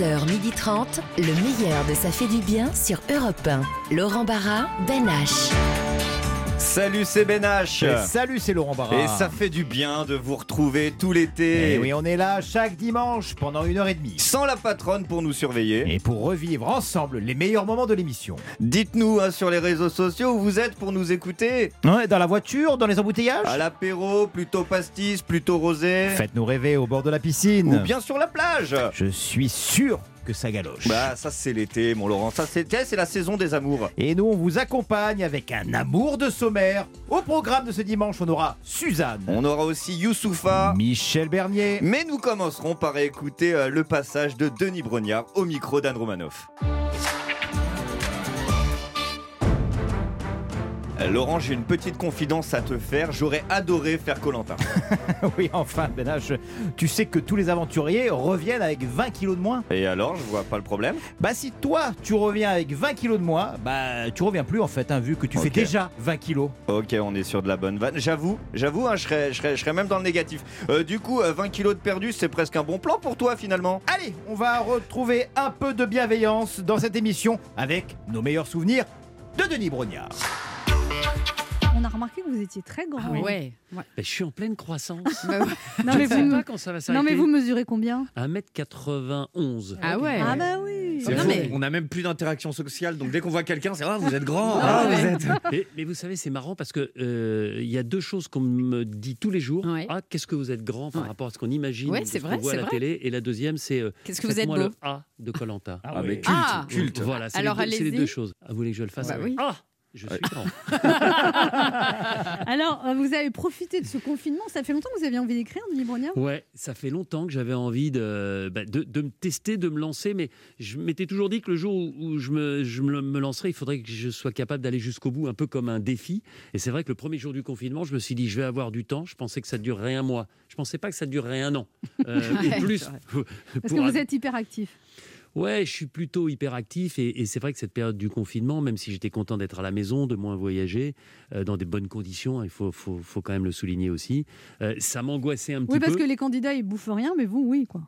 [0.00, 3.94] 11h30, le meilleur de Ça fait du bien sur Europe 1.
[3.94, 5.89] Laurent Barra, Ben H.
[6.70, 7.84] Salut, c'est Ben H.
[7.84, 8.94] Et salut, c'est Laurent Barra.
[8.94, 11.74] Et ça fait du bien de vous retrouver tout l'été.
[11.74, 14.14] Et oui, on est là chaque dimanche pendant une heure et demie.
[14.18, 15.92] Sans la patronne pour nous surveiller.
[15.92, 18.36] Et pour revivre ensemble les meilleurs moments de l'émission.
[18.60, 21.72] Dites-nous hein, sur les réseaux sociaux où vous êtes pour nous écouter.
[21.84, 26.10] Ouais, dans la voiture, dans les embouteillages À l'apéro, plutôt pastis, plutôt rosé.
[26.10, 27.74] Faites-nous rêver au bord de la piscine.
[27.74, 28.76] Ou bien sur la plage.
[28.92, 29.98] Je suis sûr
[30.32, 30.86] que ça galoche.
[30.86, 33.90] Bah ça c'est l'été mon Laurent, ça c'est c'est la saison des amours.
[33.96, 36.86] Et nous on vous accompagne avec un amour de sommaire.
[37.08, 39.22] Au programme de ce dimanche on aura Suzanne.
[39.26, 40.74] On aura aussi Youssoufa.
[40.76, 41.78] Michel Bernier.
[41.82, 46.48] Mais nous commencerons par écouter euh, le passage de Denis Brognard au micro d'Anne Romanoff.
[51.08, 53.10] Laurent, j'ai une petite confidence à te faire.
[53.10, 54.56] J'aurais adoré faire Colanta.
[55.38, 56.38] oui, enfin, Ben H,
[56.76, 59.64] tu sais que tous les aventuriers reviennent avec 20 kilos de moins.
[59.70, 60.96] Et alors, je vois pas le problème.
[61.18, 64.68] Bah, si toi, tu reviens avec 20 kilos de moins, bah, tu reviens plus en
[64.68, 66.50] fait, hein, vu que tu fais déjà 20 kilos.
[66.68, 67.94] Ok, on est sur de la bonne vanne.
[67.96, 70.44] J'avoue, j'avoue, hein, je, serais, je, serais, je serais même dans le négatif.
[70.68, 73.36] Euh, du coup, euh, 20 kilos de perdu, c'est presque un bon plan pour toi
[73.36, 73.80] finalement.
[73.86, 78.84] Allez, on va retrouver un peu de bienveillance dans cette émission avec nos meilleurs souvenirs
[79.38, 80.10] de Denis Brognard.
[81.80, 83.00] On a remarqué que vous étiez très grand.
[83.02, 83.52] Ah ouais.
[83.72, 85.00] Ben, je suis en pleine croissance.
[85.26, 85.38] Bah.
[85.84, 87.02] Non, je mais ne sais vous, pas quand ça va s'arrêter.
[87.02, 88.06] non mais vous mesurez combien?
[88.16, 89.76] 1m91.
[89.80, 90.20] Ah ouais.
[90.22, 91.02] Ah bah oui.
[91.08, 93.96] Non, mais- On n'a même plus d'interaction sociale, donc dès qu'on voit quelqu'un, c'est ah
[93.98, 94.96] vous êtes grand, Ah ah, ouais.
[94.96, 95.26] vous êtes.
[95.52, 98.40] Mais, mais vous savez, c'est marrant parce que euh, il y a deux choses qu'on
[98.40, 99.64] me dit tous les jours.
[99.64, 99.86] Ouais.
[99.88, 102.36] Ah, qu'est-ce que vous êtes grand par rapport à ce qu'on imagine, Ouais, ce vrai,
[102.36, 102.70] qu'on voit à la vrai.
[102.72, 102.98] télé.
[103.02, 105.80] Et la deuxième, c'est euh, Qu'est-ce que vous êtes beau le A de Colanta.
[105.82, 106.08] Ah Ah, oui.
[106.08, 106.66] mais culte, Ah.
[106.68, 107.00] culte.
[107.00, 108.00] Voilà, c'est Alors, les, deux- c'est les allez-y.
[108.00, 108.32] deux choses.
[108.42, 109.34] Ah, vous voulez que je le fasse Bah oui.
[109.38, 109.56] Ah,
[109.94, 110.44] je suis grand.
[112.46, 114.42] Alors, euh, vous avez profité de ce confinement.
[114.48, 116.16] Ça fait longtemps que vous aviez envie d'écrire, Denis Brognard?
[116.16, 119.78] Ouais, ça fait longtemps que j'avais envie de, bah, de, de me tester, de me
[119.78, 123.50] lancer, mais je m'étais toujours dit que le jour où, je, me, je me, lancerai,
[123.50, 126.22] il faudrait que je sois capable d'aller jusqu'au bout, un peu comme un défi.
[126.54, 128.46] Et c'est vrai que le premier jour du confinement, je me suis dit, je vais
[128.46, 129.04] avoir du temps.
[129.04, 130.26] Je pensais que ça durerait un mois.
[130.48, 131.66] Je pensais pas que ça durerait un an.
[132.06, 132.84] Euh, Ouais, et plus.
[132.84, 133.22] Parce pour
[133.62, 134.70] que vous un- êtes hyperactif.
[135.36, 138.76] Ouais, je suis plutôt hyperactif et, et c'est vrai que cette période du confinement, même
[138.76, 140.94] si j'étais content d'être à la maison, de moins voyager,
[141.34, 144.26] euh, dans des bonnes conditions, il faut, faut, faut quand même le souligner aussi,
[144.60, 145.98] euh, ça m'angoissait un petit Oui, parce peu.
[146.00, 147.82] que les candidats, ils bouffent rien, mais vous, oui, quoi.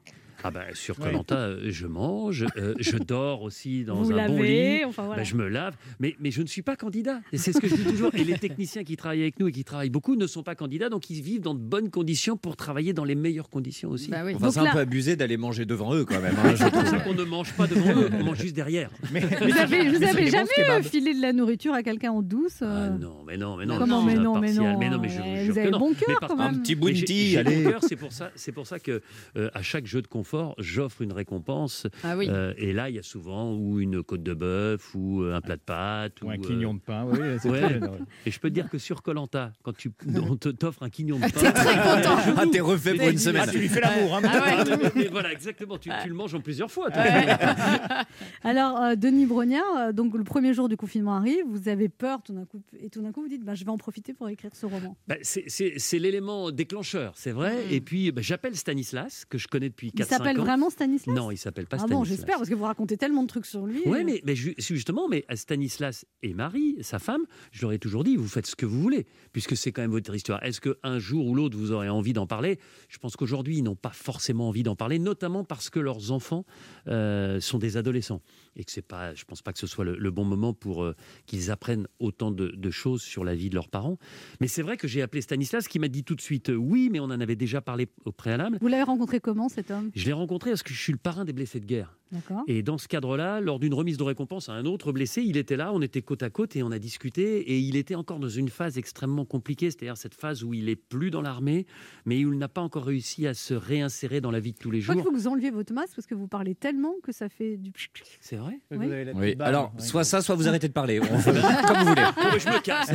[0.45, 4.79] Ah ben, sur Colanta, je mange, euh, je dors aussi dans vous un bon lavez,
[4.79, 4.85] lit.
[4.85, 5.23] enfin voilà.
[5.23, 7.21] Ben, je me lave, mais, mais je ne suis pas candidat.
[7.33, 8.11] Et c'est ce que je dis toujours.
[8.15, 10.89] Et les techniciens qui travaillent avec nous et qui travaillent beaucoup ne sont pas candidats,
[10.89, 14.11] donc ils vivent dans de bonnes conditions pour travailler dans les meilleures conditions aussi.
[14.11, 14.35] Bah oui.
[14.35, 16.35] Enfin, c'est un là- peu abusé d'aller manger devant eux quand même.
[16.45, 16.91] hein, je C'est pour trouve.
[16.91, 18.91] ça qu'on ne mange pas devant eux, on mange juste derrière.
[19.13, 22.89] Mais, Vous avez, vous jamais euh, filé de la nourriture à quelqu'un en douce euh,
[22.93, 23.79] Ah non, mais non, mais non.
[23.79, 25.71] Comment, mais non, mais non, Mais non, mais je euh, vous vous jure avez que
[25.73, 25.79] non.
[25.79, 26.55] bon cœur, quand même.
[26.55, 27.67] Un petit bounty, allez.
[27.83, 29.01] c'est pour ça, c'est pour ça que
[29.37, 31.87] euh, à chaque jeu de confort, j'offre une récompense.
[32.05, 32.27] Ah oui.
[32.29, 35.41] Euh, et là, il y a souvent ou une côte de bœuf ou euh, un
[35.41, 37.19] plat de pâtes Ou un euh, quignon de pain, oui,
[37.51, 37.71] ouais.
[38.27, 39.91] Et je peux te dire que sur Colanta, quand tu
[40.31, 42.17] on te- t'offre un quignon de pain, T'es très content.
[42.37, 43.45] Ah, t'es refait pour une semaine.
[43.47, 45.79] Ah, tu lui fais l'amour, hein, Ah ouais, mais voilà, exactement.
[45.79, 46.91] Tu, tu le manges en plusieurs fois.
[46.91, 47.03] toi.
[48.45, 52.23] Alors, euh, Denis Brognard, euh, donc le premier jour du confinement arrive, vous avez peur
[52.23, 54.29] tout d'un coup, et tout d'un coup vous dites, bah, je vais en profiter pour
[54.29, 54.97] écrire ce roman.
[55.09, 57.55] Bah, c'est- l'élément déclencheur, c'est vrai.
[57.71, 60.22] Et puis, bah, j'appelle Stanislas, que je connais depuis 4-5 Il ans.
[60.25, 61.99] S'appelle vraiment Stanislas Non, il s'appelle pas Ah Stanislas.
[61.99, 63.81] bon, j'espère, parce que vous racontez tellement de trucs sur lui.
[63.87, 64.03] Oui, euh.
[64.05, 68.05] mais, mais ju- justement, mais à Stanislas et Marie, sa femme, je leur ai toujours
[68.05, 70.43] dit, vous faites ce que vous voulez, puisque c'est quand même votre histoire.
[70.45, 72.59] Est-ce qu'un jour ou l'autre, vous aurez envie d'en parler?
[72.89, 76.45] Je pense qu'aujourd'hui, ils n'ont pas forcément envie d'en parler, notamment parce que leurs enfants
[76.89, 78.21] euh, sont des adolescents.
[78.57, 80.85] Et que c'est pas, je pense pas que ce soit le, le bon moment pour
[80.85, 80.95] euh,
[81.27, 83.99] qu'ils apprennent autant de, de choses sur la vie de leurs parents.
[84.41, 86.89] Mais c'est vrai que j'ai appelé Stanislas, qui m'a dit tout de suite, euh, oui,
[86.93, 88.59] mais on en avait déjà parlé au préalable.
[88.61, 89.91] Vous l'avez rencontré comment cet homme?
[89.95, 91.97] Je l'ai rencontré parce que je suis le parrain des blessés de guerre.
[92.47, 95.57] Et dans ce cadre-là, lors d'une remise de récompense à un autre blessé, il était
[95.57, 97.39] là, on était côte à côte et on a discuté.
[97.53, 100.77] Et il était encore dans une phase extrêmement compliquée, c'est-à-dire cette phase où il est
[100.77, 101.67] plus dans l'armée,
[102.05, 104.71] mais où il n'a pas encore réussi à se réinsérer dans la vie de tous
[104.71, 105.11] les Je crois qu'il jours.
[105.13, 107.73] faut que vous enleviez votre masque parce que vous parlez tellement que ça fait du.
[108.21, 108.87] C'est vrai Vous Oui.
[108.87, 109.21] avez la Oui.
[109.27, 109.83] petite barbe, Alors, ouais.
[109.83, 110.99] soit ça, soit vous arrêtez de parler.
[111.01, 111.21] Comme vous
[111.87, 112.03] voulez.
[112.03, 112.91] Ben, Je me casse.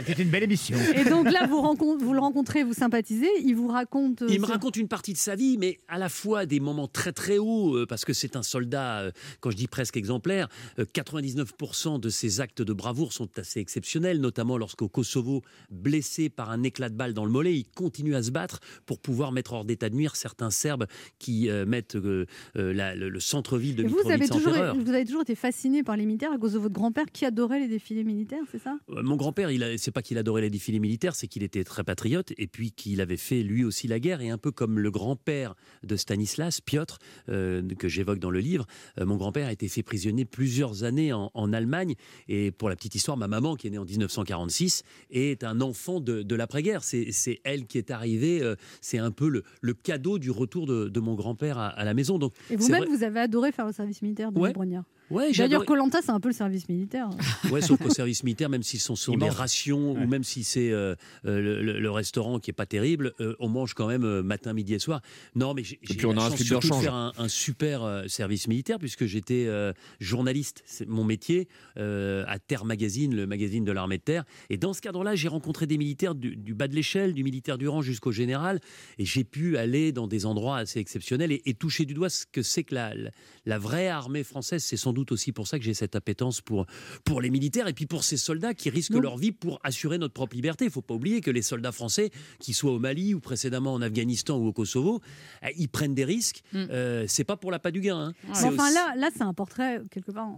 [0.06, 0.76] C'était une belle émission.
[0.94, 4.22] Et donc là, vous, le rencontrez, vous sympathisez, il vous raconte.
[4.22, 6.88] euh, Il me raconte une partie de sa vie, mais à la fois des moments
[6.88, 9.10] très très hauts, euh, parce que c'est un soldat, euh,
[9.40, 10.48] quand je dis presque exemplaire,
[10.78, 16.50] euh, 99% de ses actes de bravoure sont assez exceptionnels, notamment lorsqu'au Kosovo, blessé par
[16.50, 19.52] un éclat de balle dans le mollet, il continue à se battre pour pouvoir mettre
[19.52, 20.86] hors d'état de nuire certains Serbes
[21.18, 24.84] qui euh, mettent euh, euh, la- le, le centre-ville de vous, avez, Mitrovica en toujours,
[24.84, 27.60] vous avez toujours été fasciné par les militaires à cause de votre grand-père qui adorait
[27.60, 28.78] les défilés militaires, c'est ça?
[28.90, 32.32] Euh, Mon grand-père, c'est pas qu'il adorait les défilés militaires, c'est qu'il était très patriote
[32.38, 34.20] et puis qu'il avait fait lui aussi la guerre.
[34.20, 36.98] Et un peu comme le grand-père de Stanislas, Piotr,
[37.28, 38.66] euh, que j'évoque dans le livre,
[38.98, 41.94] euh, mon grand-père a été fait prisonnier plusieurs années en, en Allemagne.
[42.28, 46.00] Et pour la petite histoire, ma maman, qui est née en 1946, est un enfant
[46.00, 46.82] de, de l'après-guerre.
[46.84, 48.42] C'est elle qui est arrivée.
[48.42, 51.84] euh, c'est un peu le, le cadeau du retour de, de mon grand-père à, à
[51.84, 52.18] la maison.
[52.18, 54.52] Donc, Et vous-même, vous avez adoré faire le service militaire de Ouais.
[55.10, 57.08] Ouais, D'ailleurs, Colanta, c'est un peu le service militaire.
[57.52, 60.02] Ouais, sauf qu'au service militaire, même si ce sont, des rations Ouais.
[60.02, 60.94] ou même si c'est euh,
[61.26, 64.52] euh, le, le- le restaurant qui est pas terrible, euh, on mange quand même matin,
[64.52, 65.00] midi et soir.
[65.36, 66.82] Non, mais j'ai la chance surtout de rechange.
[66.82, 71.46] faire un, un super euh, service militaire puisque j'étais euh, journaliste, c'est mon métier,
[71.78, 74.24] euh, à Terre Magazine, le magazine de l'armée de terre.
[74.50, 77.58] Et dans ce cadre-là, j'ai rencontré des militaires du, du bas de l'échelle, du militaire
[77.58, 78.60] du rang jusqu'au général,
[78.98, 82.26] et j'ai pu aller dans des endroits assez exceptionnels et, et toucher du doigt ce
[82.26, 83.10] que c'est que la, la,
[83.44, 84.64] la vraie armée française.
[84.64, 86.66] C'est sans doute aussi pour ça que j'ai cette appétence pour,
[87.04, 90.14] pour les militaires et puis pour ces soldats qui risquent leur vie pour assurer notre
[90.14, 90.64] propre liberté.
[90.64, 92.10] Il ne faut pas oublier que les soldats français,
[92.40, 95.00] qu'ils soient au Mali ou précédemment en Afghanistan ou au Kosovo,
[95.42, 96.42] eh, ils prennent des risques.
[96.52, 96.64] Mm.
[96.70, 97.98] Euh, c'est pas pour la pas du gain.
[97.98, 98.12] hein.
[98.30, 100.28] Enfin, aussi- là, là c'est un portrait, quelque part,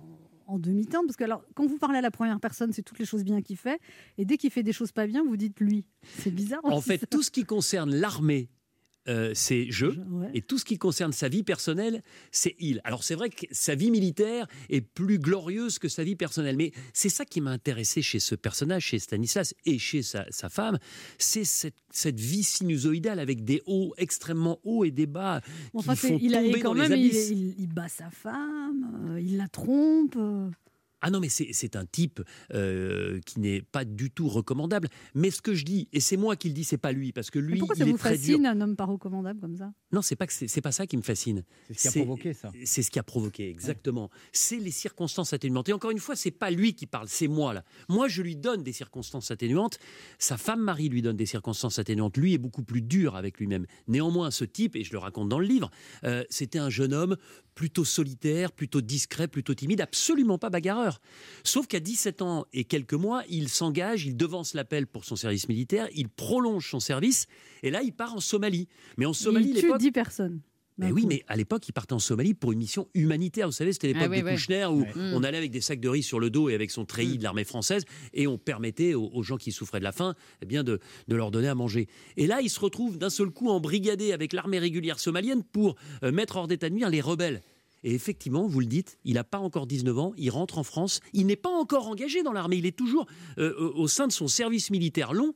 [0.46, 1.06] en, demi-teinte.
[1.06, 3.40] Parce que alors, quand vous parlez à la première personne, c'est toutes les choses bien
[3.42, 3.80] qu'il fait.
[4.18, 5.84] Et dès qu'il fait des choses pas bien, vous dites lui.
[6.18, 6.60] C'est bizarre.
[6.64, 8.48] En fait, tout ce qui concerne l'armée,
[9.08, 9.86] euh, c'est je.
[9.86, 10.30] Ouais.
[10.34, 12.80] Et tout ce qui concerne sa vie personnelle, c'est il.
[12.84, 16.72] Alors c'est vrai que sa vie militaire est plus glorieuse que sa vie personnelle, mais
[16.92, 20.78] c'est ça qui m'a intéressé chez ce personnage, chez Stanislas et chez sa, sa femme,
[21.18, 25.40] c'est cette, cette vie sinusoïdale avec des hauts extrêmement hauts et des bas
[25.74, 27.30] Enfin, qui font il a, tomber quand dans même, les il, abysses.
[27.30, 30.16] il- il bat sa femme, euh, il la trompe.
[30.16, 30.50] euh.
[31.00, 32.20] Ah non, mais c'est c'est un type
[32.54, 34.88] euh, qui n'est pas du tout recommandable.
[35.14, 37.30] Mais ce que je dis, et c'est moi qui le dis, c'est pas lui, parce
[37.30, 38.50] que Mais lui, pourquoi il ça est vous très fascine dur.
[38.50, 39.72] un homme pas recommandable comme ça?
[39.92, 41.44] Non, c'est pas que c'est pas ça qui me fascine.
[41.72, 42.50] C'est ce qui a provoqué ça.
[42.64, 44.10] C'est ce qui a provoqué, exactement.
[44.32, 45.68] C'est les circonstances atténuantes.
[45.68, 47.64] Et encore une fois, c'est pas lui qui parle, c'est moi là.
[47.88, 49.78] Moi, je lui donne des circonstances atténuantes.
[50.18, 52.16] Sa femme Marie lui donne des circonstances atténuantes.
[52.16, 53.66] Lui est beaucoup plus dur avec lui-même.
[53.86, 55.70] Néanmoins, ce type, et je le raconte dans le livre,
[56.04, 57.16] euh, c'était un jeune homme
[57.58, 61.00] plutôt solitaire, plutôt discret, plutôt timide, absolument pas bagarreur.
[61.42, 65.48] Sauf qu'à 17 ans et quelques mois, il s'engage, il devance l'appel pour son service
[65.48, 67.26] militaire, il prolonge son service,
[67.64, 68.68] et là, il part en Somalie.
[68.96, 69.80] Mais en Somalie, Il tue l'époque.
[69.80, 70.40] 10 personnes.
[70.78, 73.46] Mais d'un oui, mais à l'époque, il partait en Somalie pour une mission humanitaire.
[73.48, 74.30] Vous savez, c'était l'époque Ah oui, de.
[74.30, 74.86] Kouchner où Ouais.
[74.96, 77.18] On allait avec des sacs de riz sur le dos et avec son treillis Mm.
[77.18, 77.84] de l'armée française
[78.14, 80.78] et on permettait aux, aux gens qui souffraient de la faim eh bien de,
[81.08, 81.88] de leur donner à manger.
[82.16, 86.12] Et là, il se retrouve d'un seul coup embrigadé avec l'armée régulière somalienne pour euh,
[86.12, 87.42] mettre hors d'état de nuire les rebelles.
[87.84, 91.00] Et effectivement, vous le dites, il n'a pas encore 19 ans, il rentre en France,
[91.12, 93.06] il n'est pas encore engagé dans l'armée, il est toujours
[93.38, 95.32] euh, au au sein de son service militaire long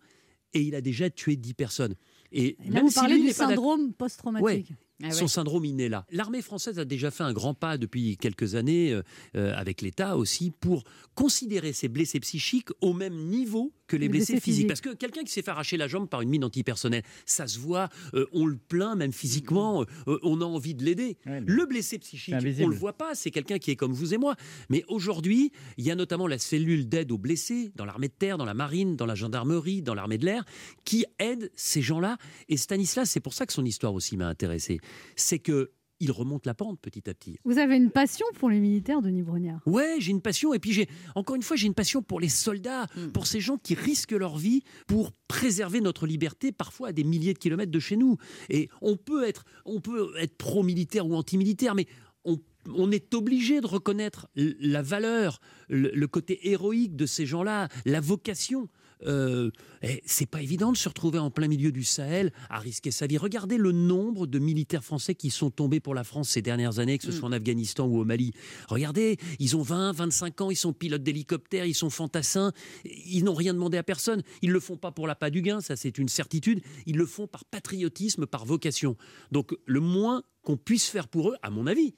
[0.52, 1.94] et il a déjà tué 10 personnes.
[2.32, 4.72] Et, Et là, même vous si parlez lui du syndrome post-traumatique.
[5.02, 5.12] Ah ouais.
[5.12, 6.04] son syndrome il est là.
[6.10, 9.02] L'armée française a déjà fait un grand pas depuis quelques années euh,
[9.36, 10.84] euh, avec l'État aussi pour
[11.14, 14.44] considérer ces blessés psychiques au même niveau que les, Les blessés, blessés physiques.
[14.44, 14.68] physiques.
[14.68, 17.58] Parce que quelqu'un qui s'est fait arracher la jambe par une mine antipersonnelle, ça se
[17.58, 21.18] voit, euh, on le plaint même physiquement, euh, on a envie de l'aider.
[21.26, 24.18] Ouais, Le blessé psychique, on le voit pas, c'est quelqu'un qui est comme vous et
[24.18, 24.34] moi.
[24.70, 28.38] Mais aujourd'hui, il y a notamment la cellule d'aide aux blessés dans l'armée de terre,
[28.38, 30.44] dans la marine, dans la gendarmerie, dans l'armée de l'air,
[30.84, 32.16] qui aide ces gens-là.
[32.48, 34.80] Et Stanislas, c'est pour ça que son histoire aussi m'a intéressé.
[35.16, 35.70] C'est que
[36.02, 37.38] il remonte la pente petit à petit.
[37.44, 39.60] Vous avez une passion pour les militaires, Denis Brognard?
[39.66, 40.52] Ouais, j'ai une passion.
[40.52, 43.12] Et puis, j'ai encore une fois, j'ai une passion pour les soldats, Mm.
[43.12, 47.32] pour ces gens qui risquent leur vie pour préserver notre liberté, parfois à des milliers
[47.34, 48.16] de kilomètres de chez nous.
[48.50, 51.86] Et on peut être, on peut être pro-militaire ou anti-militaire, mais
[52.24, 52.38] on,
[52.74, 58.00] on est obligé de reconnaître la valeur, le, le côté héroïque de ces gens-là, la
[58.00, 58.68] vocation.
[59.06, 59.50] Euh,
[59.82, 63.06] eh, c'est pas évident de se retrouver en plein milieu du Sahel à risquer sa
[63.06, 63.18] vie.
[63.18, 66.98] Regardez le nombre de militaires français qui sont tombés pour la France ces dernières années,
[66.98, 67.14] que ce Mm.
[67.14, 68.32] soit en Afghanistan ou au Mali.
[68.68, 72.52] Regardez, ils ont 20, 25 ans, ils sont pilotes d'hélicoptères, ils sont fantassins,
[72.84, 74.22] ils n'ont rien demandé à personne.
[74.42, 76.60] Ils le font pas pour la pas du gain, ça c'est une certitude.
[76.86, 78.96] Ils le font par patriotisme, par vocation.
[79.30, 81.94] Donc le moins qu'on puisse faire pour eux, à mon avis,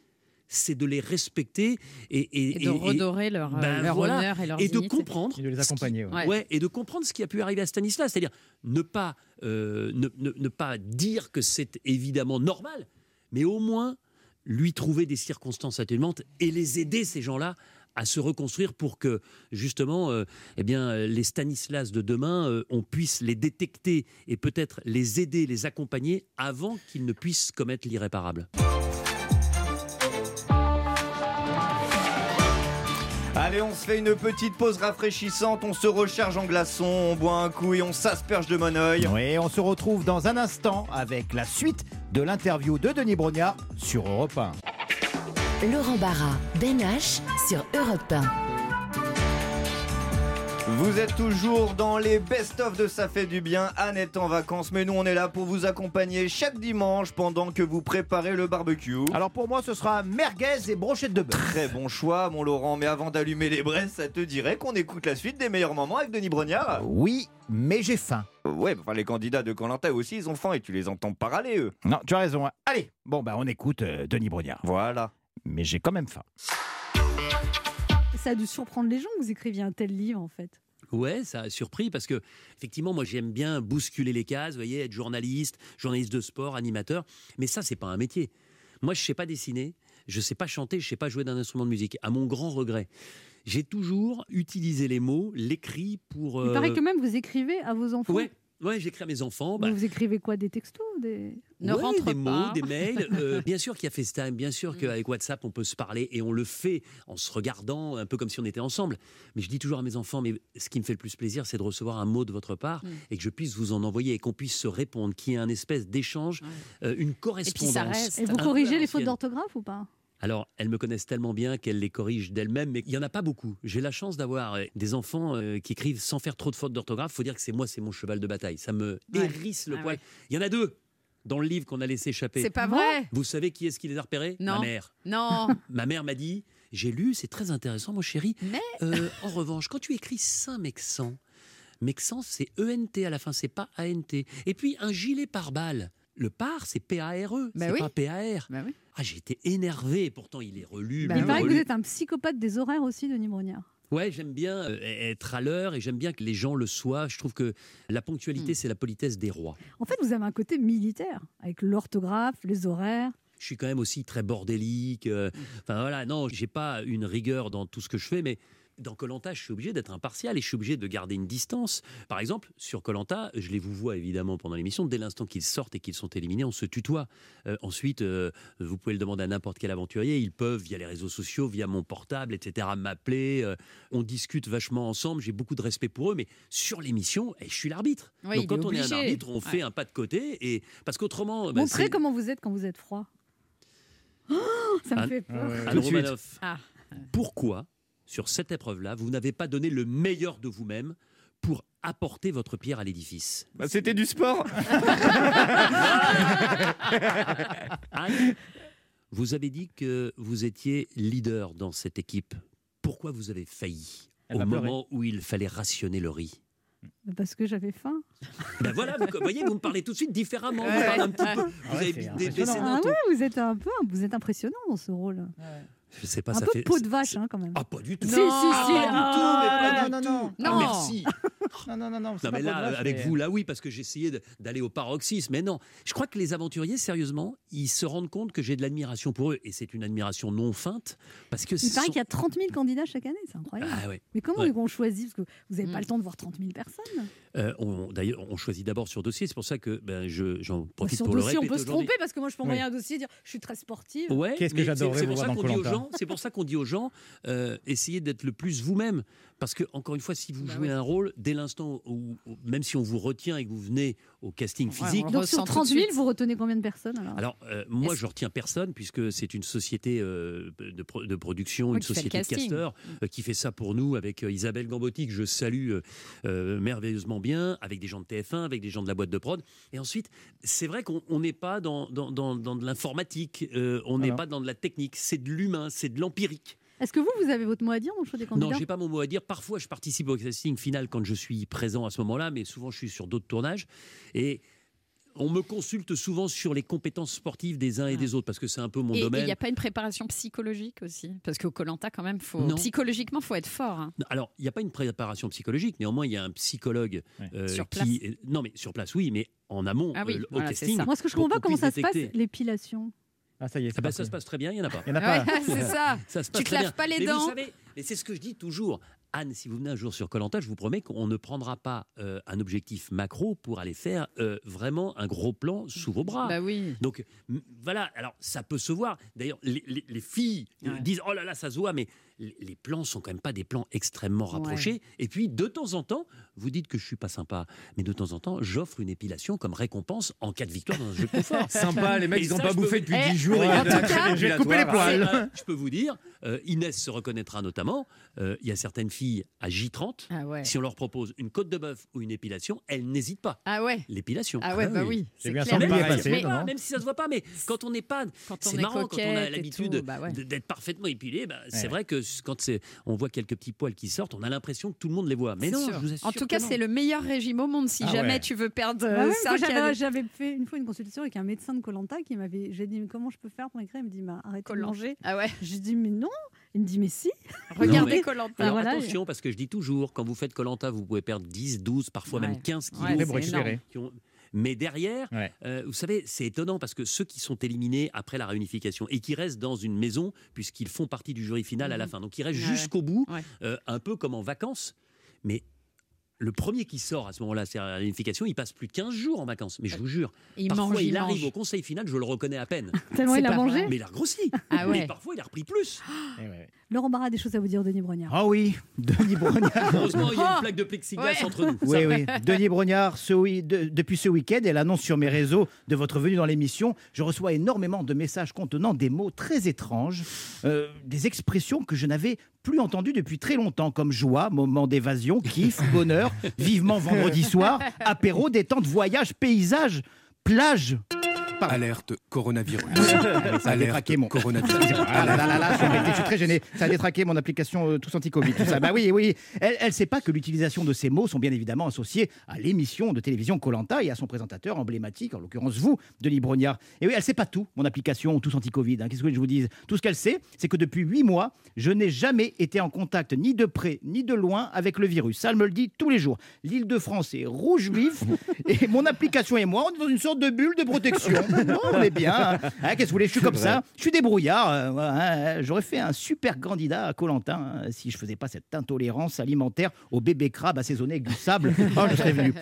[0.48, 1.78] c'est de les respecter
[2.10, 4.18] et, et- Et de et- redorer leur, euh, ben leur voilà.
[4.18, 4.88] honneur et leur et de dignité.
[4.96, 6.04] comprendre Et de les ce qui- accompagner.
[6.06, 6.46] ouais.
[6.50, 8.30] Et de comprendre ce qui a pu arriver à Stanislas, c'est-à-dire
[8.62, 12.86] ne pas, euh, ne, ne- ne pas dire que c'est évidemment normal,
[13.32, 13.96] mais au moins
[14.46, 17.54] lui trouver des circonstances atténuantes et les aider, ces gens-là,
[17.96, 19.20] à se reconstruire pour que
[19.52, 20.24] justement euh,
[20.56, 25.20] eh bien, euh, les Stanislas de demain, euh, on puisse les détecter et peut-être les
[25.20, 28.48] aider, les accompagner avant qu'ils ne puissent commettre l'irréparable.
[33.54, 37.36] Allez, on se fait une petite pause rafraîchissante, on se recharge en glaçons, on boit
[37.36, 39.06] un coup et on s'asperge de monoeil.
[39.06, 43.56] Oui, on se retrouve dans un instant avec la suite de l'interview de Denis Brognard
[43.76, 44.50] sur Europe 1.
[45.70, 48.53] Laurent Barra, Ben H sur Europe 1.
[50.76, 53.70] Vous êtes toujours dans les best-of de Ça fait du bien.
[53.76, 57.52] Anne est en vacances, mais nous on est là pour vous accompagner chaque dimanche pendant
[57.52, 58.96] que vous préparez le barbecue.
[59.12, 61.38] Alors pour moi, ce sera merguez et brochette de bœuf.
[61.52, 62.76] Très bon choix, mon Laurent.
[62.76, 65.98] Mais avant d'allumer les braises, ça te dirait qu'on écoute la suite des meilleurs moments
[65.98, 66.80] avec Denis Brognard?
[66.84, 68.24] Oui, mais j'ai faim.
[68.44, 71.58] Ouais, enfin les candidats de Colanta aussi, ils ont faim et tu les entends parler
[71.58, 71.72] eux.
[71.84, 72.46] Non, tu as raison.
[72.46, 72.50] hein.
[72.66, 74.60] Allez, bon bah on écoute euh, Denis Brognard.
[74.64, 75.12] Voilà.
[75.44, 76.22] Mais j'ai quand même faim.
[78.16, 80.48] Ça a dû surprendre les gens que vous écriviez un tel livre, en fait.
[80.94, 82.20] Ouais, ça a surpris parce que
[82.56, 87.04] effectivement, moi j'aime bien bousculer les cases, vous voyez, être journaliste, journaliste de sport, animateur.
[87.38, 88.30] Mais ça, c'est pas un métier.
[88.82, 89.74] Moi, je sais pas dessiner,
[90.06, 91.96] je sais pas chanter, je sais pas jouer d'un instrument de musique.
[92.02, 92.88] À mon grand regret,
[93.44, 96.44] j'ai toujours utilisé les mots, l'écrit pour.
[96.44, 98.12] Il euh, paraît que même vous écrivez à vos enfants.
[98.12, 98.30] Ouais,
[98.62, 99.58] ouais, j'écris à mes enfants.
[99.58, 101.36] bah, Vous écrivez quoi Des textos des...
[101.60, 102.46] Ne Ouais, rentre des pas.
[102.48, 103.08] mots, des mails.
[103.12, 106.08] Euh, bien sûr qu'il y a FaceTime, bien sûr qu'avec WhatsApp, on peut se parler
[106.12, 108.98] et on le fait en se regardant, un peu comme si on était ensemble.
[109.34, 111.46] Mais je dis toujours à mes enfants, mais ce qui me fait le plus plaisir,
[111.46, 112.88] c'est de recevoir un mot de votre part Mm.
[113.10, 115.38] et que je puisse vous en envoyer et qu'on puisse se répondre, qu'il y ait
[115.38, 116.40] un espèce d'échange,
[116.82, 117.76] euh, une correspondance.
[117.76, 118.18] reste.
[118.18, 119.86] Et vous un peu à corrigez les fautes d'orthographe ou pas?
[120.20, 123.08] Alors, elles me connaissent tellement bien qu'elles les corrigent d'elles-mêmes, mais il n'y en a
[123.10, 123.56] pas beaucoup.
[123.62, 126.72] J'ai la chance d'avoir euh, des enfants euh, qui écrivent sans faire trop de fautes
[126.72, 127.12] d'orthographe.
[127.12, 128.56] faut dire que c'est moi, c'est mon cheval de bataille.
[128.58, 129.24] Ça me Ouais.
[129.26, 129.94] hérisse le Ah poil.
[129.96, 130.00] ouais.
[130.30, 130.78] Il y en a deux
[131.26, 132.40] dans le livre qu'on a laissé échapper.
[132.42, 133.08] C'est pas vrai.
[133.12, 134.36] Vous savez qui est-ce qui les a repérés?
[134.40, 134.54] Non.
[134.54, 134.94] Ma mère.
[135.04, 135.48] Non.
[135.68, 138.34] Ma mère m'a dit J'ai lu, c'est très intéressant, mon chéri.
[138.42, 141.16] Mais Euh, en revanche, quand tu écris Saint-Mexan,
[141.80, 144.12] Mexan, c'est ENT à la fin, c'est pas ANT.
[144.46, 145.90] Et puis, un gilet pare-balles.
[146.16, 147.78] Le par, c'est P-A-R-E, Bah c'est oui.
[147.80, 148.46] pas P-A-R.
[148.48, 148.74] Bah oui.
[148.96, 151.08] Ah, j'étais énervé, pourtant il est relu.
[151.08, 153.74] Bah Il paraît que vous êtes un psychopathe des horaires aussi, Denis Brognard.
[153.90, 157.06] Ouais, j'aime bien euh, être à l'heure et j'aime bien que les gens le soient.
[157.08, 157.52] Je trouve que
[157.90, 158.54] la ponctualité, Hmm.
[158.54, 159.56] c'est la politesse des rois.
[159.78, 163.10] En fait, vous avez un côté militaire, avec l'orthographe, les horaires.
[163.40, 165.06] Je suis quand même aussi très bordélique.
[165.06, 165.30] euh,
[165.62, 168.38] Enfin voilà, non, j'ai pas une rigueur dans tout ce que je fais, mais
[168.78, 171.82] dans Colanta, je suis obligé d'être impartial et je suis obligé de garder une distance.
[172.08, 174.86] Par exemple, sur Colanta, je les vous vois évidemment pendant l'émission.
[174.86, 177.06] Dès l'instant qu'ils sortent et qu'ils sont éliminés, on se tutoie.
[177.46, 180.18] Euh, ensuite, euh, vous pouvez le demander à n'importe quel aventurier.
[180.18, 183.42] Ils peuvent, via les réseaux sociaux, via mon portable, etc., m'appeler.
[183.42, 183.56] Euh,
[183.90, 185.22] on discute vachement ensemble.
[185.22, 188.12] J'ai beaucoup de respect pour eux, mais sur l'émission, eh, je suis l'arbitre.
[188.24, 190.62] Oui, Donc quand est on est un arbitre, on fait un pas de côté et
[190.84, 193.06] parce qu'autrement, bah, Montrez comment vous êtes quand vous êtes froid.
[194.30, 194.34] Oh,
[194.84, 195.50] ça me fait peur.
[195.70, 195.84] Suite.
[195.84, 196.58] Romanoff, Ah.
[197.12, 197.66] pourquoi,
[198.06, 200.94] sur cette épreuve-là, vous n'avez pas donné le meilleur de vous-même
[201.40, 204.46] pour apporter votre pierre à l'édifice Bah, C'était du sport.
[207.92, 208.34] Anne,
[209.10, 212.34] vous avez dit que vous étiez leader dans cette équipe.
[212.82, 216.40] Pourquoi vous avez failli Elle au moment où il fallait rationner le riz?
[217.16, 218.02] Parce que j'avais faim.
[218.60, 220.64] Ben voilà, vous voyez, vous me parlez tout de suite différemment.
[220.64, 220.84] Vous, Ouais.
[220.86, 222.64] parlez un petit peu, vous Ah ouais, avez c'est impressionnant.
[222.66, 222.88] Ah d'un ton.
[222.88, 225.26] ouais, vous êtes un peu, vous êtes impressionnant dans ce rôle.
[226.00, 226.62] Je sais pas, un ça peu fait.
[226.62, 227.52] peau de vache, hein, quand même.
[227.54, 228.08] Ah, pas du tout.
[228.08, 228.30] Si, Non.
[228.30, 230.08] si, Ah, du tout, mais pas Ah, du non, tout.
[230.08, 230.32] non.
[230.38, 230.58] Ah, Non.
[230.58, 231.04] merci.
[231.68, 232.12] Non, non, non, non.
[232.12, 235.32] Non, pas mais là, avec mais- vous, là, oui, parce que j'essayais d'aller au paroxysme.
[235.32, 238.62] Mais non, je crois que les aventuriers, sérieusement, ils se rendent compte que j'ai de
[238.62, 239.38] l'admiration pour eux.
[239.44, 240.98] Et c'est une admiration non feinte.
[241.30, 243.70] Parce que Il paraît sont- qu'il y a 30 000 candidats chaque année, c'est incroyable.
[243.82, 244.00] Ah ouais.
[244.14, 244.52] Mais comment Ouais.
[244.54, 245.80] on choisit Parce que vous n'avez pas Mm.
[245.80, 247.06] le temps de voir 30 000 personnes.
[247.36, 249.26] Euh, on- D'ailleurs, on choisit d'abord sur dossier.
[249.26, 251.60] C'est pour ça que ben, je- j'en profite Sur pour le dossier, on répéter peut
[251.60, 252.66] se tromper parce que moi je peux envoyer Oui.
[252.66, 254.10] un dossier et dire je suis très sportive.
[254.12, 255.70] Ouais, Qu'est-ce que j'adorerais c'est- c'est vous pour ça voir dans qu'on dit aux Koh-Lanta.
[255.76, 256.90] gens, C'est pour ça qu'on dit aux gens,
[257.26, 259.02] euh, essayez d'être le plus vous-même.
[259.40, 260.72] Parce que, encore une fois, si vous Bah jouez oui.
[260.72, 263.96] un rôle, dès l'instant où, où- même si on vous retient et que vous venez
[264.22, 265.92] au casting Ouais, physique, on Donc sur tout de 30 000, suite.
[265.94, 269.42] vous retenez combien de personnes alors Alors, euh, moi, je retiens personne, puisque c'est une
[269.42, 273.50] société euh, de, pro- de production, Oui, une société de casteurs, euh, qui fait ça
[273.52, 275.78] pour nous, avec Isabelle Gambotti, que je salue
[276.24, 279.42] merveilleusement bien, avec des gens de TF1, avec des gens de la boîte de prod.
[279.72, 280.10] Et ensuite,
[280.42, 283.48] c'est vrai qu'on on n'est pas dans, dans, dans- dans de l'informatique,
[283.86, 286.56] on n'est pas dans de la technique, c'est de l'humain, c'est de l'empirique.
[286.80, 288.56] Est-ce que vous, vous avez votre mot à dire dans le choix des Non, candidats
[288.58, 289.22] j'ai pas mon mot à dire.
[289.22, 292.70] Parfois, je participe au casting final quand je suis présent à ce moment-là, mais souvent,
[292.70, 293.66] je suis sur d'autres tournages.
[294.14, 294.40] Et
[295.16, 297.96] on me consulte souvent sur les compétences sportives des uns et Ah.
[297.96, 299.24] des autres, parce que c'est un peu mon Et il domaine.
[299.26, 301.12] n'y a pas une préparation psychologique aussi?
[301.22, 302.40] Parce qu'au Colanta, quand même, faut...
[302.40, 302.56] Non.
[302.56, 303.78] psychologiquement, faut être fort.
[303.78, 303.92] hein.
[304.00, 307.02] Non, Alors, il n'y a pas une préparation psychologique, néanmoins, il y a un psychologue
[307.20, 307.30] Ouais.
[307.34, 308.16] euh, Sur qui.
[308.26, 310.82] Non, mais sur place, oui, mais en amont, Ah oui, euh, au voilà, casting.
[310.84, 312.92] Moi, ce que je comprends pas, comment ça se passe, l'épilation?
[313.44, 313.70] Ah, ça y est.
[313.70, 314.82] c'est Ah ben, ça se passe très bien, il n'y en a pas.
[314.86, 315.24] Il n'y en a pas.
[315.32, 315.98] Ouais, c'est ça.
[316.08, 317.18] Ça se passe Tu te laves pas les mais dents.
[317.20, 318.80] Vous savez, mais c'est ce que je dis toujours.
[319.16, 321.86] Anne, si vous venez un jour sur Colanta, je vous promets qu'on ne prendra pas
[321.98, 326.26] euh, un objectif macro pour aller faire euh, vraiment un gros plan sous vos bras.
[326.26, 326.74] Bah oui.
[326.80, 327.04] Donc
[327.62, 328.98] voilà, alors ça peut se voir.
[329.14, 330.80] D'ailleurs, les, les- les filles Ouais.
[330.80, 331.86] disent oh là là, ça se voit, mais
[332.18, 334.80] les, plans sont quand même pas des plans extrêmement rapprochés.
[334.98, 336.06] Et puis de temps en temps,
[336.36, 339.36] vous dites que je suis pas sympa, mais de temps en temps, j'offre une épilation
[339.36, 341.46] comme récompense en cas de victoire dans un jeu de confort.
[341.50, 343.40] Sympa, les mecs, Et ils n'ont pas bouffé vous- depuis Eh, 10 jours.
[343.40, 345.10] en tout la cas, crème je vais couper les poils.
[345.12, 347.86] Euh, je peux vous dire, euh, Inès se reconnaîtra notamment.
[348.18, 350.44] euh, Il y a certaines filles à J30, Ah ouais.
[350.44, 353.40] si on leur propose une côte de bœuf ou une épilation, elles n'hésitent pas.
[353.44, 353.84] Ah ouais.
[353.88, 354.40] L'épilation.
[354.42, 355.06] Ah ouais, bah oui.
[355.16, 357.82] C'est C'est bien Même, même pas, si ça se voit pas, mais quand on n'est
[357.82, 360.12] pas, Quand on c'est est marrant quand on a l'habitude bah ouais.
[360.12, 361.26] d'être parfaitement épilé.
[361.26, 361.68] bah, c'est Ouais.
[361.68, 364.78] vrai que quand c'est, on voit quelques petits poils qui sortent, on a l'impression que
[364.78, 365.36] tout le monde les voit.
[365.36, 365.74] Mais non, sûr.
[365.74, 367.68] je vous assure En tout cas, c'est le meilleur régime au monde.
[367.68, 368.20] Si Ah jamais ouais.
[368.20, 371.16] tu veux perdre Bah euh, ouais, moi, 5 j'avais, fait une fois une consultation avec
[371.16, 372.50] un médecin de Colanta qui m'avait.
[372.52, 373.80] J'ai dit mais comment je peux faire pour écrire?
[373.80, 374.96] Il me dit bah, arrêtez de manger.
[375.02, 375.26] Ah ouais.
[375.42, 376.08] J'ai dit mais non.
[376.54, 377.10] Il me dit mais si.
[377.56, 378.42] Regardez Colanta.
[378.42, 381.26] Alors voilà, attention, parce que je dis toujours, quand vous faites Colanta, vous pouvez perdre
[381.26, 382.28] 10, 12, parfois Ouais.
[382.28, 383.10] même 15 kilos.
[383.12, 383.60] Récupérer.
[384.36, 385.32] Mais derrière, Ouais.
[385.44, 388.98] euh, vous savez, c'est étonnant parce que ceux qui sont éliminés après la réunification et
[388.98, 392.18] qui restent dans une maison, puisqu'ils font partie du jury final à la fin, donc
[392.18, 392.40] ils restent.
[392.40, 393.22] Ouais, jusqu'au bout, Ouais.
[393.42, 394.74] euh, un peu comme en vacances,
[395.22, 395.42] mais
[396.18, 398.94] le premier qui sort à ce moment-là, c'est la réunification, il passe plus de 15
[398.94, 399.58] jours en vacances.
[399.60, 402.04] Mais je vous jure, Il parfois mange, il, il arrive au conseil final, je le
[402.04, 402.70] reconnais à peine.
[402.96, 403.58] Tellement il a mangé.
[403.58, 403.66] vrai.
[403.68, 404.30] Mais il a regrossi.
[404.50, 404.86] Ah Mais ouais.
[404.86, 405.80] parfois il a repris plus.
[406.22, 406.48] Eh ouais.
[406.70, 408.10] Laurent Barra a des choses à vous dire, Denis Brognard.
[408.12, 409.52] Ah oui, Denis Brognard.
[409.74, 411.24] Heureusement, il y a Oh une plaque de plexiglas Ouais.
[411.24, 411.58] entre nous.
[411.62, 412.06] Oui, oui.
[412.24, 416.00] Denis Brognard, ce oui- de- depuis ce week-end, elle annonce sur mes réseaux de votre
[416.00, 416.74] venue dans l'émission.
[416.92, 420.02] Je reçois énormément de messages contenant des mots très étranges,
[420.44, 425.20] euh, des expressions que je n'avais plus entendues depuis très longtemps, comme joie, moment d'évasion,
[425.20, 426.03] kiff, bonheur,
[426.38, 429.82] vivement vendredi soir, apéro, détente, voyage, paysage,
[430.24, 430.78] plage.
[431.40, 432.64] Alerte coronavirus.
[433.42, 434.08] Ça a détraqué mon.
[434.08, 434.54] coronavirus.
[434.86, 436.40] Ah là là là là, je suis embêté, je suis très gêné.
[436.56, 438.32] Ça a détraqué mon application euh, Tous Anti-Covid.
[438.32, 438.60] Tout ça.
[438.60, 439.14] Bah oui, oui.
[439.40, 442.92] Elle ne sait pas que l'utilisation de ces mots sont bien évidemment associés à l'émission
[442.92, 446.58] de télévision Colanta et à son présentateur emblématique, en l'occurrence vous, Denis Brognard.
[446.80, 448.78] Et oui, elle sait pas tout, mon application Tous Anti-Covid.
[448.80, 448.88] hein.
[448.88, 449.48] Qu'est-ce que je vous dise?
[449.66, 453.12] Tout ce qu'elle sait, c'est que depuis huit mois, je n'ai jamais été en contact
[453.12, 455.18] ni de près ni de loin avec le virus.
[455.18, 456.18] Ça, elle me le dit tous les jours.
[456.42, 458.02] L'île de France est rouge vif
[458.48, 461.12] et mon application et moi, on est dans une sorte de bulle de protection.
[461.46, 462.14] Non, on est bien.
[462.14, 462.38] hein.
[462.62, 463.62] Hein, Qu'est-ce que vous voulez Je suis comme ça.
[463.76, 464.50] Je suis débrouillard.
[464.50, 465.42] euh, hein.
[465.42, 470.00] J'aurais fait un super candidat à Colentin si je faisais pas cette intolérance alimentaire au
[470.00, 471.52] bébé crabe assaisonné avec du sable.
[471.76, 472.32] Oh, je serais venu.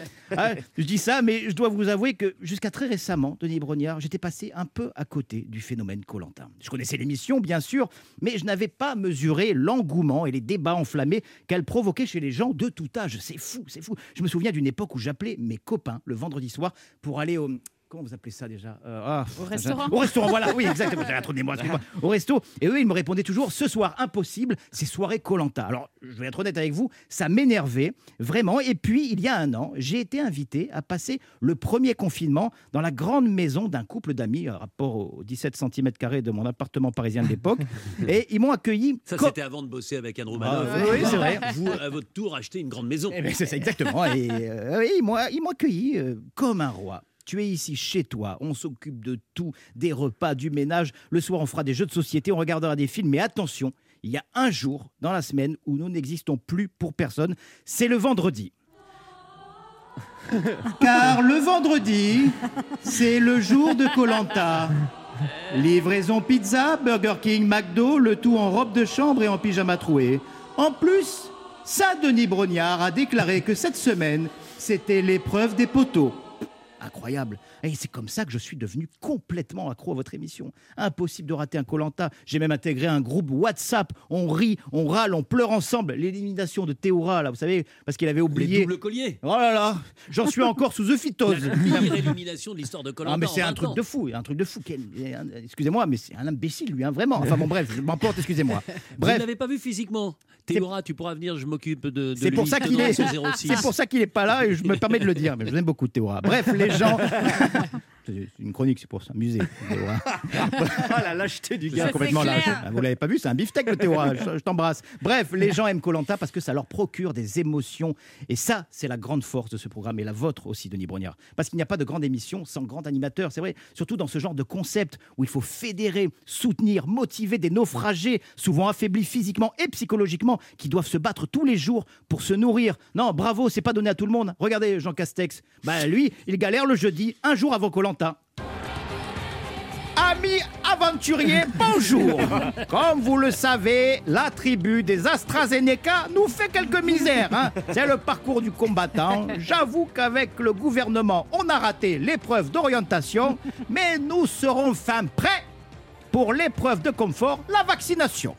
[0.76, 4.18] Je dis ça, mais je dois vous avouer que jusqu'à très récemment, Denis Brognard, j'étais
[4.18, 6.48] passé un peu à côté du phénomène Colentin.
[6.60, 7.88] Je connaissais l'émission, bien sûr,
[8.20, 12.50] mais je n'avais pas mesuré l'engouement et les débats enflammés qu'elle provoquait chez les gens
[12.52, 13.18] de tout âge.
[13.20, 13.94] C'est fou, c'est fou.
[14.14, 17.48] Je me souviens d'une époque où j'appelais mes copains le vendredi soir pour aller au
[17.92, 18.80] Comment vous appelez ça déjà?
[18.86, 21.02] Euh, ah, Au restaurant Au restaurant, voilà, oui, exactement.
[21.34, 21.80] Mémoire, excusez-moi.
[22.02, 22.40] Au resto.
[22.62, 25.66] Et eux, ils me répondaient toujours ce soir, impossible, c'est soirée Colanta.
[25.66, 28.60] Alors, je vais être honnête avec vous, ça m'énervait, vraiment.
[28.60, 32.50] Et puis, il y a un an, j'ai été invité à passer le premier confinement
[32.72, 35.90] dans la grande maison d'un couple d'amis, rapport aux 17 cm
[36.22, 37.60] de mon appartement parisien de l'époque.
[38.08, 39.02] et ils m'ont accueilli.
[39.04, 40.90] Ça, co- c'était avant de bosser avec Andrew Ah, Manoff.
[40.92, 41.38] oui, c'est vrai.
[41.56, 43.10] Vous, à votre tour, achetez une grande maison.
[43.14, 44.06] Eh ben, c'est ça, exactement.
[44.06, 47.02] Et euh, oui, ils m'ont ils m'ont accueilli euh, comme un roi.
[47.24, 50.92] Tu es ici chez toi, on s'occupe de tout, des repas, du ménage.
[51.10, 53.10] Le soir, on fera des jeux de société, on regardera des films.
[53.10, 56.92] Mais attention, il y a un jour dans la semaine où nous n'existons plus pour
[56.92, 57.36] personne.
[57.64, 58.52] C'est le vendredi.
[60.80, 62.30] Car le vendredi,
[62.82, 64.70] c'est le jour de Colanta.
[65.54, 70.20] Livraison pizza, Burger King, McDo, le tout en robe de chambre et en pyjama troué.
[70.56, 71.30] En plus,
[71.64, 76.12] Saint-Denis Brognard a déclaré que cette semaine, c'était l'épreuve des poteaux.
[76.84, 77.38] Incroyable.
[77.62, 80.52] Et c'est comme ça que je suis devenu complètement accro à votre émission.
[80.76, 82.10] Impossible de rater un Colanta.
[82.26, 83.92] J'ai même intégré un groupe WhatsApp.
[84.10, 85.94] On rit, on râle, on pleure ensemble.
[85.94, 88.62] L'élimination de Théora, là, vous savez, parce qu'il avait oublié.
[88.62, 89.18] doubles colliers.
[89.22, 89.76] Oh là là,
[90.10, 91.46] j'en suis encore sous ephytose.
[91.46, 93.14] La pire illumination de l'histoire de Colanta.
[93.14, 94.60] Ah mais c'est un truc de fou, un truc de fou.
[95.44, 97.16] Excusez-moi, mais c'est un imbécile lui, hein, vraiment.
[97.18, 98.62] Enfin bon bref, je m'emporte, excusez-moi.
[98.66, 100.16] Vous ne Bref, l'avez pas vu physiquement?
[100.46, 103.36] Théora, tu pourras venir, je m'occupe de, de c'est pour ça qu'il est, Tendance au
[103.36, 103.48] 06.
[103.48, 105.36] c'est pour ça qu'il est pas là et je me permets de le dire.
[105.36, 106.20] Mais je l'aime beaucoup Théora.
[106.20, 106.98] Bref, les gens.
[108.06, 109.40] C'est une chronique, c'est pour s'amuser.
[109.70, 112.48] Ah, la lâcheté du gars complètement lâche.
[112.72, 114.14] Vous l'avez pas vu, c'est un beefsteak le Théora.
[114.14, 114.82] Je, je t'embrasse.
[115.00, 117.94] Bref, les gens aiment Colanta parce que ça leur procure des émotions
[118.28, 121.16] et ça, c'est la grande force de ce programme et la vôtre aussi, Denis Brognard.
[121.36, 123.54] Parce qu'il n'y a pas de grande émission sans grand animateur, c'est vrai.
[123.74, 128.68] Surtout dans ce genre de concept où il faut fédérer, soutenir, motiver des naufragés, souvent
[128.68, 132.76] affaiblis physiquement et psychologiquement, qui doivent se battre tous les jours pour se nourrir.
[132.94, 134.34] Non, bravo, c'est pas donné à tout le monde.
[134.38, 135.42] Regardez Jean Castex.
[135.64, 137.91] Bah lui, il galère le jeudi, un jour avant Colanta.
[139.94, 142.18] Amis aventuriers, bonjour
[142.68, 147.28] Comme vous le savez, la tribu des AstraZeneca nous fait quelques misères.
[147.32, 147.50] hein.
[147.72, 149.26] C'est le parcours du combattant.
[149.38, 155.44] J'avoue qu'avec le gouvernement, on a raté l'épreuve d'orientation, mais nous serons fin prêts
[156.10, 158.34] pour l'épreuve de confort, la vaccination.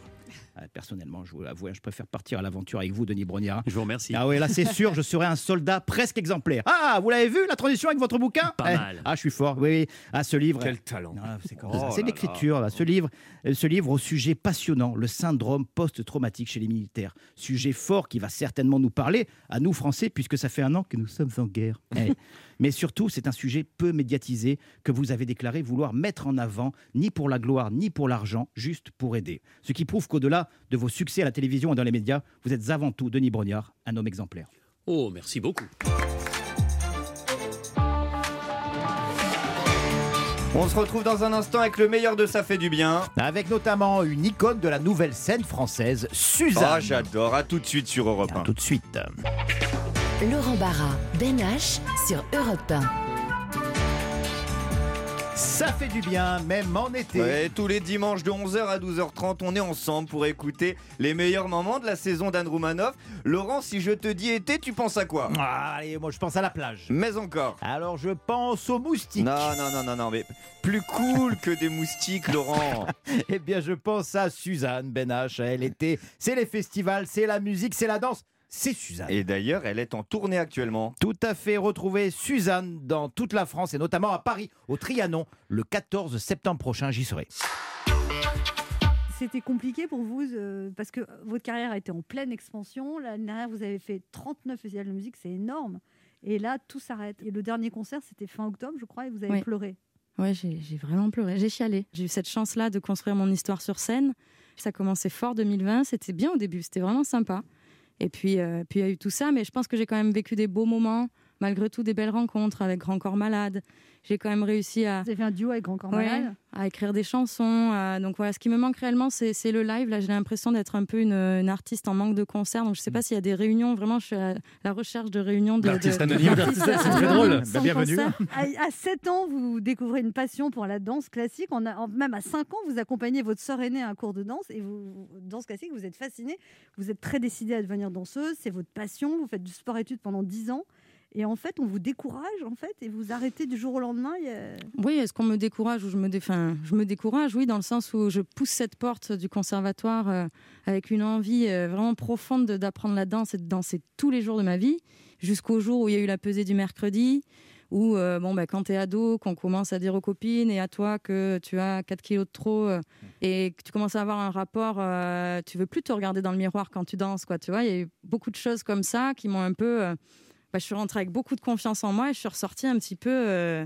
[0.55, 3.63] Ah, Personnellement, je vous l'avoue, hein, je préfère partir à l'aventure avec vous, Denis Brognard.
[3.65, 4.13] Je vous remercie.
[4.15, 6.61] Ah oui, là c'est sûr, je serai un soldat presque exemplaire.
[6.67, 9.01] Ah, vous l'avez vu la transition avec votre bouquin Pas Eh, mal.
[9.03, 9.57] Ah, je suis fort.
[9.57, 9.87] Oui, oui.
[10.11, 10.59] Ah, ce livre.
[10.61, 11.15] Quel talent.
[11.23, 12.59] Ah, c'est Oh l'écriture.
[12.61, 12.69] là.
[12.69, 13.09] Ce livre,
[13.47, 17.15] euh, ce livre au sujet passionnant, le syndrome post-traumatique chez les militaires.
[17.35, 20.83] Sujet fort qui va certainement nous parler à nous Français, puisque ça fait un an
[20.83, 21.79] que nous sommes en guerre.
[21.95, 22.13] Eh.
[22.63, 26.71] Mais surtout, c'est un sujet peu médiatisé que vous avez déclaré vouloir mettre en avant,
[26.95, 29.41] ni pour la gloire, ni pour l'argent, juste pour aider.
[29.63, 32.54] Ce qui prouve qu'au-delà de vos succès à la télévision et dans les médias, vous
[32.54, 34.47] êtes avant tout, Denis Brognard, un homme exemplaire.
[34.86, 35.65] Oh, merci beaucoup.
[40.56, 43.02] On se retrouve dans un instant avec le meilleur de Ça fait du bien.
[43.17, 46.63] Avec notamment une icône de la nouvelle scène française, Suzanne.
[46.65, 47.36] Ah, j'adore.
[47.36, 48.43] À tout de suite sur Europe À 1.
[48.43, 48.99] tout de suite.
[50.21, 52.82] Laurent Barra, Ben H sur Europe 1.
[55.36, 57.19] Ça fait du bien, même en été.
[57.19, 61.49] Ouais, tous les dimanches de 11h à 12h30, on est ensemble pour écouter les meilleurs
[61.49, 62.93] moments de la saison d'Anne Roumanoff.
[63.26, 65.30] Laurent, si je te dis été, tu penses à quoi?
[65.38, 66.86] Ah, allez, moi je pense à la plage.
[66.89, 67.58] Mais encore.
[67.62, 69.26] Alors je pense aux moustiques.
[69.26, 70.23] Non, non, non, non, non, mais
[70.62, 72.88] plus cool que des moustiques, Laurent.
[73.30, 75.39] Eh bien, je pense à Suzanne Benache.
[75.39, 75.99] Elle était.
[76.19, 78.23] C'est les festivals, c'est la musique, c'est la danse.
[78.55, 79.07] C'est Suzanne.
[79.09, 80.93] Et d'ailleurs, elle est en tournée actuellement.
[81.01, 85.25] Tout à fait retrouver Suzanne dans toute la France et notamment à Paris, au Trianon,
[85.47, 86.91] le 14 septembre prochain.
[86.91, 87.27] J'y serai.
[89.17, 92.99] C'était compliqué pour vous euh, parce que votre carrière a été en pleine expansion.
[92.99, 95.79] L'année dernière, vous avez fait 39 festivals de musique, c'est énorme.
[96.21, 97.17] Et là, tout s'arrête.
[97.23, 99.41] Et le dernier concert, c'était fin octobre, je crois, et vous avez Oui.
[99.41, 99.77] pleuré.
[100.19, 101.39] Ouais, j'ai j'ai vraiment pleuré.
[101.39, 101.87] J'ai chialé.
[101.91, 104.13] J'ai eu cette chance-là de construire mon histoire sur scène.
[104.57, 105.85] Ça commençait fort 2020.
[105.85, 106.61] C'était bien au début.
[106.61, 107.41] C'était vraiment sympa.
[107.99, 109.32] Et puis, euh, puis il y a eu tout ça.
[109.32, 111.08] Mais je pense que j'ai quand même vécu des beaux moments.
[111.43, 113.62] Malgré tout, des belles rencontres avec Grand Corps Malade.
[114.06, 116.36] J'ai quand même réussi à, Vous avez fait un duo avec Grand Corps Ouais, Malade?
[116.53, 117.71] à écrire des chansons.
[117.73, 119.88] à- donc voilà, ce qui me manque réellement, c'est le live.
[119.89, 122.63] Là, j'ai l'impression d'être un peu une, une artiste en manque de concert.
[122.63, 123.75] Donc je sais pas s'il y a des réunions.
[123.75, 125.67] Vraiment, je suis à la recherche de réunions de.
[125.67, 126.34] L'artiste de- anonyme.
[126.36, 127.43] d'artistes C'est très drôle.
[127.53, 127.99] Bah, bienvenue.
[127.99, 131.47] À, à 7 ans, vous découvrez une passion pour la danse classique.
[131.51, 134.23] En a- même à 5 ans, vous accompagnez votre sœur aînée à un cours de
[134.23, 136.38] danse et vous, danse classique, vous êtes fascinée.
[136.77, 138.36] Vous êtes très décidée à devenir danseuse.
[138.39, 139.17] C'est votre passion.
[139.17, 140.63] Vous faites du sport-études pendant 10 ans.
[141.15, 144.13] Et en fait, on vous décourage, en fait, et vous arrêtez du jour au lendemain.
[144.84, 147.56] Oui, est-ce qu'on me décourage ou je me, dé- enfin, je me décourage, oui, dans
[147.58, 150.28] le sens où je pousse cette porte du conservatoire euh,
[150.65, 154.21] avec une envie euh, vraiment profonde de- d'apprendre la danse et de danser tous les
[154.23, 154.78] jours de ma vie,
[155.19, 157.21] jusqu'au jour où il y a eu la pesée du mercredi,
[157.69, 160.60] où euh, bon, bah, quand tu es ado, qu'on commence à dire aux copines et
[160.60, 162.82] à toi que tu as 4 kilos de trop euh,
[163.21, 166.32] et que tu commences à avoir un rapport, euh, tu veux plus te regarder dans
[166.32, 168.63] le miroir quand tu danses, quoi, tu vois, il y a eu beaucoup de choses
[168.63, 169.93] comme ça qui m'ont un peu...
[170.53, 172.77] bah, je suis rentrée avec beaucoup de confiance en moi et je suis ressortie un
[172.77, 173.65] petit peu euh,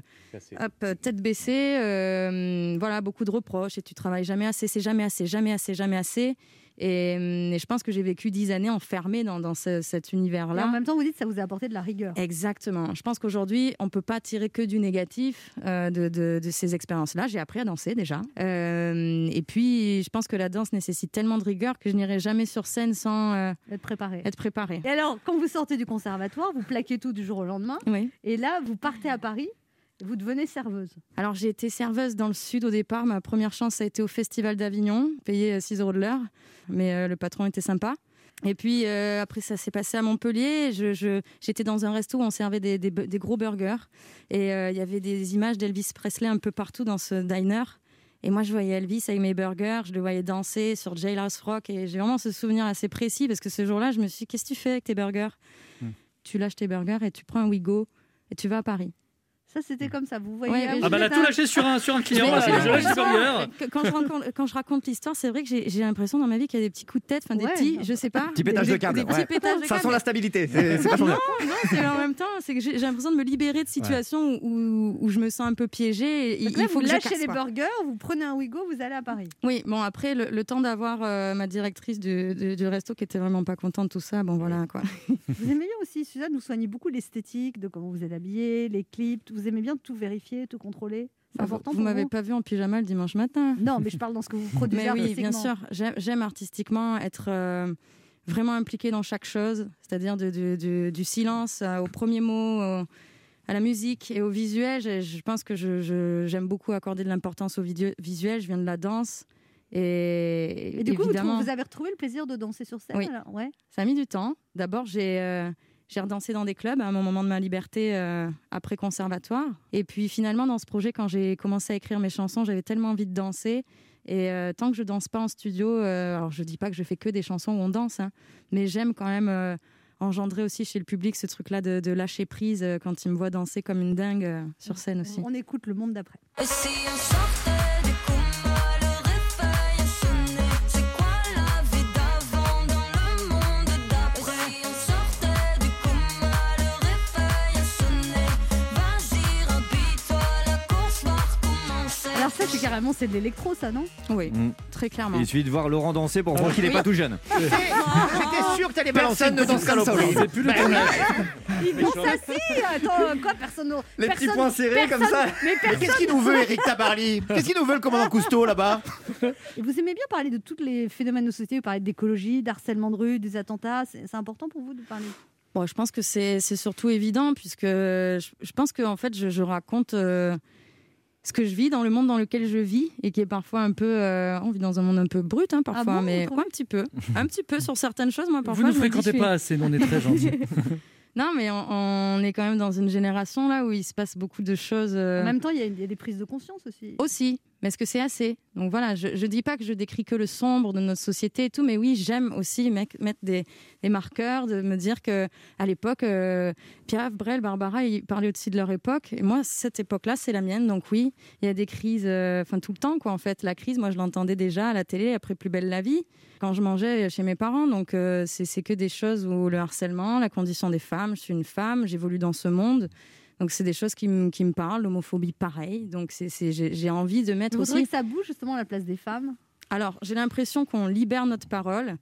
[0.58, 4.80] hop, euh, tête baissée, euh, voilà, beaucoup de reproches et tu travailles jamais assez, c'est
[4.80, 6.38] jamais assez, jamais assez, jamais assez.
[6.80, 10.14] Et, hum, et je pense que j'ai vécu dix années enfermée dans, dans ce- cet
[10.14, 10.68] Et en univers-là.
[10.68, 12.14] même temps, vous dites que ça vous a apporté de la rigueur.
[12.18, 12.94] Exactement.
[12.94, 16.76] Je pense qu'aujourd'hui, on peut pas tirer que du négatif euh, de, de- de ces
[16.76, 17.28] expériences-là.
[17.28, 18.22] J'ai appris à danser déjà.
[18.40, 22.20] Euh, et puis, je pense que la danse nécessite tellement de rigueur que je n'irai
[22.20, 24.22] jamais sur scène sans euh, Être préparé.
[24.26, 24.82] être préparée.
[24.86, 27.78] Et alors, quand vous sortez du conservatoire, vous plaquez tout du jour au lendemain.
[27.88, 28.10] Oui.
[28.24, 29.50] Et là, vous partez à Paris.
[30.04, 30.92] Vous devenez serveuse.
[31.16, 33.06] Alors, j'ai été serveuse dans le sud au départ.
[33.06, 36.20] Ma première chance, ça a été au Festival d'Avignon, payé euh, 6 euros de l'heure.
[36.70, 37.96] Mais euh, le patron était sympa.
[38.46, 40.72] Et puis, euh, après, ça s'est passé à Montpellier.
[40.72, 43.78] Je- je- J'étais dans un resto où on servait des, des bu- des gros burgers.
[44.30, 47.64] Et euh, il y avait des images d'Elvis Presley un peu partout dans ce diner.
[48.22, 51.70] Et moi, je voyais Elvis avec mes burgers, je le voyais danser sur Jailhouse Rock.
[51.72, 54.28] Et j'ai vraiment ce souvenir assez précis parce que ce jour-là, je me suis dit,
[54.28, 55.30] qu'est-ce que tu fais avec tes burgers?
[56.24, 57.88] Tu lâches tes burgers et tu prends un Wigo
[58.30, 58.92] et tu vas à Paris.
[59.58, 60.20] Ça, c'était comme ça.
[60.20, 60.54] Vous voyez.
[60.54, 62.30] Ouais, ah, vous Ah bah elle a tout lâché sur un, sur un client.
[62.30, 66.28] Là, pas Quand je, raconte, quand je raconte l'histoire, c'est vrai que j'ai l'impression dans
[66.28, 67.54] ma vie qu'il y a des petits coups de tête, enfin des Ouais.
[67.54, 68.28] petits, je sais pas.
[68.34, 69.26] Petit pétage des, de câble, Des petits ouais.
[69.26, 69.82] pétages de Ça câble.
[69.82, 70.48] sent la stabilité.
[70.48, 71.16] C'est vachement Non,
[71.70, 75.10] c'est en même temps, c'est que j'ai l'impression de me libérer de situations où, où
[75.10, 76.34] je me sens un peu piégée.
[76.34, 78.26] et Il, Donc là, il faut vous que je lâchez casse, les burgers, vous prenez
[78.26, 79.30] un Wigo, vous allez à Paris.
[79.44, 83.04] Oui, bon après le, le temps d'avoir euh, ma directrice du, du- du resto qui
[83.06, 84.82] était vraiment pas contente de tout ça, bon voilà quoi.
[85.30, 88.84] Vous aimez bien aussi, Suzanne, vous soignez beaucoup l'esthétique, de comment vous êtes habillée, les
[88.84, 89.32] clips.
[89.32, 91.10] Vous aimez bien tout vérifier, tout contrôler.
[91.32, 93.56] C'est Vous, important vous m'avez vous pas vu en pyjama le dimanche matin.
[93.60, 95.56] Non, mais je parle dans ce que vous produisez Mais oui, bien sûr.
[95.72, 97.74] J'aime- artistiquement être euh,
[98.28, 104.12] vraiment impliquée dans chaque chose, c'est-à-dire du silence euh, au premier mot, à la musique
[104.12, 104.82] et au visuel.
[104.82, 108.42] Je, pense que j'aime beaucoup accorder de l'importance au visuel.
[108.42, 109.26] Je viens de la danse.
[109.72, 112.96] Et, Et du coup, vous, trouvez- vous avez retrouvé le plaisir de danser sur scène
[112.98, 113.08] Oui.
[113.10, 113.50] alors ouais.
[113.70, 114.36] ça a mis du temps.
[114.56, 115.52] D'abord, j'ai euh,
[115.88, 119.46] j'ai redansé dans des clubs à un moment de ma liberté euh, après conservatoire.
[119.74, 122.90] Et puis finalement, dans ce projet, quand j'ai commencé à écrire mes chansons, j'avais tellement
[122.92, 123.64] envie de danser.
[124.06, 126.76] Et euh, tant que je danse pas en studio, euh, alors je dis pas que
[126.76, 128.12] je fais que des chansons où on danse, hein,
[128.52, 129.58] mais j'aime quand même euh,
[130.00, 133.18] engendrer aussi chez le public ce truc-là de, de lâcher prise euh, quand il me
[133.18, 135.20] voit danser comme une dingue euh, sur scène aussi.
[135.24, 136.20] On écoute le monde d'après.
[136.42, 137.47] Si on
[152.38, 153.86] ça, c'est carrément c'est de l'électro, ça, non?
[154.10, 154.52] Oui, Mm.
[154.72, 155.18] très clairement.
[155.20, 157.18] Il suffit de voir Laurent danser pour voir qu'il n'est pas tout jeune.
[157.40, 160.16] J'étais sûr que t'allais balancer Personne une ne petite danse comme ça saloperie.
[160.20, 162.40] C'est plus le Bah, danse assis
[162.76, 165.24] Attends, quoi Personne n'en- Les petits personne- poings serrés comme ça.
[165.26, 167.22] personne- Mais Mais personne qu'est-ce qu'il nous veut, Eric Tabarly?
[167.28, 168.82] Qu'est-ce qu'il nous veut, le commandant Cousteau, là-bas?
[169.24, 172.92] Et vous aimez bien parler de tous les phénomènes de société, vous parlez d'écologie, d'harcèlement
[172.92, 173.84] de rue, des attentats.
[173.92, 175.06] C'est c'est important pour vous de parler?
[175.56, 179.16] Bon, je pense que c'est c'est surtout évident, puisque je, je pense que en fait,
[179.16, 180.38] je, je raconte euh,
[181.28, 183.62] ce que je vis dans le monde dans lequel je vis et qui est parfois
[183.62, 183.86] un peu.
[183.86, 186.50] euh, on vit dans un monde un peu brut, hein, parfois, bon, mais ouais, un
[186.50, 186.84] petit peu.
[187.16, 188.64] un petit peu sur certaines choses, moi, parfois.
[188.64, 190.32] Vous ne fréquentez je suis- pas assez, nous on est très gentils.
[191.16, 194.16] Non, mais on, on est quand même dans une génération là où il se passe
[194.16, 194.94] beaucoup de choses.
[194.96, 196.94] euh, En même temps, il y, a- il y a des prises de conscience aussi.
[197.00, 197.40] aussi.
[197.62, 198.38] Mais est-ce que c'est assez?
[198.56, 201.46] Donc voilà, je ne dis pas que je décris que le sombre de notre société
[201.46, 203.46] et tout, mais oui, j'aime aussi mettre des,
[203.84, 206.54] marqueurs, de me dire que à l'époque, euh,
[206.88, 209.14] Piaf, Brel, Barbara, ils parlaient aussi de leur époque.
[209.14, 210.68] Et moi, cette époque-là, c'est la mienne.
[210.68, 213.12] Donc oui, il y a des crises, euh, enfin tout le temps, quoi.
[213.12, 215.82] En fait, la crise, moi, je l'entendais déjà à la télé après Plus belle la
[215.82, 216.04] vie,
[216.40, 217.68] quand je mangeais chez mes parents.
[217.68, 221.34] Donc euh, c'est que des choses où le harcèlement, la condition des femmes, je suis
[221.34, 222.90] une femme, j'évolue dans ce monde.
[223.40, 225.86] Donc c'est des choses qui, me- qui me parlent, l'homophobie pareil.
[225.88, 227.84] Donc c'est c'est- j'ai envie de mettre Vous aussi.
[227.84, 229.36] que ça bouge justement à la place des femmes?
[229.70, 231.98] Alors, j'ai l'impression qu'on libère notre parole,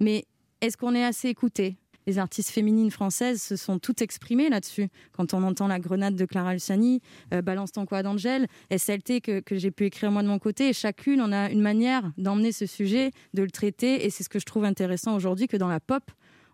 [0.00, 0.24] mais
[0.60, 1.76] est-ce qu'on est assez écouté?
[2.06, 4.88] Les artistes féminines françaises se sont toutes exprimées là-dessus.
[5.12, 7.00] Quand on entend la grenade de Clara Luciani,
[7.32, 10.70] euh, Balance ton quoi d'Angèle, SLT que, que j'ai pu écrire moi de mon côté,
[10.70, 14.28] et chacune, on a une manière d'emmener ce sujet, de le traiter, et c'est ce
[14.30, 16.02] que je trouve intéressant aujourd'hui, que dans la pop,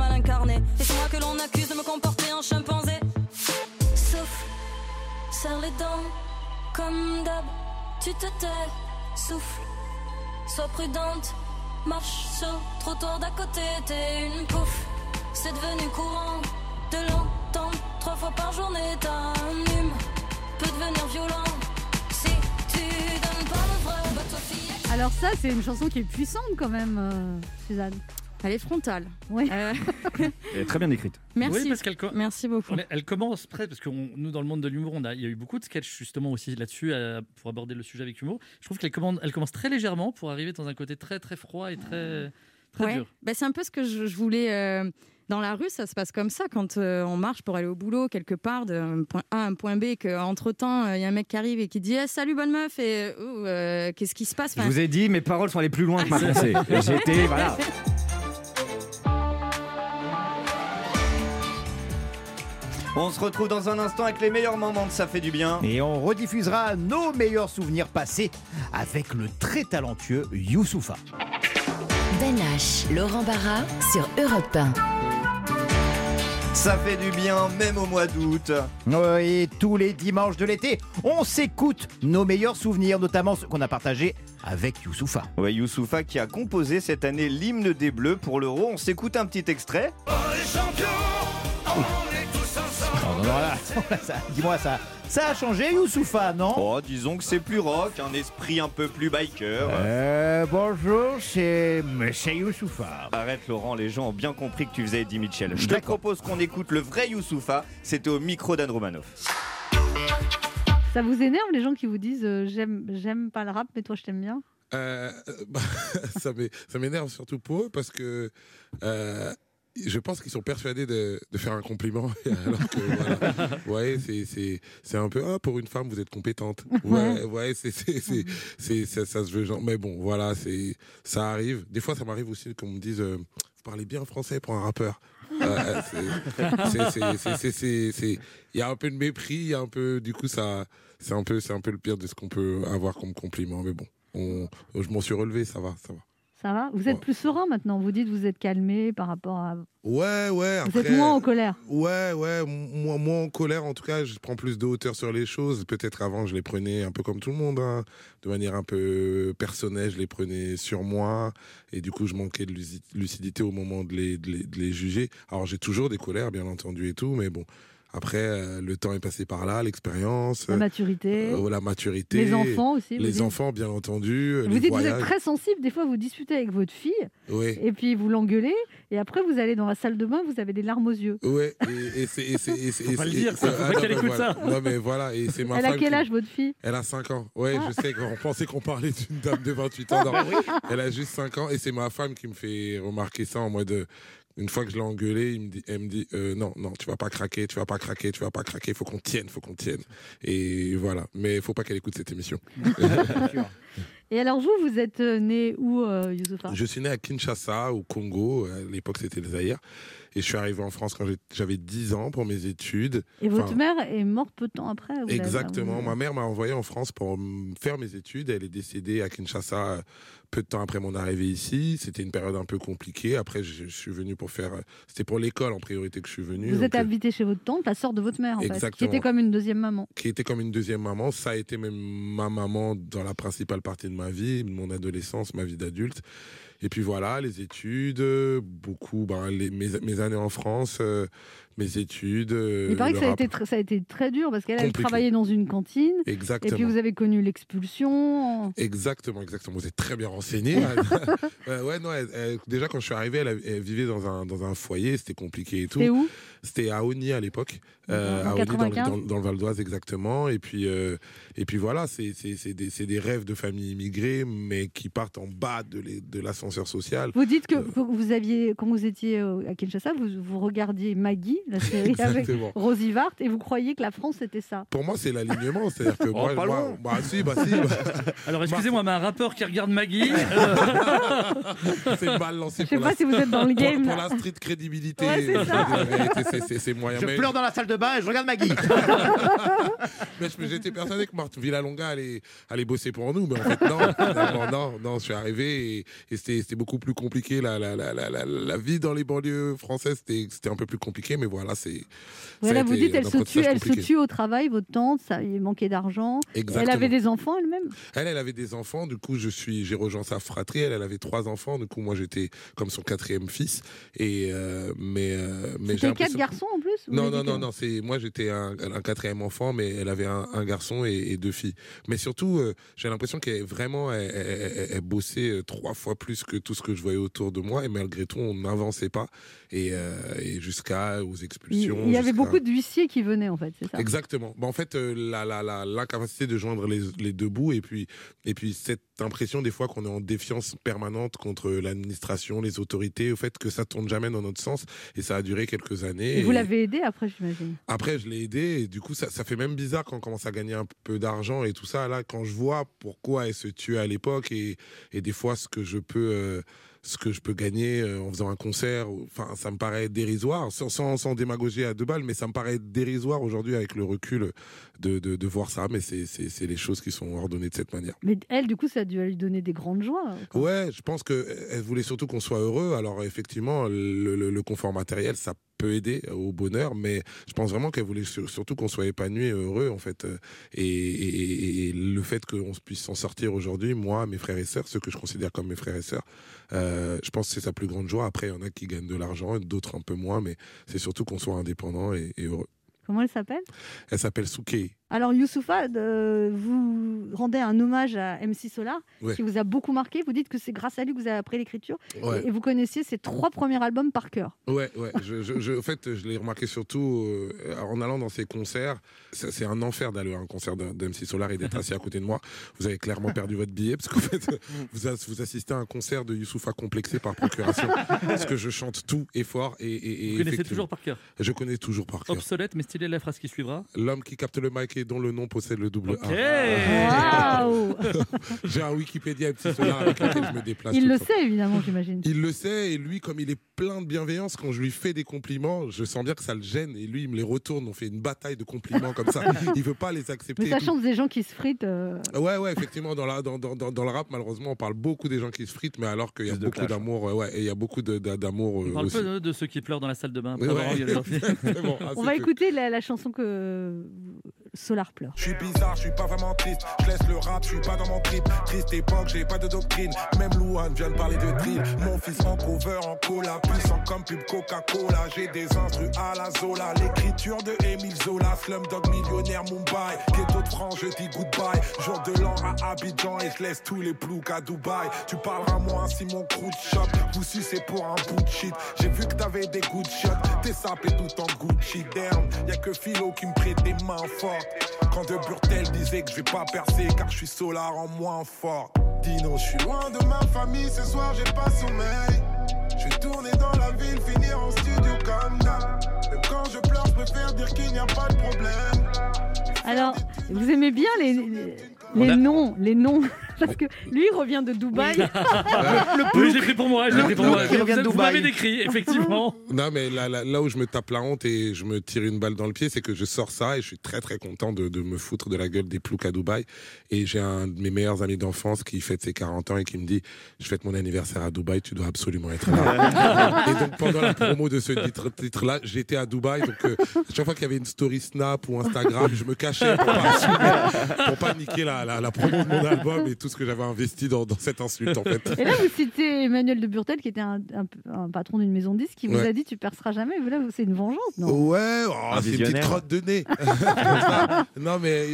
[0.00, 2.96] mal incarné, et c'est moi que l'on accuse de me comporter en chimpanzé.
[3.94, 4.44] Souffle,
[5.30, 6.06] serre les dents,
[6.74, 7.44] comme d'hab,
[8.02, 8.66] tu te tais,
[9.14, 9.60] souffle,
[10.54, 11.34] sois prudente,
[11.86, 14.80] marche sur trottoir d'à côté, t'es une pouffe,
[15.34, 16.40] c'est devenu courant.
[16.90, 19.32] De l'entendre trois fois par journée, ta
[19.78, 19.92] hume.
[20.58, 21.50] Peut devenir violent.
[22.10, 22.32] Si
[22.72, 22.84] tu
[23.24, 24.72] donnes pas le vrai, toi fille.
[24.92, 27.94] Alors ça, c'est une chanson qui est puissante quand même, euh, Suzanne.
[28.42, 29.04] Elle est frontale.
[29.32, 29.72] Euh,
[30.54, 31.20] Elle est très bien écrite.
[31.36, 31.60] merci.
[31.62, 32.74] Oui, parce qu'elle co- Merci beaucoup.
[32.88, 35.20] elle commence presque, parce que on- nous, dans le monde de l'humour, on a- il
[35.20, 38.20] y a eu beaucoup de sketchs justement aussi là-dessus, euh, pour aborder le sujet avec
[38.22, 38.38] humour.
[38.60, 41.36] Je trouve qu'elle commence, elle commence très légèrement pour arriver dans un côté très très
[41.36, 42.32] froid et très,
[42.72, 42.94] très Ouais.
[42.94, 43.06] dur.
[43.22, 44.52] Bah, c'est un peu ce que je, je voulais.
[44.52, 44.90] euh,
[45.28, 47.76] dans la rue, ça se passe comme ça quand euh, on marche pour aller au
[47.76, 51.08] boulot quelque part d'un point A à un point B, qu'entre temps il y a
[51.08, 53.12] un mec qui arrive et qui dit Eh, Salut bonne meuf et
[53.94, 54.56] qu'est-ce qui se passe?
[54.56, 56.52] Je vous ai dit, mes paroles sont allées plus loin que ma pensée.
[56.68, 57.56] Et J'étais, voilà.
[62.96, 65.60] On se retrouve dans un instant avec les meilleurs moments de Ça fait du bien.
[65.62, 68.32] Et on rediffusera nos meilleurs souvenirs passés
[68.72, 70.96] avec le très talentueux Youssoufa.
[72.18, 74.72] Ben H, Laurent Barra sur Europe 1.
[76.52, 78.50] Ça fait du bien, même au mois d'août.
[79.20, 83.68] Et tous les dimanches de l'été, on s'écoute nos meilleurs souvenirs, notamment ceux qu'on a
[83.68, 85.22] partagés avec Youssoufa.
[85.38, 88.68] Ouais, Youssoufa qui a composé cette année l'hymne des Bleus pour l'Euro.
[88.72, 89.92] On s'écoute un petit extrait.
[90.08, 91.70] Oh,
[92.94, 93.56] non, non, là,
[94.02, 98.12] ça- Dis-moi, ça, ça a changé Youssoufa, non Oh, disons que c'est plus rock, un
[98.14, 99.68] esprit un peu plus biker.
[99.72, 103.08] Euh, bonjour, c'est Monsieur Youssoufa.
[103.12, 105.52] Arrête Laurent, les gens ont bien compris que tu faisais Eddie Mitchell.
[105.56, 105.98] Je te D'accord.
[105.98, 107.64] propose qu'on écoute le vrai Youssoufa.
[107.82, 109.06] C'était au micro d'Anne Romanoff.
[110.92, 113.82] Ça vous énerve les gens qui vous disent euh, j'aime j'aime pas le rap mais
[113.82, 114.42] toi je t'aime bien?
[114.74, 115.12] Euh,
[115.48, 115.60] bah,
[116.20, 118.32] ça m'é- ça m'énerve surtout pour eux parce que
[118.82, 119.32] euh,
[119.76, 122.10] je pense qu'ils sont persuadés de, de faire un compliment.
[122.46, 124.24] Alors que, voilà, ouais, c'est-
[124.96, 126.64] un peu, ah, pour une femme, vous êtes compétente.
[126.84, 127.70] Ouais, ouais, c'est
[128.86, 129.62] ça, ça se veut genre.
[129.62, 131.64] Mais bon, voilà, c'est ça arrive.
[131.70, 134.62] Des fois, ça m'arrive aussi qu'on me dise, euh, vous parlez bien français pour un
[134.62, 135.00] rappeur.
[135.40, 136.70] Euh, c'est-
[138.54, 140.66] Il y a un peu de mépris, il y a un peu, du coup, ça,
[140.98, 143.62] c'est un peu, c'est un peu le pire de ce qu'on peut avoir comme compliment.
[143.62, 143.86] Mais bon.
[144.12, 146.00] on, je m'en suis relevé, ça va, ça va.
[146.40, 146.70] Ça va?
[146.72, 147.78] Vous êtes plus serein maintenant.
[147.78, 149.56] Vous dites vous êtes calmé par rapport à.
[149.82, 150.60] Ouais, ouais.
[150.62, 151.54] Vous êtes après- moins en colère.
[151.68, 152.44] Ouais, ouais.
[152.46, 155.66] Moi, moi, en colère, en tout cas, je prends plus de hauteur sur les choses.
[155.66, 157.84] Peut-être avant, je les prenais un peu comme tout le monde, hein,
[158.22, 159.90] de manière un peu personnelle.
[159.90, 161.32] Je les prenais sur moi.
[161.72, 164.58] Et du coup, je manquais de luci- lucidité au moment de les, de les, de
[164.58, 165.10] les juger.
[165.28, 167.14] Alors, j'ai toujours des colères, bien entendu, et tout.
[167.14, 167.44] Mais bon,
[167.92, 170.46] après, euh, le temps est passé par là, l'expérience.
[170.48, 171.30] La maturité.
[171.32, 172.24] euh, la maturité.
[172.24, 173.20] Les enfants aussi, Les dites.
[173.20, 174.34] enfants, bien entendu.
[174.34, 175.60] euh, Vous les dites que vous êtes très sensible.
[175.60, 176.92] Des fois, vous disputez avec votre fille.
[177.28, 177.58] Oui.
[177.62, 178.54] Et puis vous l'engueulez.
[178.90, 181.18] Et après, vous allez dans la salle de bain, vous avez des larmes aux yeux.
[181.22, 182.22] Ouais, et, et c'est.
[182.22, 183.92] et c'est- et c'est- Faut et pas le c'est- dire, ça, faut ah, pas qu'elle
[183.92, 184.34] écoute voilà.
[184.34, 184.46] ça.
[184.46, 186.54] Non, mais voilà, et c'est ma Elle a quel qui- âge, votre fille?
[186.62, 187.28] Elle a 5 ans.
[187.34, 187.68] Ouais, Ah.
[187.68, 190.04] je sais qu'on pensait qu'on parlait d'une dame de 28 ans.
[190.04, 190.34] Non, Ah oui.
[190.70, 193.50] Elle a juste 5 ans et c'est ma femme qui me fait remarquer ça en
[193.50, 193.86] mode.
[194.40, 196.72] Une fois que je l'ai engueulée, il me dit, elle me dit euh, non, non,
[196.78, 199.28] tu vas pas craquer, tu vas pas craquer, tu vas pas craquer, faut qu'on tienne,
[199.28, 199.82] faut qu'on tienne.
[200.22, 201.06] Et voilà.
[201.14, 202.38] Mais il faut pas qu'elle écoute cette émission.
[204.12, 206.16] Et alors, vous, vous êtes euh, né où, euh,
[206.52, 208.46] Je suis né à Kinshasa, au Congo.
[208.46, 209.58] À l'époque, c'était le Zaïre.
[210.16, 213.04] Et je suis arrivé en France quand j'avais 10 ans pour mes études.
[213.22, 215.82] Et votre mère est morte peu de temps après Exactement.
[215.82, 217.16] Ma mère m'a envoyé en France pour
[217.60, 218.28] faire mes études.
[218.30, 219.82] Elle est décédée à Kinshasa euh,
[220.32, 221.76] peu de temps après mon arrivée ici.
[221.80, 223.16] C'était une période un peu compliquée.
[223.16, 224.52] Après, je, je suis venu pour faire.
[224.54, 226.50] euh, C'était pour l'école en priorité que je suis venu.
[226.52, 228.52] Vous êtes euh, habité chez votre tante, la sœur de votre mère, en fait, qui
[228.54, 228.90] Exactement.
[228.90, 229.88] était comme une deuxième maman.
[229.94, 231.10] qui était comme une deuxième maman.
[231.12, 235.34] Ça a été même ma maman dans la principale partie de ma vie, mon adolescence,
[235.34, 236.00] ma vie d'adulte.
[236.62, 241.06] Et puis voilà, les études, euh, beaucoup, ben, mes, mes années en France, euh,
[241.60, 242.32] mes études.
[242.32, 244.56] euh, Il paraît que ça a, été tr- ça a été très dur parce qu'elle
[244.58, 244.82] elle Compliqué.
[244.88, 245.92] travaillait dans une cantine.
[246.06, 246.52] Exactement.
[246.52, 248.52] Et puis vous avez connu l'expulsion.
[248.56, 249.56] Exactement, exactement.
[249.58, 250.56] Vous êtes très bien renseigné.
[251.48, 254.06] Euh, ouais, non, elle- elle- déjà quand je suis arrivé, elle, a- elle vivait dans
[254.06, 255.78] un, dans un foyer, c'était compliqué et tout.
[255.78, 256.08] C'était où?
[256.42, 257.60] C'était à Ogny à l'époque.
[257.88, 258.88] Euh, à Ogny, dans, le- 95?
[258.88, 260.28] dans, dans le Val d'Oise, exactement.
[260.28, 260.96] Et puis, euh,
[261.36, 262.12] et puis voilà, c'est
[262.84, 267.10] des, rêves de famille immigrée, mais qui partent en bas de l'ascenseur social.
[267.14, 271.38] Vous dites que Euh, vous aviez, quand vous étiez à Kinshasa, vous, vous regardiez Maggie,
[271.50, 272.26] la série avec.
[272.54, 274.64] Rosie Vart, et vous croyez que la France c'était ça?
[274.70, 275.68] Pour moi, c'est l'alignement.
[275.70, 276.76] C'est-à-dire que Oh, moi, pas moi- loin.
[276.82, 277.50] bah si, bah si.
[277.50, 277.66] bah,
[278.26, 280.10] Alors excusez-moi, mais un rappeur qui regarde Maggie.
[280.12, 280.54] euh,
[281.98, 282.64] c'est mal lancé.
[282.64, 284.08] Je sais pour pas la- si vous êtes dans le pour- game, Pour, là.
[284.10, 285.06] la street crédibilité.
[285.06, 285.26] Ouais,
[286.58, 286.98] c'est moyen.
[287.00, 288.52] Je Mais- pleure dans la salle de bain et je regarde Maggie.
[290.20, 294.50] Mais J'étais persuadé que Marthe Villalonga allait, allait bosser pour nous, mais en fait, non,
[294.50, 297.40] non, non, je suis arrivé et, et c'était c'était beaucoup plus compliqué.
[297.40, 300.66] La, la, la, la, la, la vie dans les banlieues françaises, c'était c'était un peu
[300.66, 301.82] plus compliqué, mais voilà, c'est.
[302.42, 305.02] Voilà, ça a vous dites, elle se tue, elle se tue au travail, votre tante,
[305.06, 306.20] ça, il manquait d'argent.
[306.34, 307.64] Elle avait des enfants elle-même?
[307.94, 310.60] Elle, elle avait des enfants, du coup, je suis, j'ai rejoint sa fratrie.
[310.60, 313.60] Elle, elle avait trois enfants, du coup, moi, j'étais comme son quatrième fils.
[313.98, 317.52] Et euh, mais, euh, mais j'ai quatre garçons en plus Non, non, non, non.
[317.52, 321.16] C'est moi, j'étais un, un quatrième enfant, mais elle avait un, un garçon et, et
[321.18, 321.54] deux filles.
[321.88, 326.24] Mais surtout, euh, j'ai l'impression qu'elle vraiment, elle, elle- elle- elle bossait trois fois plus
[326.24, 327.66] que tout ce que je voyais autour de moi.
[327.66, 329.08] Et malgré tout, on n'avançait pas.
[329.52, 329.72] Et,
[330.22, 331.78] et jusqu'à aux expulsions.
[331.86, 333.78] il y avait beaucoup d'huissiers qui venaient en fait, c'est ça?
[333.78, 334.34] Exactement.
[334.38, 337.60] Bah, en fait, euh, la, la, la, l'incapacité de joindre les, les deux bouts et
[337.60, 337.86] puis,
[338.24, 343.12] et puis cette impression des fois qu'on est en défiance permanente contre l'administration, les autorités,
[343.12, 344.64] au fait que ça tourne jamais dans notre sens.
[344.96, 346.18] Et ça a duré quelques années.
[346.18, 347.56] Et vous l'avez aidé après, j'imagine?
[347.66, 350.26] après, je l'ai aidé et du coup, ça, ça fait même bizarre quand on commence
[350.26, 351.88] à gagner un peu d'argent et tout ça.
[351.88, 354.56] Là, quand je vois pourquoi elle se tuait à l'époque et,
[354.92, 356.42] et des fois ce que je peux, euh,
[356.82, 360.50] ce que je peux gagner euh, en faisant un concert, enfin, ça me paraît dérisoire,
[360.50, 363.84] sans, sans, sans démagoger à deux balles, mais ça me paraît dérisoire aujourd'hui avec le
[363.84, 364.32] recul
[364.78, 365.66] de, de, de voir ça.
[365.70, 367.94] Mais c'est les choses qui sont ordonnées de cette manière.
[368.02, 370.14] Mais elle, du coup, ça a dû lui donner des grandes joies.
[370.34, 372.74] Ouais, je pense qu'elle voulait surtout qu'on soit heureux.
[372.74, 377.50] Alors effectivement, le, le- le confort matériel, ça peut aider au bonheur, mais je pense
[377.50, 380.04] vraiment qu'elle voulait sur- surtout qu'on soit épanoui et heureux en fait.
[380.04, 380.18] Euh,
[380.54, 384.44] Et, et- et- et le fait qu'on puisse s'en sortir aujourd'hui, moi, mes frères et
[384.44, 386.04] sœurs, ceux que je considère comme mes frères et sœurs,
[386.52, 388.06] euh, je pense que c'est sa plus grande joie.
[388.06, 390.78] Après, il y en a qui gagnent de l'argent, d'autres un peu moins, mais c'est
[390.78, 392.48] surtout qu'on soit indépendant et, et heureux.
[392.86, 393.42] Comment elle s'appelle?
[393.90, 394.72] Elle s'appelle Soukei.
[394.90, 399.14] Alors, Youssoufa, euh, vous rendez un hommage à MC Solar, Ouais.
[399.14, 400.02] qui vous a beaucoup marqué.
[400.04, 401.78] Vous dites que c'est grâce à lui que vous avez appris l'écriture.
[402.02, 402.22] Ouais.
[402.24, 404.36] Et, et vous connaissiez ses trois premiers albums par cœur.
[404.48, 404.90] Ouais, ouais.
[405.02, 408.80] Je, je- je- en fait, je l'ai remarqué surtout euh, en allant dans ses concerts.
[409.12, 412.00] C'est un enfer d'aller à un concert de- d'MC Solar et d'être assis à côté
[412.00, 412.20] de moi.
[412.58, 414.26] Vous avez clairement perdu votre billet parce qu'en fait,
[414.72, 417.68] vous, as- vous assistez à un concert de Youssoufa complexé par procuration.
[418.06, 419.54] parce que je chante tout et fort.
[419.60, 420.98] Et, et- et Vous connaissez toujours par cœur.
[421.20, 422.16] Je connais toujours par cœur.
[422.16, 423.62] Obsolète, mais stylé la phrase qui suivra.
[423.76, 425.96] L'homme qui capte le mic et dont le nom possède le double.
[426.02, 427.46] A.
[427.48, 427.74] Waouh
[428.44, 430.74] J'ai un Wikipédia MC Solar avec lequel je me déplace.
[430.76, 431.04] Il le temps.
[431.06, 432.00] sait, évidemment, j'imagine.
[432.04, 434.92] Il le sait, et lui, comme il est plein de bienveillance, quand je lui fais
[434.92, 437.66] des compliments, je sens bien que ça le gêne, et lui, il me les retourne.
[437.68, 439.22] On fait une bataille de compliments comme ça.
[439.56, 440.42] Il veut pas les accepter.
[440.44, 441.64] Mais ça chante des gens qui se fritent.
[441.64, 444.74] euh, Ouais, ouais, effectivement, dans, la, dans, dans, dans, dans le rap, malheureusement, on parle
[444.74, 447.12] beaucoup des gens qui se fritent, mais alors qu'il y a beaucoup clash, d'amour, euh,
[447.14, 448.96] ouais, et il y a beaucoup d'amour euh, On parle aussi.
[448.96, 450.34] peu de, de ceux qui pleurent dans la salle de bain.
[450.34, 451.04] après Ouais, avoir
[451.96, 453.84] On va écouter la, la chanson que
[454.54, 455.12] Solar pleure.
[455.16, 456.62] Je suis bizarre, je suis pas vraiment triste.
[456.82, 458.24] Je laisse le rap, je suis pas dans mon trip.
[458.46, 459.92] Triste époque, j'ai pas de doctrine.
[460.18, 461.62] Même Louane vient de parler de drill.
[461.80, 465.08] Mon fils en cover, en cola, puissant comme pub Coca-Cola.
[465.14, 466.74] J'ai des instrus à la Zola.
[466.74, 468.36] L'écriture de Émile Zola.
[468.44, 469.98] Slumdog millionnaire Mumbai.
[470.12, 471.60] Ghetto de France, je dis goodbye.
[471.84, 474.88] Jour de l'an à Abidjan et je laisse tous les ploucs à Dubaï.
[475.06, 476.86] Tu parleras moins si mon crew shop.
[477.14, 478.54] Vous c'est pour un bout de shit.
[478.80, 480.08] J'ai vu que t'avais des good shots.
[480.42, 482.28] T'es sapé tout en Gucci down.
[482.48, 484.39] Y'a que Philo qui me prête des mains fortes.
[484.92, 488.22] Quand de Burtel disait que je vais pas percer car je suis solar en moins
[488.24, 488.72] fort.
[489.02, 492.22] Dino, je suis loin de ma famille, ce soir j'ai pas sommeil.
[492.78, 495.80] Je vais tourner dans la ville, finir en studio comme d'hab.
[496.10, 498.90] Même quand je pleure, je préfère dire qu'il n'y a pas de problème.
[499.64, 499.94] Alors,
[500.30, 501.56] vous aimez bien les, les,
[501.94, 503.00] On les a- noms, les noms,
[503.40, 504.96] parce que lui il revient de Dubaï.
[504.98, 505.04] Oui,
[506.30, 507.40] je l'ai pris pour moi, je l'ai pris pour Le moi.
[507.42, 508.06] plouc, il revient de Vous Dubaï.
[508.06, 509.34] m'avez décrit, effectivement.
[509.52, 512.04] Non, mais là, là, là où je me tape la honte et je me tire
[512.04, 514.18] une balle dans le pied, c'est que je sors ça et je suis très très
[514.18, 516.44] content de, de me foutre de la gueule des ploucs à Dubaï.
[516.90, 519.76] Et j'ai un de mes meilleurs amis d'enfance qui fête ses 40 ans et qui
[519.78, 520.02] me dit
[520.38, 523.44] Je fête mon anniversaire à Dubaï, tu dois absolument être là.
[523.48, 526.42] et donc pendant la promo de ce titre- titre-là, j'étais à Dubaï.
[526.42, 526.76] Donc euh,
[527.14, 530.70] chaque fois qu'il y avait une story Snap ou Instagram, je me cachais pour pas,
[531.06, 533.62] pour pas niquer la, la, la promo de mon album et tout ce que j'avais
[533.62, 535.38] investi dans, dans cette insulte en fait.
[535.38, 538.74] Et là, vous citez Emmanuel de Burtel, qui était un, un- un patron d'une maison
[538.74, 539.28] de disques, qui vous Ouais.
[539.28, 540.14] a dit Tu perceras jamais.
[540.28, 541.30] Là, c'est une vengeance, non?
[541.48, 543.24] Ouais, oh, Un c'est une petite crotte de nez.
[544.60, 545.06] Non, mais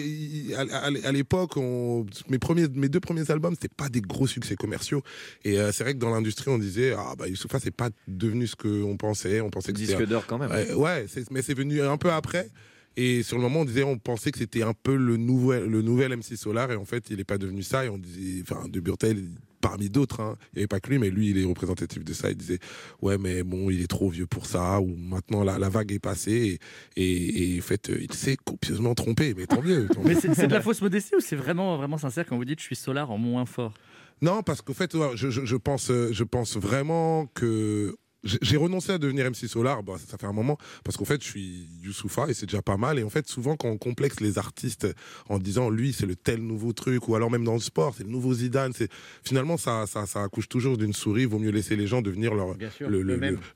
[0.56, 4.26] à, à- à l'époque, on- mes, premiers, mes deux premiers albums, c'était pas des gros
[4.26, 5.02] succès commerciaux.
[5.44, 8.46] Et euh, c'est vrai que dans l'industrie, on disait Ah, bah, Youssoufa, c'est pas devenu
[8.46, 9.40] ce qu'on pensait.
[9.40, 10.50] On pensait que Disque d'or quand même.
[10.50, 12.48] Ouais, ouais, c'est- mais c'est venu un peu après.
[12.96, 15.82] Et sur le moment, on disait, on pensait que c'était un peu le nouvel, le
[15.82, 17.84] nouvel MC Solar, et en fait, il n'est pas devenu ça.
[17.84, 19.22] Et on disait, enfin, de Burtel,
[19.60, 22.12] parmi d'autres, hein, il n'y avait pas que lui, mais lui, il est représentatif de
[22.14, 22.30] ça.
[22.30, 22.58] Il disait,
[23.02, 25.98] ouais, mais bon, il est trop vieux pour ça, ou maintenant la, la vague est
[25.98, 26.58] passée,
[26.96, 29.88] et, et, et en fait, il s'est copieusement trompé, mais tant mieux.
[29.88, 30.20] tant Mais mieux.
[30.20, 32.64] c'est c'est de la fausse modestie ou c'est vraiment, vraiment sincère quand vous dites je
[32.64, 33.74] suis solar en moins fort?
[34.22, 37.94] Non, parce qu'au fait, je- je pense, euh, je pense vraiment que
[38.42, 41.28] j'ai renoncé à devenir MC Solar, bah, ça, fait un moment, parce qu'en fait, je
[41.28, 42.98] suis Youssoufa et c'est déjà pas mal.
[42.98, 44.86] Et en fait, souvent, quand on complexe les artistes
[45.28, 48.04] en disant lui, c'est le tel nouveau truc, ou alors même dans le sport, c'est
[48.04, 48.90] le nouveau Zidane, c'est
[49.24, 51.24] finalement, ça, ça, ça accouche toujours d'une souris.
[51.24, 52.54] Vaut mieux laisser les gens devenir leur,
[52.88, 53.02] le-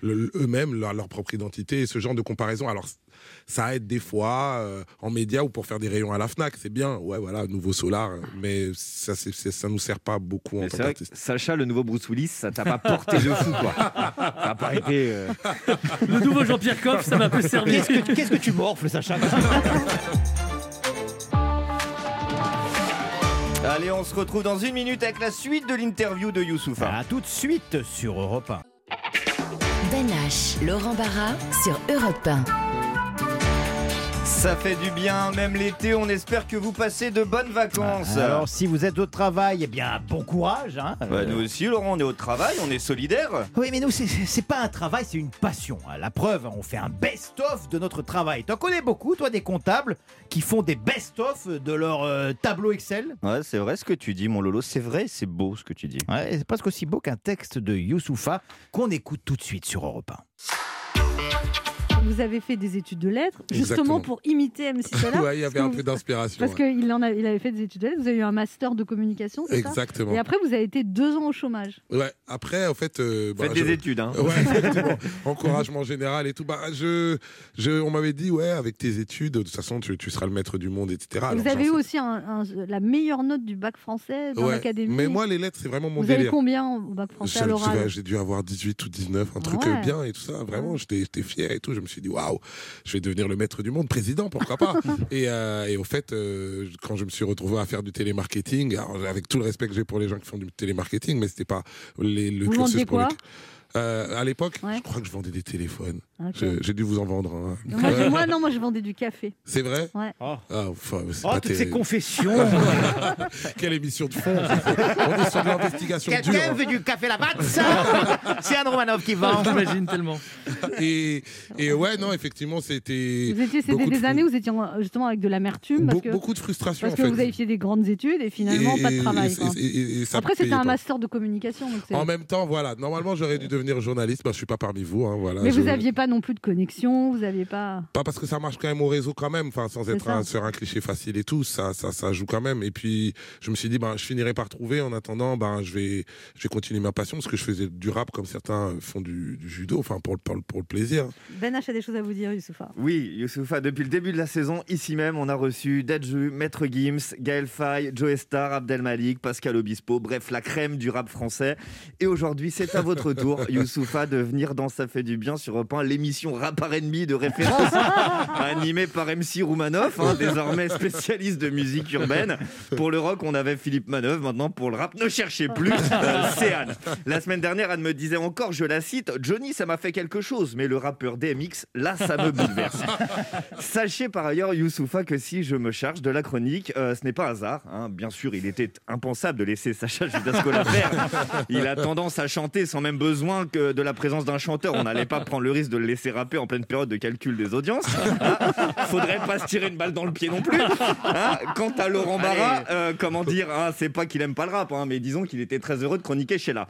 [0.00, 2.68] le- le- eux-mêmes, leur, leur propre identité et ce genre de comparaison.
[2.68, 2.86] Alors,
[3.46, 6.54] ça aide des fois euh, en médias ou pour faire des rayons à la Fnac,
[6.60, 6.96] c'est bien.
[6.96, 8.10] Ouais, voilà, nouveau Solar,
[8.40, 11.16] mais ça, c'est- ça nous sert pas beaucoup en Mais tant vrai que qu'artiste.
[11.16, 13.74] Sacha, le nouveau Bruce Willis, ça t'a pas porté de fou, quoi.
[13.76, 15.12] Ça a pas été.
[15.12, 15.28] euh,
[16.08, 17.72] Le nouveau Jean-Pierre Coff, ça m'a peu servi.
[17.72, 19.16] Qu'est-ce que, qu'est-ce que tu morfles, Sacha
[23.64, 26.90] Allez, on se retrouve dans une minute avec la suite de l'interview de Youssoufa.
[26.92, 28.60] À tout de suite sur Europe 1.
[29.92, 32.44] Ben H, Laurent Barra sur Europe 1.
[34.41, 35.93] Ça fait du bien, même l'été.
[35.95, 38.16] On espère que vous passez de bonnes vacances.
[38.16, 40.78] Alors, si vous êtes au travail, eh bien, bon courage.
[40.78, 40.97] Hein.
[41.11, 43.28] Ouais, nous aussi, Laurent, on est au travail, on est solidaires.
[43.55, 45.76] Oui, mais nous, c'est pas un travail, c'est une passion.
[45.86, 45.99] hein.
[45.99, 48.43] La preuve, on fait un best-of de notre travail.
[48.45, 49.99] T'en connais beaucoup, toi, des comptables
[50.30, 53.16] qui font des best-of de leur euh, tableau Excel?
[53.22, 54.62] Ouais, c'est vrai ce que tu dis, mon Lolo.
[54.62, 55.99] C'est vrai, c'est beau ce que tu dis.
[56.09, 58.41] Ouais, c'est presque aussi beau qu'un texte de Youssoufa
[58.72, 60.99] qu'on écoute tout de suite sur Europe 1.
[62.11, 64.00] Vous avez fait des études de lettres, justement Exactement.
[64.00, 65.22] pour imiter MC Solar.
[65.22, 66.38] ouais, il y avait un vous- peu d'inspiration.
[66.44, 66.74] Parce ouais.
[66.76, 68.74] qu'il en a, il avait fait des études de lettres, vous avez eu un master
[68.74, 69.68] de communication, c'est ça?
[69.68, 70.12] Exactement.
[70.12, 71.80] Et après, vous avez été deux ans au chômage.
[71.90, 72.98] Ouais, après, en fait.
[73.00, 74.12] euh, bah, Faites je- des études, hein.
[74.18, 74.98] Ouais, effectivement.
[75.24, 76.44] Encouragement général et tout.
[76.44, 77.16] Bah, je,
[77.56, 80.32] je, on m'avait dit, ouais, avec tes études, de toute façon, tu, tu seras le
[80.32, 81.26] maître du monde, etc.
[81.32, 84.52] Et vous avez eu aussi un- un- la meilleure note du bac français dans Ouais.
[84.52, 84.94] l'académie.
[84.94, 86.30] Mais moi, les lettres, c'est vraiment mon vous avez délire.
[86.32, 87.88] combien au bac français à l'oral?
[87.88, 89.68] J'ai dû avoir 18 ou 19, un truc Ouais.
[89.70, 90.42] euh, bien et tout ça.
[90.44, 91.74] Vraiment, j'étais j'étais fier et tout.
[91.74, 92.38] Je me suis dit, waouh,
[92.84, 94.74] je vais devenir le maître du monde, président, pourquoi pas.
[95.11, 98.76] et, euh, et au fait, euh, quand je me suis retrouvé à faire du télémarketing,
[98.76, 101.28] alors, avec tout le respect que j'ai pour les gens qui font du télémarketing, mais
[101.28, 101.62] c'était pas
[101.98, 103.18] les, le Vous cursus pour quoi lequel-
[103.76, 104.76] Euh, à l'époque, Ouais.
[104.78, 106.00] je crois que je vendais des téléphones.
[106.60, 108.08] J'ai dû vous en vendre un.
[108.10, 109.32] Moi, non, moi, je vendais du café.
[109.44, 109.88] C'est vrai?
[109.94, 110.12] Ouais.
[110.20, 112.30] Ah, enfin, c'est Oh, toutes ces confessions.
[113.56, 116.20] Quelle émission de fond On est sur de l'investigation dure.
[116.32, 117.62] Quelqu'un veut du café Lavazza
[118.42, 119.42] C'est Anne Romanov qui vend.
[119.44, 120.18] J'imagine tellement.
[120.80, 121.22] Et,
[121.58, 123.32] et ouais, non, effectivement, c'était.
[123.34, 125.86] Vous étiez, c'était de des années où vous étiez en- justement avec de l'amertume.
[125.86, 127.14] Beaucoup- de frustration, Parce en que fait.
[127.14, 129.32] vous avez fait des grandes études et finalement, Et- pas de travail.
[129.32, 129.48] et- quoi.
[129.56, 131.66] et- et- et ça Après, c'était un master de communication.
[131.92, 132.74] En même temps, voilà.
[132.76, 134.22] Normalement, j'aurais dû devenir journaliste.
[134.24, 135.06] Bah, je suis pas parmi vous.
[135.06, 135.42] hein, voilà.
[135.42, 137.84] Mais Je- vous n'aviez pas non plus de connexion, vous n'aviez pas.
[137.92, 140.22] Pas parce que ça marche quand même au réseau quand même, enfin sans être un,
[140.22, 142.62] sur un cliché facile et tout, ça, ça, ça joue quand même.
[142.62, 144.80] Et puis je me suis dit, ben, je finirai par trouver.
[144.80, 146.04] En attendant, ben, je vais,
[146.36, 149.36] je vais continuer ma passion parce que je faisais du rap comme certains font du,
[149.36, 151.06] du judo, enfin pour, le- pour, le- pour le plaisir.
[151.40, 152.70] Ben H a des choses à vous dire, Youssoufa.
[152.76, 156.66] Oui, Youssoufa, depuis le début de la saison, ici même, on a reçu Dadju, Maître
[156.66, 161.56] Gims, Gaël Faye, Joe Star, Abdel Malik, Pascal Obispo, bref, la crème du rap français.
[162.00, 165.55] Et aujourd'hui, c'est à votre tour, Youssoufa, de venir dans Ça fait du bien sur
[165.57, 167.72] Europe 1, l'émission Rap R&B de référence,
[168.38, 172.38] animée par MC Roumanoff, hein, désormais spécialiste de musique urbaine.
[172.76, 176.22] Pour le rock, on avait Philippe Manœuvre, maintenant pour le rap, ne cherchez plus, euh,
[176.36, 176.74] c'est Anne.
[177.07, 180.20] La semaine dernière, Anne me disait encore, je la cite, Johnny, ça m'a fait quelque
[180.20, 182.78] chose, mais le rappeur DMX, là, ça me bouleverse.
[183.59, 187.12] Sachez par ailleurs, Youssoufa, que si je me charge de la chronique, euh, ce n'est
[187.12, 187.62] pas hasard.
[187.72, 187.88] hein.
[187.90, 190.90] Bien sûr, il était impensable de laisser Sacha Judasco la faire.
[191.48, 194.74] Il a tendance à chanter sans même besoin que de la présence d'un chanteur.
[194.74, 197.36] On n'allait pas prendre le risque de le laisser rapper en pleine période de calcul
[197.36, 197.86] des audiences.
[198.20, 198.38] Hein.
[198.86, 200.61] Faudrait pas se tirer une balle dans le pied non plus.
[200.61, 201.38] Hein.
[201.55, 204.72] Quant à Laurent Barra, euh, comment dire, hein, c'est pas qu'il aime pas le rap,
[204.72, 206.66] hein, mais disons qu'il était très heureux de chroniquer chez là.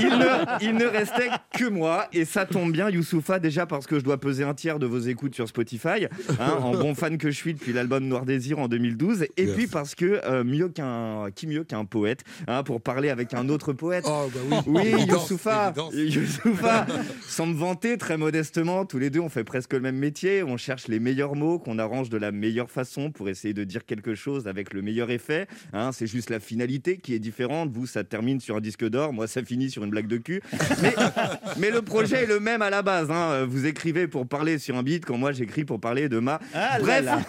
[0.00, 3.98] Il ne, il ne restait que moi, et ça tombe bien, Youssoufa, déjà parce que
[3.98, 6.06] je dois peser un tiers de vos écoutes sur Spotify,
[6.40, 9.54] hein, en bon fan que je suis depuis l'album Noir Désir en 2012, et Yes.
[9.54, 12.24] puis parce que euh, mieux qu'un, qui mieux qu'un poète,
[12.64, 14.04] pour parler avec un autre poète.
[14.08, 15.04] Oh, bah oui.
[15.08, 15.72] Youssoufa.
[16.08, 16.86] Youssoufa,
[17.22, 20.42] sans me vanter, très modestement, tous les deux, on fait presque le même métier.
[20.42, 23.84] On cherche les meilleurs mots qu'on arrange de la meilleure façon pour essayer de dire
[23.84, 25.46] quelque chose avec le meilleur effet.
[25.72, 27.70] Hein, c'est juste la finalité qui est différente.
[27.72, 29.12] Vous, ça termine sur un disque d'or.
[29.12, 30.40] Moi, ça finit sur une blague de cul.
[30.82, 30.94] Mais,
[31.58, 33.10] mais le projet est le même à la base.
[33.10, 33.44] hein.
[33.48, 36.40] Vous écrivez pour parler sur un beat quand moi, j'écris pour parler de ma...
[36.54, 37.20] Ah là Bref, là.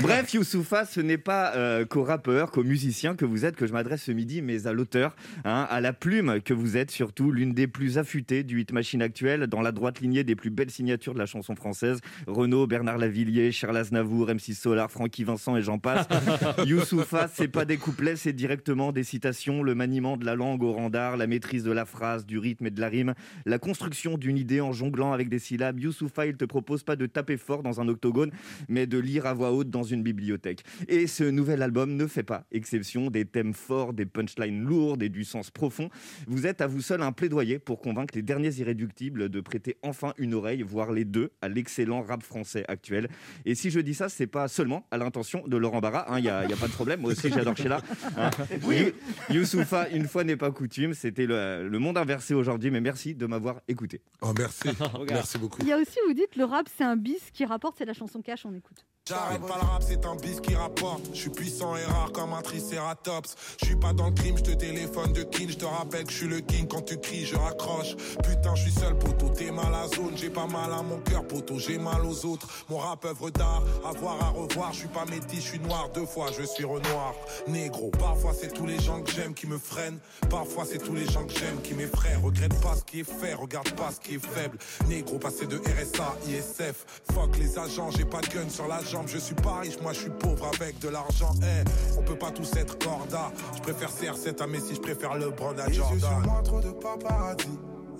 [0.00, 3.72] Bref, Youssoufa, ce n'est pas euh, qu'au rappeur, qu'au musicien que vous êtes que je
[3.72, 7.49] m'adresse ce midi, mais à l'auteur, hein, à la plume que vous êtes surtout, l'une
[7.54, 11.14] des plus affûtées du hit machine actuel, dans la droite lignée des plus belles signatures
[11.14, 12.00] de la chanson française.
[12.26, 16.06] Renaud, Bernard Lavillier, Charles Aznavour, MC Solar, Francky Vincent et j'en passe.
[16.66, 20.72] Youssoufa, c'est pas des couplets, c'est directement des citations, le maniement de la langue au
[20.72, 23.14] rang d'art, la maîtrise de la phrase, du rythme et de la rime,
[23.46, 25.80] la construction d'une idée en jonglant avec des syllabes.
[25.80, 28.30] Youssoufa, il te propose pas de taper fort dans un octogone,
[28.68, 30.64] mais de lire à voix haute dans une bibliothèque.
[30.88, 35.08] Et ce nouvel album ne fait pas exception des thèmes forts, des punchlines lourdes et
[35.08, 35.88] du sens profond.
[36.26, 40.14] Vous êtes à vous seul un plaidoyer pour convaincre les derniers irréductibles de prêter enfin
[40.18, 43.08] une oreille, voire les deux, à l'excellent rap français actuel.
[43.44, 46.28] Et si je dis ça, c'est pas seulement à l'intention de Laurent Barra, il n'y
[46.28, 47.80] a, y a pas de problème, moi aussi j'adore Sheila.
[48.16, 48.30] Hein.
[48.70, 48.92] You-
[49.34, 53.26] Youssoufa, une fois n'est pas coutume, c'était le, le monde inversé aujourd'hui, mais merci de
[53.26, 54.00] m'avoir écouté.
[54.22, 54.68] Oh, merci.
[55.08, 55.58] merci beaucoup.
[55.62, 57.94] Il y a aussi, vous dites, le rap, c'est un bis qui rapporte, c'est la
[57.94, 58.84] chanson cash, on écoute.
[59.10, 61.02] J'arrête pas le rap, c'est un bis qui rapporte.
[61.12, 63.34] Je suis puissant et rare comme un tricératops.
[63.60, 65.50] Je suis pas dans le crime, je te téléphone de king.
[65.50, 67.96] Je te rappelle que je suis le king quand tu cries, je raccroche.
[68.22, 70.12] Putain, je suis seul, poteau, t'es mal à zone.
[70.14, 72.46] J'ai pas mal à mon cœur, poteau, j'ai mal aux autres.
[72.68, 74.72] Mon rap œuvre d'art, à voir, à revoir.
[74.72, 77.14] Je suis pas métis, je suis noir deux fois, je suis renoir.
[77.48, 79.98] Négro, parfois c'est tous les gens que j'aime qui me freinent.
[80.28, 82.14] Parfois c'est tous les gens que j'aime qui m'effraient.
[82.14, 84.56] Regrette pas ce qui est fait, regarde pas ce qui est faible.
[84.86, 86.86] Négro, passé de RSA, ISF.
[87.12, 89.08] Fuck les agents, j'ai pas de gun sur la jambe.
[89.08, 91.32] Je suis pas riche, moi je suis pauvre avec de l'argent.
[91.42, 93.32] Eh, on peut pas tous être corda.
[93.56, 96.22] Je préfère CR7 à Messi, je préfère le Brown à Les yeux sur Jordan.
[96.24, 97.48] moi, trop de paparazzi.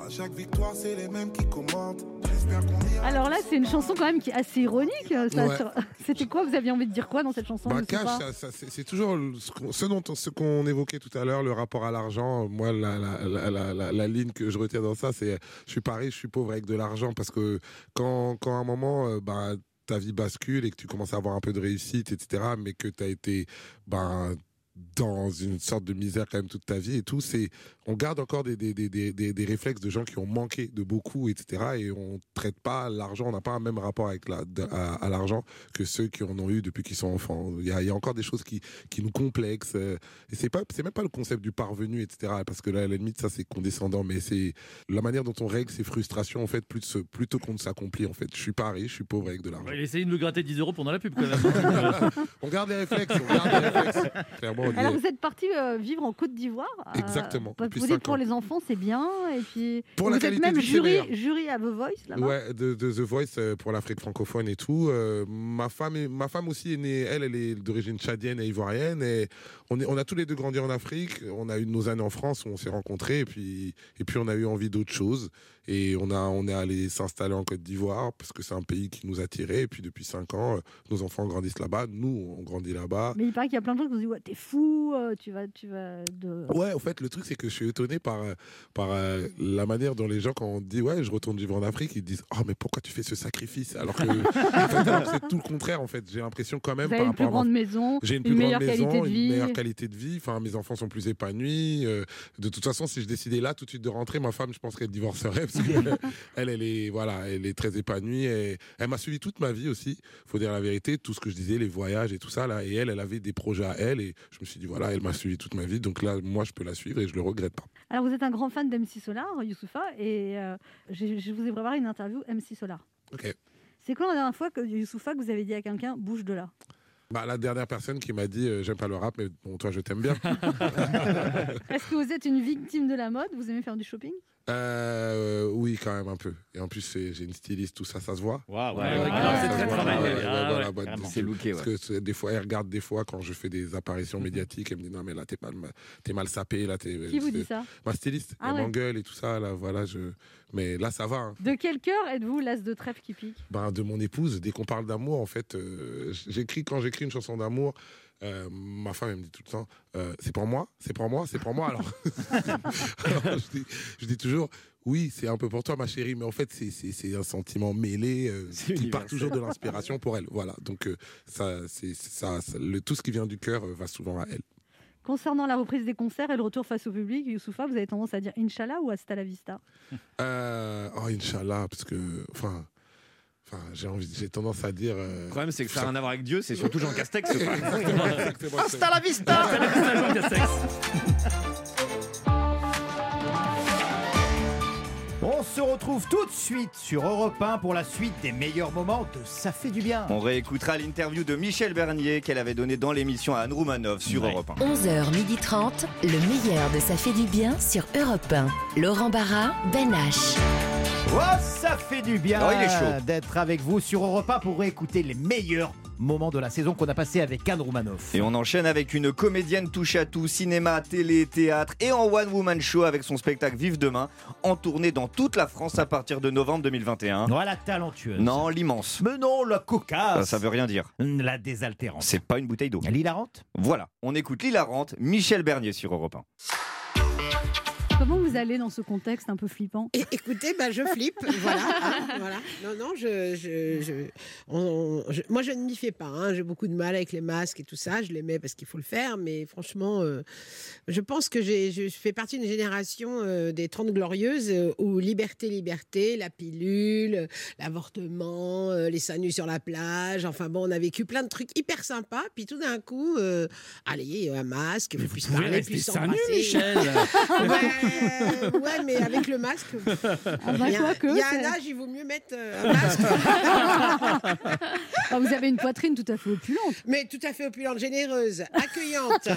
[0.04, 2.04] À chaque victoire, c'est les mêmes qui commentent.
[3.04, 5.12] Alors là, c'est une chanson quand même qui est assez ironique.
[5.12, 5.56] euh, Ouais.
[6.06, 7.80] C'était quoi Vous aviez envie de dire quoi dans cette chanson Bah,
[8.70, 12.48] c'est toujours ce qu'on ce qu'on évoquait tout à l'heure, le rapport à l'argent.
[12.48, 15.70] Moi, la, la, la, la- la- la ligne que je retiens dans ça, c'est je
[15.70, 17.12] suis pas riche, je suis pauvre avec de l'argent.
[17.12, 17.58] Parce que
[17.94, 19.52] quand, quand à un moment, euh, bah,
[19.90, 22.74] ta vie bascule et que tu commences à avoir un peu de réussite, etc., mais
[22.74, 23.46] que tu as été
[23.88, 24.36] ben,
[24.96, 27.48] dans une sorte de misère quand même toute ta vie et tout, c'est
[27.86, 30.82] on garde encore des, des, des, des, des- réflexes de gens qui ont manqué de
[30.82, 31.62] beaucoup, etc.
[31.78, 34.94] Et on traite pas l'argent, on n'a pas un même rapport avec la, de- à,
[34.94, 37.52] à l'argent que ceux qui en ont eu depuis qu'ils sont enfants.
[37.58, 38.60] Il y a, il y a encore des choses qui,
[38.90, 39.72] qui nous complexent.
[39.74, 39.96] euh,
[40.30, 42.32] Et c'est pas, c'est même pas le concept du parvenu, etc.
[42.46, 44.52] Parce que là, à la limite, ça c'est condescendant, mais c'est
[44.88, 48.06] la manière dont on règle ses frustrations en fait, plus se- plutôt qu'on ne s'accomplit.
[48.06, 49.72] En fait, je suis pas riche, je suis pauvre avec de l'argent.
[49.72, 52.10] Il essaye de nous gratter 10 euros pendant la pub quand même.
[52.42, 54.08] on garde les réflexes, on garde les réflexes.
[54.38, 56.66] Clairement, Alors vous êtes parti euh, vivre en Côte d'Ivoire.
[56.86, 58.16] euh, Exactement, bah, vous dites pour ans.
[58.16, 61.58] les enfants c'est bien et puis Pour et la vous êtes même jury, jury à
[61.58, 62.26] The Voice là-bas.
[62.26, 64.90] Ouais, de, de The Voice euh, pour l'Afrique francophone et tout.
[65.28, 69.02] Ma femme, est- ma femme aussi est née, elle, elle est d'origine tchadienne et ivoirienne.
[69.02, 69.28] Et
[69.70, 71.20] on, est, on a tous les deux grandi en Afrique.
[71.36, 73.20] On a eu nos années en France où on s'est rencontrés.
[73.20, 75.30] Et puis, et puis on a eu envie d'autre chose.
[75.68, 78.88] Et on, a, on est allé s'installer en Côte d'Ivoire parce que c'est un pays
[78.90, 79.62] qui nous attirait.
[79.62, 80.58] Et puis depuis cinq ans,
[80.90, 81.86] nos enfants grandissent là-bas.
[81.88, 83.14] Nous, on grandit là-bas.
[83.16, 84.59] Mais il paraît qu'il y a plein de gens qui vous disent ouais t'es fou,
[85.10, 86.46] euh, tu vas tu vas de.
[86.54, 88.34] Ouais, en fait, le truc, c'est que je suis étonné par, euh,
[88.74, 91.62] par euh, la manière dont les gens, quand on dit, ouais, je retourne vivre en
[91.62, 93.76] Afrique, ils disent, oh, mais pourquoi tu fais ce sacrifice?
[93.76, 94.02] Alors que
[95.12, 96.04] c'est tout le contraire, en fait.
[96.10, 96.88] J'ai l'impression quand même.
[96.88, 99.28] Vous par une plus à grande maison, J'ai une, une plus meilleure grande maison, une
[99.30, 100.16] meilleure qualité de vie.
[100.16, 101.86] Enfin, mes enfants sont plus épanouis.
[102.38, 104.58] de toute façon, si je décidais là tout de suite de rentrer, ma femme, je
[104.58, 105.96] pense qu'elle divorcerait parce qu'elle,
[106.36, 108.26] elle, elle est, voilà, elle est très épanouie.
[108.26, 109.98] Et elle m'a suivi toute ma vie aussi.
[110.26, 112.64] Faut dire la vérité, tout ce que je disais, les voyages et tout ça là.
[112.64, 114.00] Et elle, elle avait des projets à elle.
[114.00, 115.80] Et je me suis dit, voilà, elle m'a suivi toute ma vie.
[115.80, 117.64] Donc là, moi, je peux la suivre et je le regrette pas.
[117.90, 120.56] Alors vous êtes un grand fan d'MC Solar, Youssoufa, et euh,
[120.90, 122.86] je vous ai préparé une interview MC Solar.
[123.12, 123.34] Ok.
[123.80, 126.34] C'est quand la dernière fois que Youssoufa que vous avez dit à quelqu'un bouge de
[126.34, 126.50] là?
[127.10, 129.72] Bah, la dernière personne qui m'a dit euh, j'aime pas le rap, mais bon, toi,
[129.72, 130.14] je t'aime bien.
[131.68, 133.28] Est-ce que vous êtes une victime de la mode?
[133.34, 134.12] Vous aimez faire du shopping?
[134.50, 136.34] Euh, oui, quand même un peu.
[136.54, 138.42] Et en plus, j'ai une styliste, tout ça, ça se voit.
[138.48, 139.04] Waouh, ouais, ouais,
[139.42, 140.14] c'est très travaillé.
[140.26, 143.32] Ah, ouais, bah, c'est- looké, Parce que des fois, elle regarde des fois quand je
[143.32, 145.54] fais des apparitions médiatiques, elle me dit non mais là t'es mal,
[146.02, 146.98] t'es mal sapé, là t'es.
[147.10, 148.62] Qui vous dit ça Ma styliste, Ah elle ouais.
[148.62, 149.98] m'engueule et tout ça, là, voilà, je.
[150.52, 151.16] Mais là, ça va.
[151.16, 151.34] hein.
[151.40, 153.36] De quel cœur êtes-vous l'as de trèfle qui pique?
[153.52, 157.10] Ben, de mon épouse, dès qu'on parle d'amour, en fait, euh, j'écris quand j'écris une
[157.12, 157.74] chanson d'amour.
[158.22, 161.08] Euh, ma femme elle me dit tout le temps euh, c'est pour moi c'est pour
[161.08, 161.92] moi c'est pour moi alors,
[163.04, 163.64] Alors, je, dis,
[163.98, 164.48] je dis toujours
[164.86, 168.28] oui c'est un peu pour toi ma chérie mais en fait c'est- un sentiment mêlé
[168.28, 170.26] euh, qui part toujours de l'inspiration pour elle.
[170.30, 170.54] Voilà.
[170.60, 170.96] Donc euh,
[171.26, 174.20] ça c'est c'est ça, ça- le, tout ce qui vient du cœur euh, va souvent
[174.20, 174.42] à elle.
[175.02, 178.12] Concernant la reprise des concerts et le retour face au public, Youssoufa, vous avez tendance
[178.12, 179.60] à dire Inch'Allah ou Hasta la vista?
[180.20, 182.66] Euh, oh Inch'Allah parce que enfin
[183.52, 184.94] Enfin, j'ai envie, j'ai tendance à dire.
[184.96, 186.92] euh, Le problème, c'est que ça n'a rien à voir avec Dieu, c'est surtout Jean
[186.92, 187.28] Castex.
[187.32, 187.40] quoi.
[187.56, 188.58] Exactement, exactement.
[188.64, 190.42] Hasta la vista Hasta la vista, Jean Castex.
[195.22, 199.02] On se retrouve tout de suite sur Europe 1 pour la suite des meilleurs moments
[199.14, 200.06] de Ça fait du bien.
[200.08, 204.24] On réécoutera l'interview de Michel Bernier qu'elle avait donnée dans l'émission à Anne Roumanoff sur
[204.24, 204.64] Europe 1.
[204.64, 205.72] 11h30,
[206.04, 208.46] le meilleur de Ça fait du bien sur Europe 1.
[208.80, 210.36] Laurent Barra, Ben H.
[211.12, 215.14] Oh, ça fait du bien Oh, d'être avec vous sur Europe 1 pour écouter les
[215.14, 218.14] meilleurs moments de la saison qu'on a passé avec Anne Roumanoff.
[218.14, 222.28] Et on enchaîne avec une comédienne touche à tout, cinéma, télé, théâtre et en one
[222.32, 224.08] woman show avec son spectacle Vive demain,
[224.42, 227.26] en tournée dans toute la France à partir de novembre 2021.
[227.26, 228.18] Non, la talentueuse.
[228.20, 229.00] Non, l'immense.
[229.04, 230.28] Mais non, la Ça, cocasse.
[230.28, 230.84] ça veut rien dire.
[230.98, 232.02] La désaltérante.
[232.02, 232.80] C'est pas une bouteille d'eau.
[232.88, 236.22] L'hilarante Voilà, on écoute l'hilarante Michel Bernier sur Europe 1.
[237.98, 239.88] Comment vous allez dans ce contexte un peu flippant?
[239.92, 242.36] É- Écoutez, bah, je flippe, voilà, hein, voilà.
[242.64, 244.10] Non, non, je, je, je-
[244.48, 246.06] on- on- je- moi je ne m'y fais pas.
[246.06, 246.34] hein.
[246.34, 248.02] J'ai beaucoup de mal avec les masques et tout ça.
[248.02, 250.22] Je les mets parce qu'il faut le faire, mais franchement, euh,
[250.88, 255.48] je pense que je fais partie d'une génération euh, des 30 glorieuses euh, où liberté,
[255.48, 257.28] liberté, la pilule,
[257.58, 260.24] l'avortement, euh, les seins nus sur la plage.
[260.24, 262.22] Enfin bon, on a vécu plein de trucs hyper sympas.
[262.34, 263.46] Puis tout d'un coup, euh,
[263.86, 266.36] allez, un masque, vous puisse pouvez parler, puis seins nus, s'embrasser.
[266.36, 266.78] Michel.
[267.48, 269.66] ouais, ouais, mais avec le masque.
[269.86, 272.04] Ah bah, il y a, quoique, il y a c'est- un âge, il vaut mieux
[272.04, 273.00] mettre euh, un masque.
[275.10, 276.74] Ah, Vous avez une poitrine tout à fait opulente.
[276.86, 279.28] Mais tout à fait opulente, généreuse, accueillante.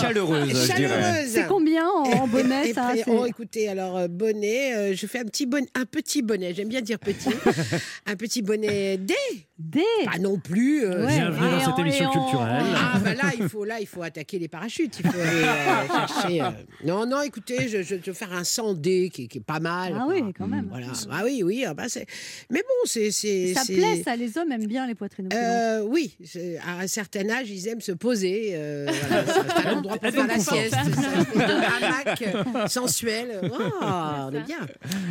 [0.00, 0.66] Chaleureuse.
[0.66, 1.28] Chaleureuse.
[1.28, 5.18] C'est combien en, en bonnet Et ça Oh, écoutez, alors euh, bonnet, euh, je fais
[5.20, 6.54] un petit bonnet, un petit bonnet.
[6.54, 7.28] J'aime bien dire petit,
[8.06, 9.14] un petit bonnet D.
[9.58, 9.80] D.
[10.04, 10.84] Pas non plus.
[10.84, 12.62] euh, Bienvenue dans cette émission culturelle.
[12.76, 15.00] Ah bah là, il faut là, il faut attaquer les parachutes.
[15.02, 16.42] Il faut aller euh, chercher.
[16.42, 16.50] euh,
[16.84, 19.40] Non, non, écoutez, je, je, je vais faire un 100 D qui, est- qui est
[19.40, 19.94] pas mal.
[19.96, 20.12] Ah quoi.
[20.14, 20.66] oui, quand même.
[20.68, 20.88] Voilà.
[21.10, 21.64] Ah oui, oui.
[21.66, 22.04] ah bah c'est.
[22.50, 23.54] Mais bon, c'est c'est.
[23.54, 24.14] Ça plaît, ça.
[24.14, 25.42] Les hommes aiment bien les poitrines opulentes.
[25.46, 26.14] Euh, oui,
[26.62, 28.50] à un certain âge, ils aiment se poser.
[28.56, 30.76] euh, voilà, c'est un endroit pour faire la sieste.
[31.32, 33.40] C'est un hamac sensuel.
[33.42, 34.58] Oh, on est bien.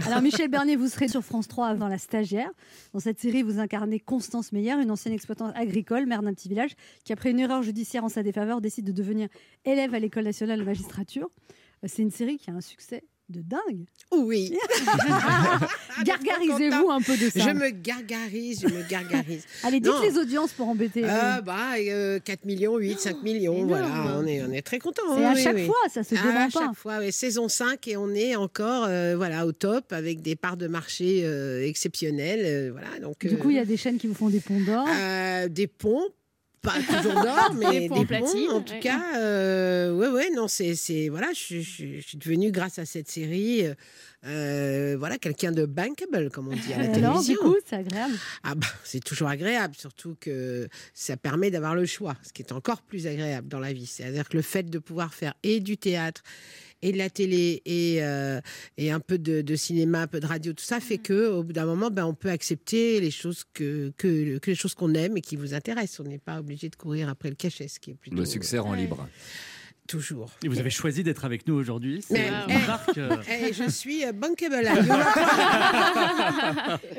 [0.05, 2.51] Alors Michel Bernier, vous serez sur France 3 dans La Stagiaire.
[2.93, 3.99] Dans cette série, vous incarnez
[4.35, 6.71] Constance une ancienne exploitante agricole, mère d'un petit village,
[7.05, 9.29] qui après une erreur judiciaire en sa défaveur décide de devenir
[9.63, 11.29] élève à l'école nationale de magistrature.
[11.83, 13.85] Euh, C'est une série qui a un succès de dingue.
[14.11, 14.55] Oui.
[16.03, 17.39] Gargarisez-vous un peu de ça.
[17.39, 19.45] Je me gargarise, je me gargarise.
[19.63, 20.01] Allez, dites Non.
[20.01, 21.03] les audiences pour embêter.
[21.05, 24.79] Ah euh, bah, euh, 4 millions, 8, 5 millions, voilà, on est, on est très
[24.79, 25.01] contents.
[25.15, 25.65] C'est hein, à oui, chaque oui.
[25.65, 26.49] fois, ça se À dément pas.
[26.49, 30.57] chaque fois, saison 5 et on est encore euh, voilà, au top avec des parts
[30.57, 32.71] de marché euh, exceptionnelles.
[32.71, 34.87] voilà, donc, Du coup, il y a des chaînes qui vous font des ponts d'or.
[35.49, 36.05] des ponts.
[36.65, 38.79] Pas toujours d'or, mais Des platine, bons, en tout ouais.
[38.79, 39.01] cas.
[39.19, 43.07] euh, ouais, ouais, non, c'est, c'est voilà, je, je- je suis devenue grâce à cette
[43.09, 43.63] série,
[44.25, 47.35] euh, voilà, quelqu'un de bankable, comme on dit à la Et alors, du télévision.
[47.51, 48.15] coup, c'est agréable.
[48.43, 52.51] Ah bah, c'est toujours agréable, surtout que ça permet d'avoir le choix, ce qui est
[52.51, 53.85] encore plus agréable dans la vie.
[53.85, 56.23] C'est-à-dire que le fait de pouvoir faire et du théâtre
[56.85, 58.39] et de la télé et, euh,
[58.77, 61.43] et un peu de, de cinéma, un peu de radio, tout ça fait que au
[61.43, 64.93] bout d'un moment, ben, on peut accepter les choses que, que, que les choses qu'on
[64.93, 66.01] aime et qui vous intéressent.
[66.01, 68.59] On n'est pas obligé de courir après le cachet, ce qui est plutôt Le succès
[68.59, 69.09] rend libre.
[69.87, 70.31] Toujours.
[70.43, 72.03] Et vous avez choisi d'être avec nous aujourd'hui.
[72.07, 72.97] C'est une eh, marque.
[72.97, 74.55] euh, eh, je suis euh, bankable.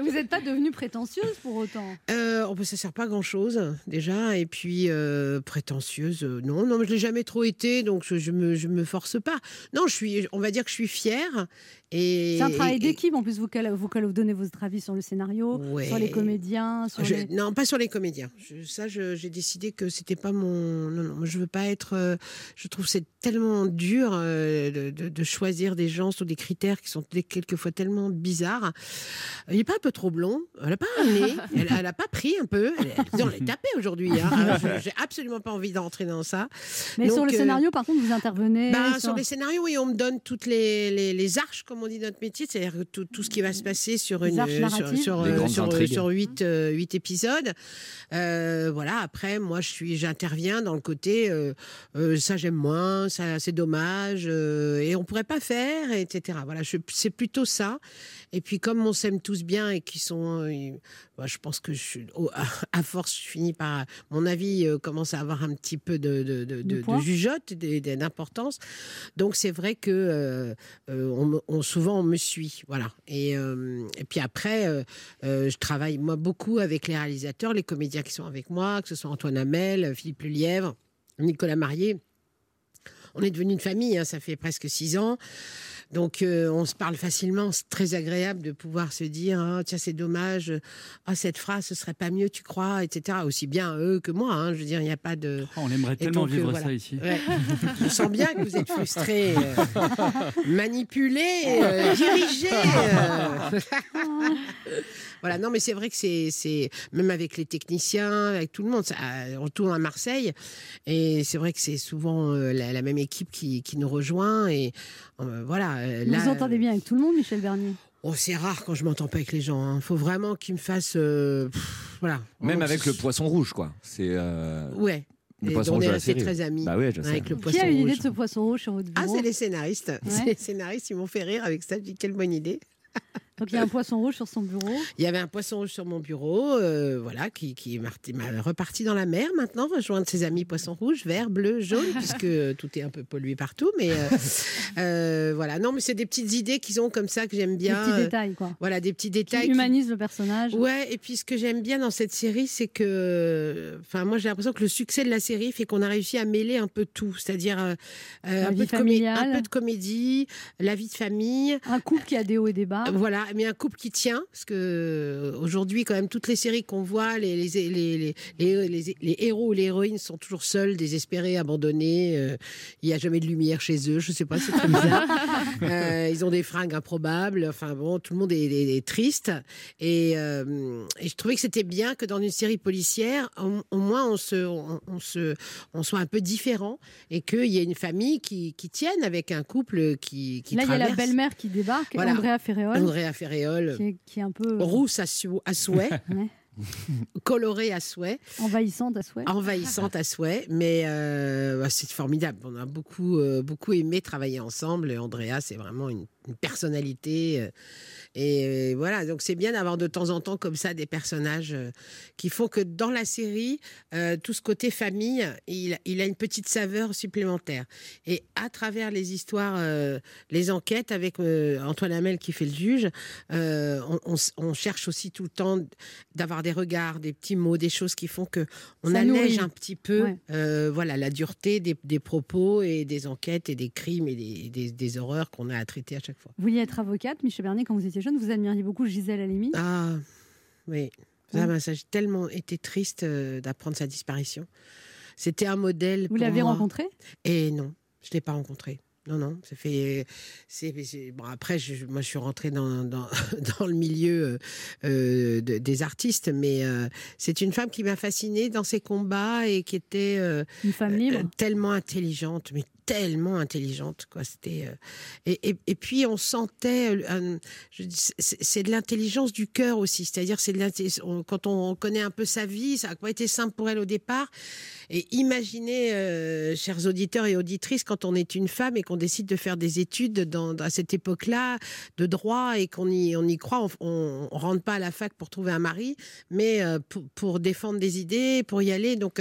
[0.00, 1.84] Vous n'êtes pas devenue prétentieuse pour autant?
[2.10, 6.66] Euh, oh, bah, ça sert pas à grand chose déjà et puis euh, prétentieuse non
[6.66, 9.36] non je l'ai jamais trop été donc je, je me je me force pas
[9.74, 11.46] non je suis on va dire que je suis fière
[11.92, 13.14] C'est un travail d'équipe.
[13.14, 15.86] En plus, vous, vous, vous donnez votre avis sur le scénario, Ouais.
[15.86, 17.26] sur les comédiens, sur Je- les...
[17.26, 18.28] Non, pas sur les comédiens.
[18.36, 20.90] Je- ça, j'ai décidé que c'était pas mon.
[20.90, 21.94] Non, non, moi, je veux pas être.
[21.94, 22.16] euh,
[22.56, 26.34] je trouve que c'est tellement dur euh, de, de- de choisir des gens sur des
[26.36, 28.72] critères qui sont quelquefois tellement bizarres.
[29.50, 30.40] Il est pas un peu trop blond.
[30.64, 31.34] Elle a pas un nez.
[31.56, 32.72] Elle, elle a pas pris un peu.
[32.80, 34.10] Elle, elle- on l'a tapé aujourd'hui.
[34.20, 34.56] hein.
[34.60, 36.48] Je- J'ai absolument pas envie d'entrer dans ça.
[36.98, 38.72] Mais sur le euh, scénario, par contre, vous intervenez.
[38.72, 41.88] bah, sur les scénarios, oui, on me donne toutes les, les, les arches, comme on
[41.88, 44.36] dit notre métier, c'est-à-dire tout, tout ce qui va se passer sur une
[44.70, 47.52] sur, sur, euh, sur, euh, sur huit, euh, huit épisodes.
[48.12, 48.98] Euh, voilà.
[48.98, 51.54] Après, moi, je suis, j'interviens dans le côté, euh,
[51.96, 56.38] euh, ça j'aime moins, ça c'est dommage, euh, et on pourrait pas faire, etc.
[56.44, 57.78] Voilà, je- c'est plutôt ça.
[58.32, 60.70] Et puis comme on s'aime tous bien et qui sont, euh,
[61.16, 62.30] bah, je pense que je, suis- oh,
[62.72, 66.22] à, force, je finis par, mon avis euh, commence à avoir un petit peu de,
[66.22, 67.00] de, de, de- de poids.
[67.00, 68.58] jugeote, d'importance.
[69.16, 70.54] Donc c'est vrai que euh,
[70.90, 72.90] euh, on, on- souvent on me suit, voilà.
[73.06, 74.84] Et, euh, puis après, euh,
[75.24, 78.88] euh, je travaille moi beaucoup avec les réalisateurs, les comédiens qui sont avec moi, que
[78.88, 80.74] ce soit Antoine Hamel, Philippe Lelièvre,
[81.18, 81.98] Nicolas Marié.
[83.14, 85.18] On est devenu une famille, hein, ça fait presque six ans.
[85.92, 89.78] Donc euh, on se parle facilement, c'est très agréable de pouvoir se dire Ah, tiens
[89.78, 90.52] c'est dommage,
[91.06, 93.18] ah cette phrase ce serait pas mieux tu crois, etc.
[93.24, 95.46] Aussi bien eux que moi, hein, je veux dire il n'y a pas de.
[95.56, 96.66] Oh, on aimerait tellement donc, euh, vivre voilà.
[96.66, 96.98] ça ici.
[97.02, 97.20] Ouais.
[97.82, 99.54] Je sens bien que vous êtes frustré, euh,
[100.46, 102.48] manipulé, euh, dirigé.
[102.52, 103.60] euh.
[105.20, 108.84] voilà, non, mais c'est vrai que c'est, même avec les techniciens, avec tout le monde.
[108.84, 110.32] Ça, euh, on tourne à Marseille
[110.86, 114.48] et c'est vrai que c'est souvent euh, la, la même équipe qui, qui nous rejoint
[114.48, 114.72] et
[115.20, 115.76] euh, voilà.
[115.78, 117.72] euh, Vous là, vous entendez bien avec tout le monde, Michel Bernier?
[118.02, 119.76] Oh, c'est rare quand je m'entends pas avec les gens.
[119.76, 122.20] Il faut vraiment qu'ils me fassent, euh, pff, voilà.
[122.40, 123.72] Même Donc, avec le poisson rouge, quoi.
[123.82, 124.08] C'est.
[124.10, 125.04] euh, Ouais.
[125.42, 126.22] Le poisson on rouge est série.
[126.22, 127.08] très amis Bah oui, je sais.
[127.08, 127.98] avec le Qui poisson a eu l'idée rouge.
[127.98, 129.92] de ce poisson rouge sur votre Ah, c'est les scénaristes.
[130.08, 131.76] C'est les scénaristes, ils m'ont fait rire avec ça.
[131.76, 132.58] Je dis quelle bonne idée.
[133.38, 134.72] Donc il y a un poisson rouge sur son bureau.
[134.96, 137.90] Il y avait un poisson rouge sur mon bureau, euh, voilà, qui, qui m'a
[138.40, 142.26] reparti dans la mer maintenant, rejoindre ses amis poissons rouges, verts, bleus, jaunes, puisque
[142.56, 143.70] tout est un peu pollué partout.
[143.76, 144.08] Mais euh,
[144.78, 147.84] euh, voilà, non, mais c'est des petites idées qu'ils ont comme ça que j'aime bien.
[147.84, 148.56] Des petits détails, quoi.
[148.58, 149.46] Voilà, des petits Qui détails.
[149.46, 150.54] qui- humanise le personnage.
[150.54, 154.30] Ouais, et puis ce que j'aime bien dans cette série, c'est que, enfin, moi j'ai
[154.30, 156.86] l'impression que le succès de la série fait qu'on a réussi à mêler un peu
[156.86, 157.76] tout, c'est-à-dire un
[158.24, 160.26] peu de comédie,
[160.58, 161.58] la vie de famille.
[161.68, 162.84] Un couple qui a des hauts et des bas.
[162.94, 166.64] Voilà, mais un couple qui tient, parce que euh, aujourd'hui, quand même, toutes les séries
[166.64, 172.16] qu'on voit, les, les, les, les, héros ou les héroïnes sont toujours seuls, désespérés, abandonnés.
[172.16, 172.36] euh,
[172.82, 175.06] Il n'y a jamais de lumière chez eux, je sais pas, c'est très bizarre.
[175.62, 177.46] Euh, ils ont des fringues improbables.
[177.48, 179.32] Enfin bon, tout le monde est, est- est triste.
[179.80, 183.78] Et, euh, et je trouvais que c'était bien que dans une série policière, au, au
[183.78, 185.34] moins on se, on, on se,
[185.72, 186.78] on soit un peu différent
[187.10, 190.64] et qu'il y ait une famille qui, qui tienne avec un couple qui, qui Là,
[190.64, 192.12] il y a la belle-mère qui débarque, Voilà.
[192.12, 192.76] Andrea Ferreol.
[192.76, 193.74] Andrea Ferréol.
[193.76, 194.62] Qui est, qui est un peu.
[194.62, 195.90] Rousse à, sou- à souhait.
[196.10, 196.28] Ouais.
[197.22, 198.18] colorée à souhait.
[198.38, 199.24] Envahissante à souhait.
[199.28, 202.38] Envahissante à souhait, mais euh, bah, c'est formidable.
[202.44, 204.90] On a beaucoup, euh, beaucoup aimé travailler ensemble.
[204.90, 207.42] Et Andrea, c'est vraiment une, une personnalité.
[207.42, 207.50] euh,
[208.18, 211.70] et voilà, donc c'est bien d'avoir de temps en temps comme ça des personnages euh,
[212.16, 213.60] qui font que dans la série,
[213.94, 217.66] euh, tout ce côté famille, il, il a une petite saveur supplémentaire.
[218.06, 219.98] Et à travers les histoires, euh,
[220.30, 222.88] les enquêtes avec euh, Antoine Hamel qui fait le juge,
[223.30, 225.58] on, on s- on cherche aussi tout le temps
[226.14, 228.46] d'avoir des regards, des petits mots, des choses qui font que
[228.82, 229.40] on Ça allège nourrit.
[229.40, 230.68] un petit peu, Ouais.
[230.70, 234.72] voilà, la dureté des, des propos et des enquêtes et des crimes et des, des-
[234.72, 236.32] des horreurs qu'on a à traiter à chaque fois.
[236.38, 239.50] Vous vouliez être avocate, Michel Bernier, quand vous étiez jeune, vous admiriez beaucoup Gisèle Halimi?
[239.54, 239.96] Ah,
[240.68, 240.90] oui.
[241.32, 244.46] Ça, j'ai tellement été triste euh, d'apprendre sa disparition.
[245.16, 246.06] C'était un modèle.
[246.08, 246.52] Vous l'avez moi.
[246.52, 246.88] rencontrée?
[247.24, 248.80] Et non, je ne l'ai pas rencontré.
[249.08, 250.04] Non, non, ça fait.
[251.14, 253.06] bon, après, je- moi, je suis rentrée dans, dans,
[253.58, 254.38] dans le milieu euh,
[254.84, 256.88] euh, de- des artistes, mais euh,
[257.18, 260.16] c'est une femme qui m'a fascinée dans ses combats et qui était.
[260.18, 261.22] euh, Une femme libre?
[261.36, 264.22] tellement intelligente, mais tellement intelligente, quoi.
[264.24, 264.66] C'était.
[264.68, 264.74] euh,
[265.26, 266.96] et, et, et puis, on sentait.
[267.10, 267.38] euh,
[268.18, 272.24] c'est de l'intelligence du cœur aussi, c'est-à-dire, c'est de on- quand on connaît un peu
[272.24, 274.30] sa vie, ça n'a pas été simple pour elle au départ.
[274.88, 279.26] Et imaginez, euh, chers auditeurs et auditrices, quand on est une femme et qu'on décide
[279.26, 281.58] de faire des études dans, à cette époque-là
[281.96, 285.12] de droit et qu'on y, on y croit, on, on rentre pas à la fac
[285.14, 285.96] pour trouver un mari,
[286.30, 288.94] mais pour, pour défendre des idées, pour y aller.
[288.94, 289.20] Donc,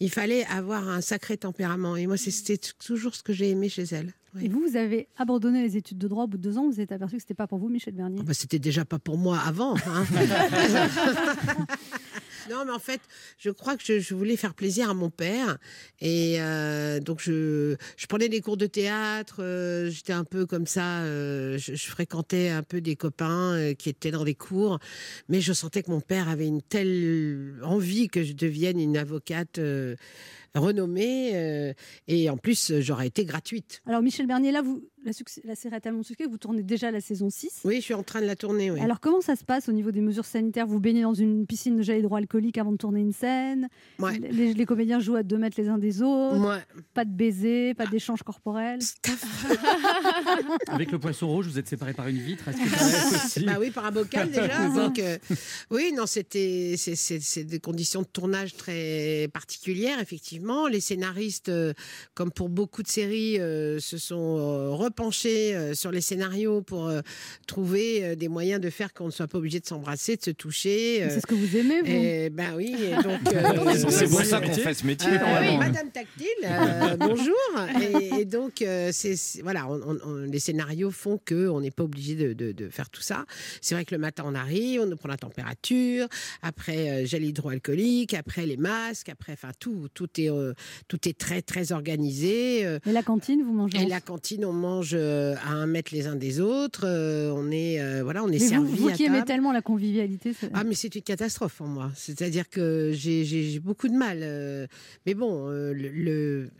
[0.00, 1.96] il fallait avoir un sacré tempérament.
[1.96, 4.12] Et moi, c'était toujours ce que j'ai aimé chez elle.
[4.40, 6.80] Et vous, vous avez abandonné les études de droit au bout de deux ans, vous
[6.80, 8.20] êtes aperçu que c'était pas pour vous, Michel Bernier?
[8.22, 9.76] Bah, c'était déjà pas pour moi avant.
[9.86, 10.04] hein.
[12.50, 13.00] non, mais en fait,
[13.38, 15.58] je crois que je, je voulais faire plaisir à mon père.
[16.00, 19.36] Et euh, donc, je, je prenais des cours de théâtre.
[19.38, 21.00] euh, J'étais un peu comme ça.
[21.02, 24.78] euh, je, je fréquentais un peu des copains euh, qui étaient dans des cours.
[25.28, 29.58] Mais je sentais que mon père avait une telle envie que je devienne une avocate
[29.58, 29.94] euh,
[30.54, 31.32] renommée.
[31.34, 31.72] euh,
[32.08, 33.82] et en plus, j'aurais été gratuite.
[33.86, 35.12] Alors, Michel Bernier, là, vous, la,
[35.44, 37.60] la série a tellement de succès que vous tournez déjà la saison 6.
[37.64, 38.70] Oui, je suis en train de la tourner.
[38.70, 38.80] oui.
[38.80, 40.66] Alors, comment ça se passe au niveau des mesures sanitaires?
[40.66, 44.18] Vous baignez dans une piscine de gel hydroalcoolique avant de tourner une scène Ouais.
[44.18, 46.58] les, les comédiens jouent à deux mètres les uns des autres Ouais.
[46.94, 48.78] Pas de baiser, pas d'échange corporel
[50.68, 52.44] Avec le poisson rouge, vous êtes séparés par une vitre.
[52.50, 54.68] Que Bah oui, par un bocal déjà.
[54.68, 55.18] Donc, euh,
[55.70, 60.43] oui, non, c'était c'est- c'est c'est des conditions de tournage très particulières, effectivement.
[60.44, 61.72] Les scénaristes, euh,
[62.14, 66.86] comme pour beaucoup de séries, euh, se sont euh, repenchés euh, sur les scénarios pour
[66.88, 67.00] euh,
[67.46, 70.30] trouver euh, des moyens de faire qu'on ne soit pas obligé de s'embrasser, de se
[70.30, 71.02] toucher.
[71.02, 73.20] Euh, C'est ce que vous aimez, vous et, ben oui, et donc.
[73.32, 75.10] euh, C'est pour ça qu'on fait ce métier.
[75.12, 75.58] euh, normalement.
[75.58, 77.34] Madame Tactile, euh, bonjour.
[77.80, 81.70] Et, et donc, euh, c'est voilà, on- on- on- les scénarios font que on n'est
[81.70, 83.24] pas obligé de, de- de faire tout ça.
[83.62, 86.06] C'est vrai que le matin on arrive, on nous prend la température,
[86.42, 90.54] après euh, gel hydroalcoolique, après les masques, après, enfin tout, tout est euh,
[90.88, 92.64] tout est très très organisé.
[92.66, 95.94] euh, Et la cantine, vous mangez et la cantine, on mange euh, à un mètre
[95.94, 96.86] les uns des autres.
[96.86, 99.26] on est voilà, on est Mais vous, servi vous à qui aimez table.
[99.26, 101.90] tellement la convivialité, Ah, mais c'est une catastrophe pour moi.
[101.94, 104.18] C'est-à-dire que j'ai- beaucoup de mal.
[105.06, 106.50] mais bon, le, le-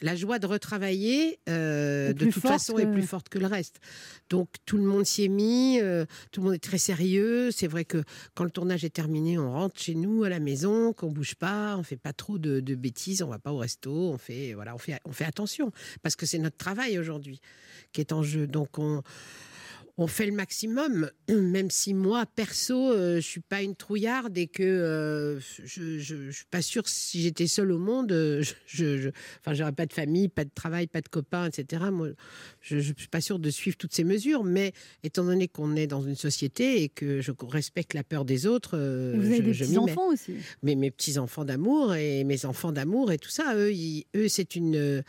[0.00, 3.80] la joie de retravailler, euh, de toute façon, est plus forte que le reste.
[4.28, 7.50] Donc tout le monde s'y est mis, euh, tout le monde est très sérieux.
[7.50, 8.02] C'est vrai que
[8.34, 11.76] quand le tournage est terminé, on rentre chez nous à la maison, qu'on bouge pas,
[11.76, 14.74] on fait pas trop de, de bêtises, on va pas au resto, on fait voilà,
[14.74, 15.70] on fait on fait attention
[16.02, 17.40] parce que c'est notre travail aujourd'hui
[17.92, 18.46] qui est en jeu.
[18.46, 19.02] Donc on
[19.96, 24.48] on fait le maximum, même si moi, perso, euh, je suis pas une trouillarde et
[24.48, 28.98] que euh, je, je, je suis pas sûre si j'étais seule au monde, euh, je,
[28.98, 31.84] je, enfin, j'aurais pas de famille, pas de travail, pas de copains, etc.
[31.92, 32.08] Moi,
[32.60, 34.72] je, je suis pas sûre de suivre toutes ces mesures, mais
[35.04, 38.76] étant donné qu'on est dans une société et que je respecte la peur des autres,
[38.76, 39.54] euh, vous avez je- des mets.
[39.84, 40.34] petits-enfants aussi.
[40.64, 44.28] Mais mes petits enfants d'amour et mes enfants d'amour et tout ça, eux, ils- eux,
[44.28, 45.04] c'est une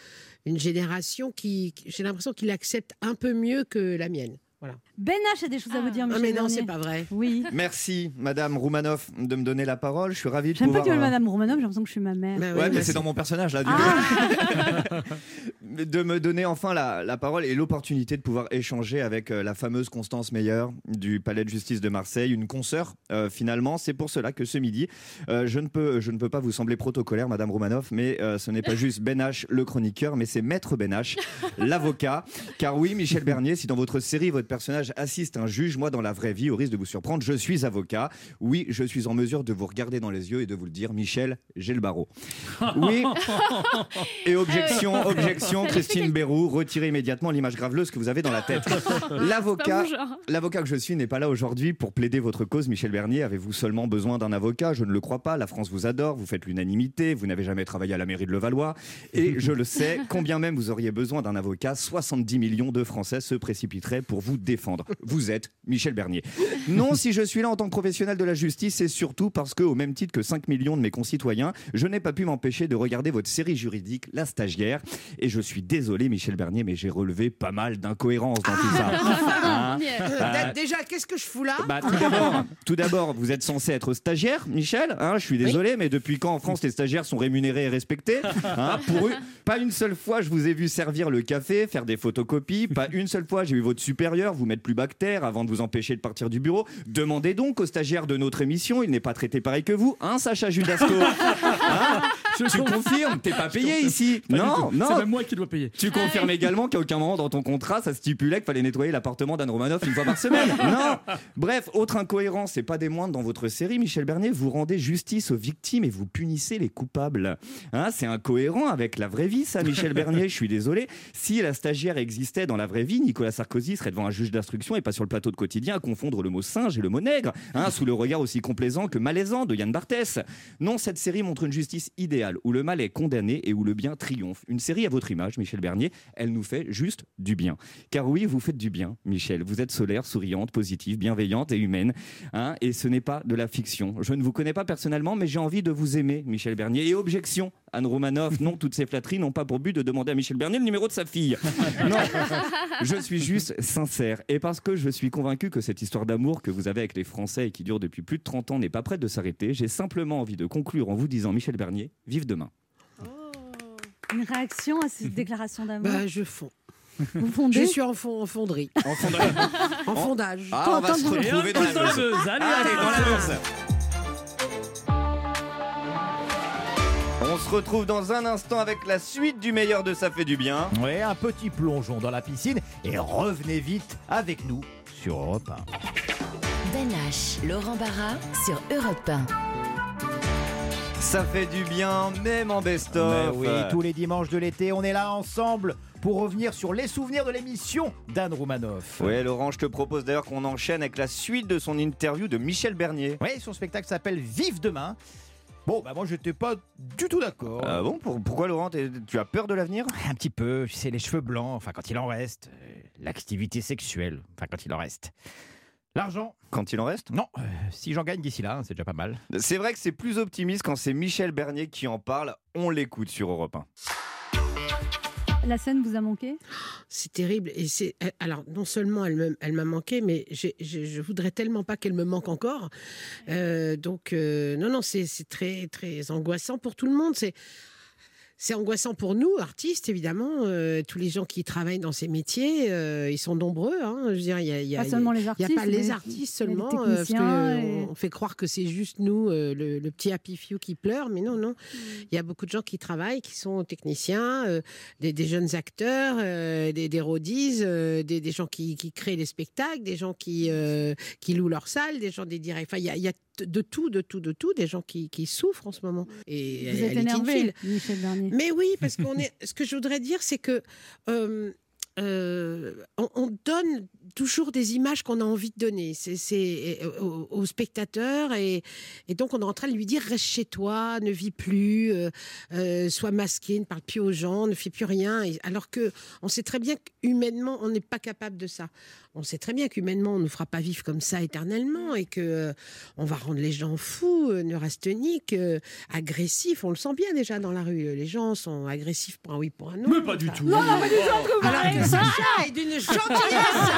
[0.47, 4.37] une génération qui, qui- j'ai l'impression qu'ils l'acceptent un peu mieux que la mienne.
[4.61, 4.75] Voilà.
[4.97, 7.05] Ben H a des choses à vous dire, Ah, mais non, c'est pas vrai.
[7.11, 7.43] Oui.
[7.51, 10.11] Merci, Madame Roumanoff, de me donner la parole.
[10.13, 10.83] Je suis ravi de J'aime pas pouvoir.
[10.83, 12.39] dire euh, Madame Romanov, j'ai l'impression que je suis ma mère.
[12.39, 13.63] Bah Ouais, mais c'est dans mon personnage là.
[13.63, 14.87] Du Ah.
[14.89, 14.95] coup.
[15.85, 19.53] de me donner enfin la, la parole et l'opportunité de pouvoir échanger avec euh, la
[19.55, 23.77] fameuse Constance Meyer du Palais de Justice de Marseille, une consoeur euh, finalement.
[23.77, 24.87] C'est pour cela que ce midi,
[25.29, 28.37] euh, je ne peux je ne peux pas vous sembler protocolaire, Madame Roumanoff, mais euh,
[28.37, 31.17] ce n'est pas juste Ben H, le chroniqueur, mais c'est Maître Ben H,
[31.57, 32.23] l'avocat.
[32.57, 36.01] Car oui, Michel Bernier, si dans votre série votre personnage assiste un juge, moi dans
[36.01, 38.09] la vraie vie, au risque de vous surprendre, je suis avocat.
[38.39, 40.71] Oui, je suis en mesure de vous regarder dans les yeux et de vous le
[40.71, 42.07] dire, Michel, j'ai le barreau.
[42.77, 43.03] Oui.
[44.25, 46.11] Et objection, Ah objection, Christine.
[46.11, 48.63] Bérou, retirez immédiatement l'image graveleuse que vous avez dans la tête.
[49.11, 49.85] L'avocat,
[50.27, 53.23] l'avocat que je suis n'est pas là aujourd'hui pour plaider votre cause, Michel Bernier.
[53.23, 54.73] Avez-vous seulement besoin d'un avocat?
[54.73, 55.37] Je ne le crois pas.
[55.37, 58.31] La France vous adore, vous faites l'unanimité, vous n'avez jamais travaillé à la mairie de
[58.31, 58.75] Levallois.
[59.13, 63.21] Et je le sais, combien même vous auriez besoin d'un avocat, 70 millions de Français
[63.21, 64.85] se précipiteraient pour vous défendre.
[65.01, 66.23] Vous êtes Michel Bernier.
[66.67, 69.53] Non, si je suis là en tant que professionnel de la justice, c'est surtout parce
[69.53, 72.67] que, au même titre que 5 millions de mes concitoyens, je n'ai pas pu m'empêcher
[72.67, 74.81] de regarder votre série juridique, La Stagiaire.
[75.19, 78.91] Et je suis désolé, Michel Bernier, mais j'ai relevé pas mal d'incohérences dans tout ça.
[79.43, 83.43] Hein Euh, Déjà, qu'est-ce que je fous là bah, tout d'abord, tout d'abord, vous êtes
[83.43, 84.95] censé être stagiaire, Michel.
[84.99, 88.19] hein, je suis désolé, mais depuis quand en France les stagiaires sont rémunérés et respectés
[88.43, 89.11] hein, Pour eux,
[89.43, 92.67] pas une seule fois je vous ai vu servir le café, faire des photocopies.
[92.67, 95.61] Pas une seule fois j'ai vu votre supérieur vous mettre plus bactère avant de vous
[95.61, 96.65] empêcher de partir du bureau.
[96.87, 100.17] Demandez donc aux stagiaires de notre émission, il n'est pas traité pareil que vous, hein,
[100.17, 100.85] Sacha Judasco
[101.43, 102.01] Hein
[102.39, 102.83] Je tu confirme.
[102.83, 104.21] confirmes, t'es pas payé ici.
[104.29, 104.85] Pas Non, non.
[104.89, 105.69] C'est même moi qui dois payer.
[105.69, 109.37] Tu confirmes également qu'à aucun moment dans ton contrat, ça stipulait qu'il fallait nettoyer l'appartement
[109.37, 110.49] d'Anne Romanoff une fois par semaine.
[110.65, 110.97] Non.
[111.37, 115.31] Bref, autre incohérence, c'est pas des moindres dans votre série, Michel Bernier, vous rendez justice
[115.31, 117.37] aux victimes et vous punissez les coupables.
[117.71, 120.27] Hein, c'est incohérent avec la vraie vie, ça, Michel Bernier.
[120.27, 120.87] Je suis désolé.
[121.13, 124.75] Si la stagiaire existait dans la vraie vie, Nicolas Sarkozy serait devant un juge d'instruction
[124.75, 127.01] et pas sur le plateau de quotidien à confondre le mot singe et le mot
[127.01, 130.19] nègre, hein, sous le regard aussi complaisant que malaisant de Yann Barthès.
[130.59, 133.73] Non, cette série montre une justice idéale où le mal est condamné et où le
[133.73, 134.43] bien triomphe.
[134.47, 137.57] Une série à votre image, Michel Bernier, elle nous fait juste du bien.
[137.91, 139.43] Car oui, vous faites du bien, Michel.
[139.43, 141.93] Vous êtes solaire, souriante, positive, bienveillante et humaine.
[142.33, 143.95] hein, et ce n'est pas de la fiction.
[144.01, 146.87] Je ne vous connais pas personnellement, mais j'ai envie de vous aimer, Michel Bernier.
[146.87, 150.15] Et objection, Anne Romanoff, non, toutes ces flatteries n'ont pas pour but de demander à
[150.15, 151.37] Michel Bernier le numéro de sa fille.
[151.89, 151.97] Non,
[152.81, 154.21] je suis juste sincère.
[154.29, 157.03] Et parce que je suis convaincu que cette histoire d'amour que vous avez avec les
[157.03, 159.67] Français et qui dure depuis plus de 30 ans n'est pas prête de s'arrêter, j'ai
[159.67, 162.49] simplement envie de conclure en vous disant, Michel Bernier, vive demain.
[164.13, 166.51] Une réaction à cette déclaration d'amour Bah, je fonds.
[167.13, 168.69] Vous fondez Je suis en, fond, en fonderie.
[168.85, 169.33] En fondage.
[169.87, 170.49] en fondage.
[170.51, 171.97] Ah, on va se retrouver dans la dans la Meuse.
[171.97, 172.27] Meuse.
[172.29, 173.39] Allez, Allez, allez, dans la Meuse.
[177.35, 180.37] On se retrouve dans un instant avec la suite du meilleur de Ça fait du
[180.37, 180.69] bien.
[180.81, 185.55] Ouais, un petit plongeon dans la piscine et revenez vite avec nous sur Europe 1.
[186.71, 188.13] Ben H, Laurent Barra
[188.45, 189.25] sur Europe 1.
[191.01, 193.35] Ça fait du bien, même en best-of.
[193.35, 197.25] Oui, tous les dimanches de l'été, on est là ensemble pour revenir sur les souvenirs
[197.25, 199.01] de l'émission d'Anne Roumanoff.
[199.01, 202.37] Ouais, Laurent, je te propose d'ailleurs qu'on enchaîne avec la suite de son interview de
[202.37, 203.17] Michel Bernier.
[203.19, 204.95] Oui, son spectacle s'appelle Vive demain.
[205.67, 207.61] Bon, bah moi j'étais pas du tout d'accord.
[207.65, 209.85] Ah bon Pour- Pourquoi, Laurent T'es- Tu as peur de l'avenir?
[210.07, 212.49] Un petit peu, c'est les cheveux blancs, enfin quand il en reste.
[212.53, 215.11] euh, L'activité sexuelle, enfin quand il en reste.
[215.95, 216.35] L'argent?
[216.51, 217.09] Quand il en reste?
[217.11, 217.41] Non, euh,
[217.71, 219.19] si j'en gagne d'ici là, c'est déjà pas mal.
[219.39, 222.35] C'est vrai que c'est plus optimiste quand c'est Michel Bernier qui en parle.
[222.53, 223.65] On l'écoute sur Europe 1.
[225.47, 226.37] La scène vous a manqué?
[226.89, 227.51] C'est terrible.
[227.55, 231.63] Et c'est alors non seulement elle me- elle m'a manqué, mais j'ai- je voudrais tellement
[231.63, 232.69] pas qu'elle me manque encore.
[233.29, 237.15] Euh, donc euh, non non c'est c'est très très angoissant pour tout le monde.
[237.15, 237.33] C'est
[238.37, 240.43] c'est angoissant pour nous, artistes, évidemment.
[240.43, 243.75] euh, tous les gens qui travaillent dans ces métiers, euh, ils sont nombreux.
[243.81, 244.03] hein.
[244.09, 245.31] Je veux dire, il y a, il y a- Pas seulement les Il n'y a
[245.31, 248.45] artistes, pas les artistes les seulement, euh, parce techniciens que et- on fait croire que
[248.47, 251.51] c'est juste nous, le, le petit happy few qui pleure, mais non, non.
[251.51, 251.55] Mm.
[252.11, 254.61] Il y a beaucoup de gens qui travaillent, qui sont techniciens,
[254.99, 256.17] des, des jeunes acteurs,
[256.73, 257.01] des, des
[258.03, 260.49] des, des gens qui, qui créent les spectacles, des gens qui,
[261.21, 262.67] qui louent leurs salles, des gens des directs.
[262.69, 263.13] Enfin, il y a, y a
[263.43, 266.07] de tout, de tout, de tout, des gens qui, qui souffrent en ce moment.
[266.27, 267.53] Et Vous elle- êtes énervé.
[267.63, 268.29] Michel.
[268.31, 269.33] Mais oui, parce qu'on est.
[269.43, 270.61] Ce que je voudrais dire, c'est que
[271.09, 271.51] euh,
[271.99, 275.93] euh, on, on donne toujours des images qu'on a envie de donner.
[275.93, 278.63] C'est c'est, euh, aux, aux spectateurs et,
[279.07, 281.93] et donc on est en train de lui dire reste chez toi, ne vis plus,
[282.51, 285.23] euh, sois masqué, ne parle plus aux gens, ne fais plus rien.
[285.23, 288.67] Et- alors que on sait très bien qu'humainement on n'est pas capable de ça.
[289.17, 292.19] On sait très bien qu'humainement on ne fera pas vivre comme ça éternellement et que
[292.19, 292.53] euh,
[292.97, 295.61] on va rendre les gens fous, euh, neurasthéniques, euh,
[295.93, 296.65] agressifs.
[296.65, 297.95] On le sent bien déjà dans la rue.
[297.95, 299.89] Les gens sont agressifs pour un oui, pour un non.
[299.89, 300.43] Mais pas du tout.
[300.43, 301.47] Non, non, pas du tout.
[301.47, 303.71] Alors que Sacha est d'une gentillesse.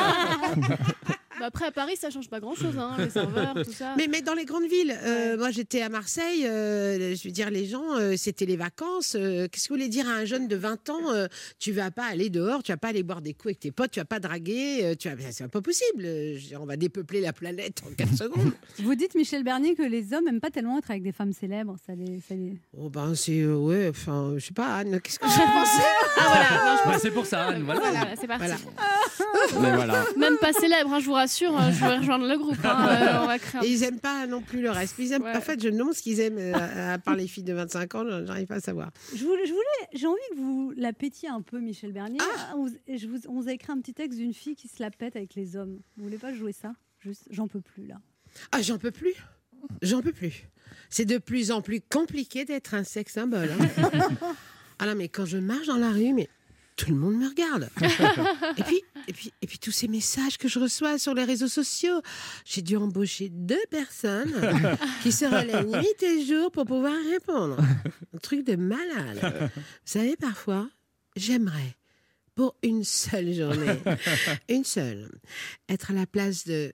[1.40, 3.94] Bah après, à Paris, ça change pas grand-chose, hein, les serveurs, tout ça.
[3.98, 7.50] Mais, mais dans les grandes villes, euh, moi j'étais à Marseille, euh, je veux dire,
[7.52, 9.16] les gens, euh, c'était les vacances.
[9.16, 11.28] euh, Qu'est-ce que vous voulez dire à un jeune de 20 ans euh,
[11.60, 13.92] Tu vas pas aller dehors, tu vas pas aller boire des coups avec tes potes,
[13.92, 15.16] tu vas pas draguer, euh, tu vas...
[15.32, 16.04] c'est pas possible.
[16.06, 18.52] euh, dire, on va dépeupler la planète en 4 secondes.
[18.80, 21.76] Vous dites, Michel Bernier, que les hommes n'aiment pas tellement être avec des femmes célèbres.
[21.86, 25.20] Ça les, ça les- Oh ben c'est, euh, ouais, enfin, je sais pas, Anne, qu'est-ce
[25.20, 25.82] que j'ai pensé
[26.18, 27.80] Ah voilà, Bah, c'est pour ça, Anne, voilà.
[27.82, 28.46] Voilà, c'est parti.
[29.62, 30.04] Mais voilà.
[30.18, 32.58] Même pas célèbre, hein, je vous rassure, hein, je vais rejoindre le groupe.
[32.64, 34.96] hein, euh, on va créer un- Et ils aiment pas non plus le reste.
[35.00, 37.28] Ils aiment, En fait, je me demande ce qu'ils aiment, euh, à, à part les
[37.28, 38.92] filles de 25 ans, j'arrive pas à savoir.
[39.16, 39.44] Je voulais,
[39.94, 42.20] j'ai envie que vous la pétiez un peu, Michel Bernier.
[42.22, 44.56] Ah On, vous- et je vous, on vous a écrit un petit texte d'une fille
[44.56, 45.80] qui se la pète avec les hommes.
[45.98, 46.74] Vous voulez pas jouer ça?
[47.00, 47.96] Juste, j'en peux plus là.
[48.52, 49.14] Ah, j'en peux plus?
[49.82, 50.44] J'en peux plus.
[50.90, 53.50] C'est de plus en plus compliqué d'être un sex symbole.
[53.60, 53.90] hein.
[54.80, 56.28] ah non, mais quand je marche dans la rue, mais
[56.78, 57.70] tout le monde me regarde.
[58.58, 61.48] et puis, et puis, et puis tous ces messages que je reçois sur les réseaux
[61.48, 62.02] sociaux.
[62.46, 64.34] J'ai dû embaucher deux personnes
[65.04, 67.58] qui se relaient nuit et jour pour pouvoir répondre.
[68.14, 69.52] Un truc de malade.
[69.56, 70.70] Vous savez, parfois,
[71.16, 71.76] j'aimerais
[72.36, 73.80] pour une seule journée,
[74.50, 75.10] une seule,
[75.70, 76.72] être à la place de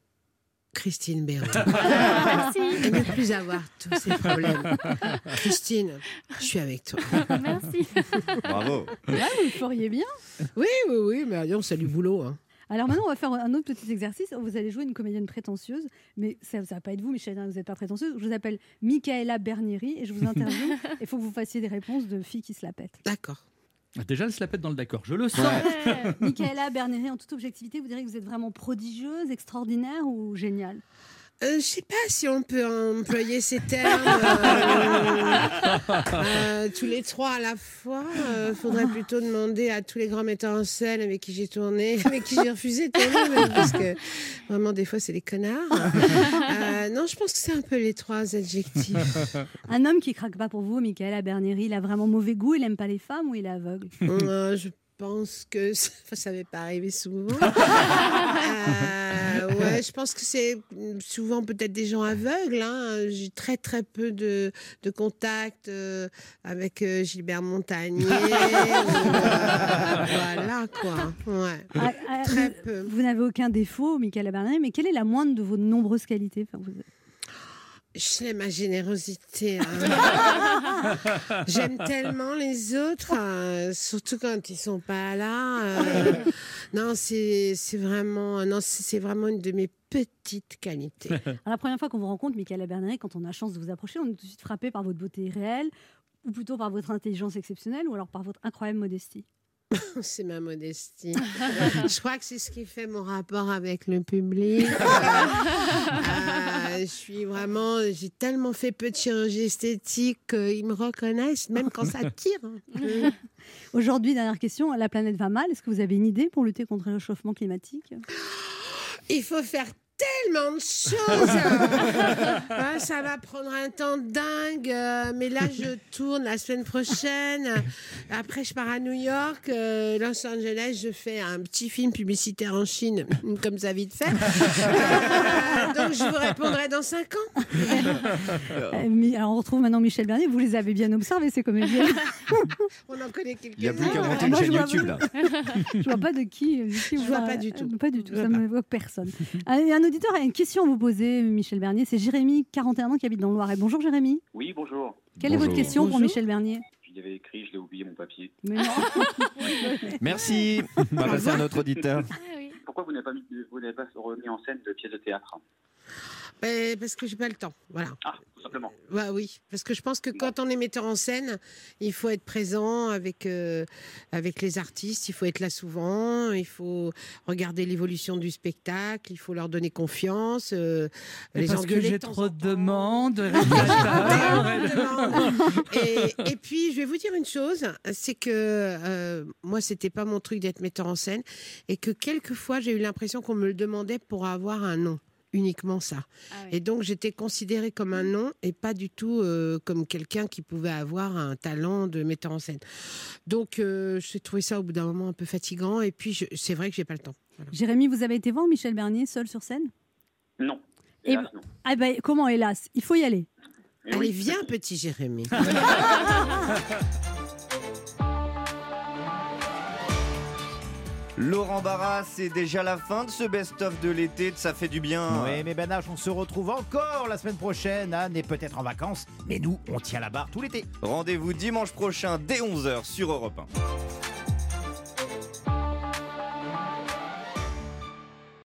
[0.73, 1.45] Christine Béraud.
[1.65, 2.59] Merci.
[2.85, 4.75] Et ne plus avoir tous ces problèmes.
[5.37, 5.99] Christine,
[6.39, 6.99] je suis avec toi.
[7.41, 7.87] Merci.
[8.43, 8.85] Bravo.
[9.07, 10.05] Ouais, vous le feriez bien.
[10.55, 12.23] Oui, oui, oui, mais on c'est du boulot.
[12.23, 12.37] hein.
[12.69, 14.33] Alors maintenant, on va faire un autre petit exercice.
[14.39, 17.45] Vous allez jouer une comédienne prétentieuse, mais ça ne va pas être vous, Michel, hein,
[17.47, 18.15] vous n'êtes pas prétentieuse.
[18.17, 20.73] Je vous appelle Michaela Bernieri et je vous interviewe.
[21.01, 22.97] Il faut que vous fassiez des réponses de filles qui se la pètent.
[23.05, 23.45] D'accord.
[24.07, 25.01] Déjà, elle se la pète dans le d'accord.
[25.05, 25.45] Je le sens.
[26.19, 30.79] Michaela Bernieri, en toute objectivité, vous direz que vous êtes vraiment prodigieuse, extraordinaire ou géniale?
[31.43, 35.77] Euh, je sais pas si on peut employer ces termes euh,
[36.13, 38.05] euh, tous les trois à la fois.
[38.49, 41.97] Il faudrait plutôt demander à tous les grands metteurs en scène avec qui j'ai tourné,
[42.05, 43.95] avec qui j'ai refusé de tourner, même, parce que
[44.47, 45.59] vraiment des fois c'est des connards.
[46.53, 49.35] Euh, non, je pense que c'est un peu les trois adjectifs.
[49.69, 52.63] Un homme qui craque pas pour vous, Michaela Bernieri, il a vraiment mauvais goût, il
[52.63, 53.87] aime pas les femmes ou il est aveugle?
[54.01, 54.69] Euh, je
[55.03, 57.35] pense que ça, ça m'est pas arrivé souvent.
[58.65, 60.57] Euh, ouais, je pense que c'est
[60.99, 62.61] souvent peut-être des gens aveugles.
[62.61, 63.07] hein.
[63.09, 64.51] J'ai très très peu de,
[64.83, 66.07] de contacts euh,
[66.43, 68.05] avec euh, Gilbert Montagnier.
[68.05, 68.15] ou, euh,
[70.35, 71.13] voilà quoi.
[71.27, 71.65] Ouais.
[71.75, 72.79] Ah, ah, Très vous- peu.
[72.87, 76.45] Vous n'avez aucun défaut, Michaela Bernieri, mais quelle est la moindre de vos nombreuses qualités?
[76.47, 76.71] Enfin, vous-
[77.95, 79.59] C'est ma générosité.
[79.59, 80.97] hein.
[81.47, 85.61] J'aime tellement les autres, euh, surtout quand ils sont pas là.
[85.63, 86.13] euh,
[86.73, 91.09] non, c'est c'est vraiment, non, c'est vraiment une de mes petites qualités.
[91.11, 93.59] Alors, la première fois qu'on vous rencontre, Michaela Bernieri, quand on a la chance de
[93.59, 95.69] vous approcher, on est tout de suite frappé par votre beauté réelle,
[96.25, 99.25] ou plutôt par votre intelligence exceptionnelle, ou alors par votre incroyable modestie?
[100.01, 101.13] c'est ma modestie.
[101.87, 104.67] je crois que c'est ce qui fait mon rapport avec le public.
[106.73, 111.69] Euh, je suis vraiment, j'ai tellement fait peu de chirurgie esthétique qu'ils me reconnaissent, même
[111.69, 112.39] quand ça tire.
[113.73, 115.45] Aujourd'hui, dernière question, la planète va mal.
[115.51, 117.93] Est-ce que vous avez une idée pour lutter contre le réchauffement climatique?
[119.09, 119.67] Il faut faire
[119.97, 121.29] tellement de choses.
[122.49, 124.69] Ah, ça va prendre un temps dingue.
[124.69, 127.63] euh, mais là, je tourne la semaine prochaine.
[128.11, 130.79] Après, je pars à New York, euh, Los Angeles.
[130.83, 133.05] Je fais un petit film publicitaire en Chine,
[133.41, 134.05] comme ça vite fait.
[134.09, 137.41] Euh, donc, je vous répondrai dans 5 ans.
[138.53, 140.27] Euh, Alors, on retrouve maintenant Michel Bernier.
[140.27, 141.85] Vous les avez bien observés, ces comédiens.
[142.89, 143.55] On en connaît quelques-uns.
[143.57, 144.97] Il y a plus qu'à Ah, monter une moi, je chaîne vois YouTube là.
[145.73, 146.63] Je vois pas de qui.
[146.89, 147.69] qui Je vois pas du tout.
[147.71, 148.15] Euh, Pas du tout.
[148.15, 149.09] Ça ne m'évoque personne.
[149.45, 151.85] un, un auditeur a une question à vous poser, Michel Bernier.
[151.85, 153.55] C'est Jérémy, 41 ans, qui habite dans le Loiret.
[153.57, 154.21] Bonjour, Jérémy.
[154.33, 154.95] Oui, bonjour.
[155.19, 156.61] Quelle est votre question pour Michel Bernier?
[156.81, 158.31] J'y avais écrit, je l'ai oublié mon papier.
[158.43, 158.63] Mais non.
[160.01, 160.61] Merci.
[160.77, 162.01] On va passer à notre auditeur.
[162.65, 165.37] Pourquoi vous n'avez pas, mis- vous n'avez pas remis en scène de pièces de théâtre?
[166.41, 167.53] Ben, parce que j'ai pas le temps.
[167.69, 167.89] Voilà.
[168.05, 168.71] Ah, tout simplement.
[168.91, 171.39] Ouais, oui, parce que je pense que quand on est metteur en scène,
[171.79, 173.65] il faut être présent avec, euh,
[174.11, 176.91] avec les artistes, il faut être là souvent, il faut
[177.25, 180.89] regarder l'évolution du spectacle, il faut leur donner confiance, euh,
[181.35, 183.19] les parce que j'ai trop de demandes.
[185.73, 190.05] et, et puis, je vais vous dire une chose, c'est que euh, moi, c'était pas
[190.05, 191.23] mon truc d'être metteur en scène,
[191.67, 194.99] et que quelquefois, j'ai eu l'impression qu'on me le demandait pour avoir un nom.
[195.33, 196.05] Uniquement ça.
[196.51, 200.41] Et donc, j'étais considérée comme un nom et pas du tout euh, comme quelqu'un qui
[200.43, 202.59] pouvait avoir un talent de metteur en scène.
[203.25, 205.81] Donc, euh, j'ai trouvé ça au bout d'un moment un peu fatigant.
[205.81, 207.15] Et puis, je- c'est vrai que j'ai pas le temps.
[207.51, 209.63] Jérémy, vous avez été voir Michel Bernier seul sur scène?
[210.39, 210.59] Non.
[211.03, 211.41] Et Hélas, non.
[211.63, 212.69] Ah ben, comment, hélas?
[212.75, 213.25] Il faut y aller.
[213.91, 215.25] Allez, viens, petit Jérémy.
[221.17, 224.79] Laurent Barra, c'est déjà la fin de ce best-of de l'été, de ça fait du
[224.79, 225.23] bien.
[225.25, 227.93] Oui, mais Ben H, on se retrouve encore la semaine prochaine.
[227.93, 230.65] Anne est peut-être en vacances, mais nous, on tient la barre tout l'été.
[230.81, 234.12] Rendez-vous dimanche prochain dès 11h sur Europe 1.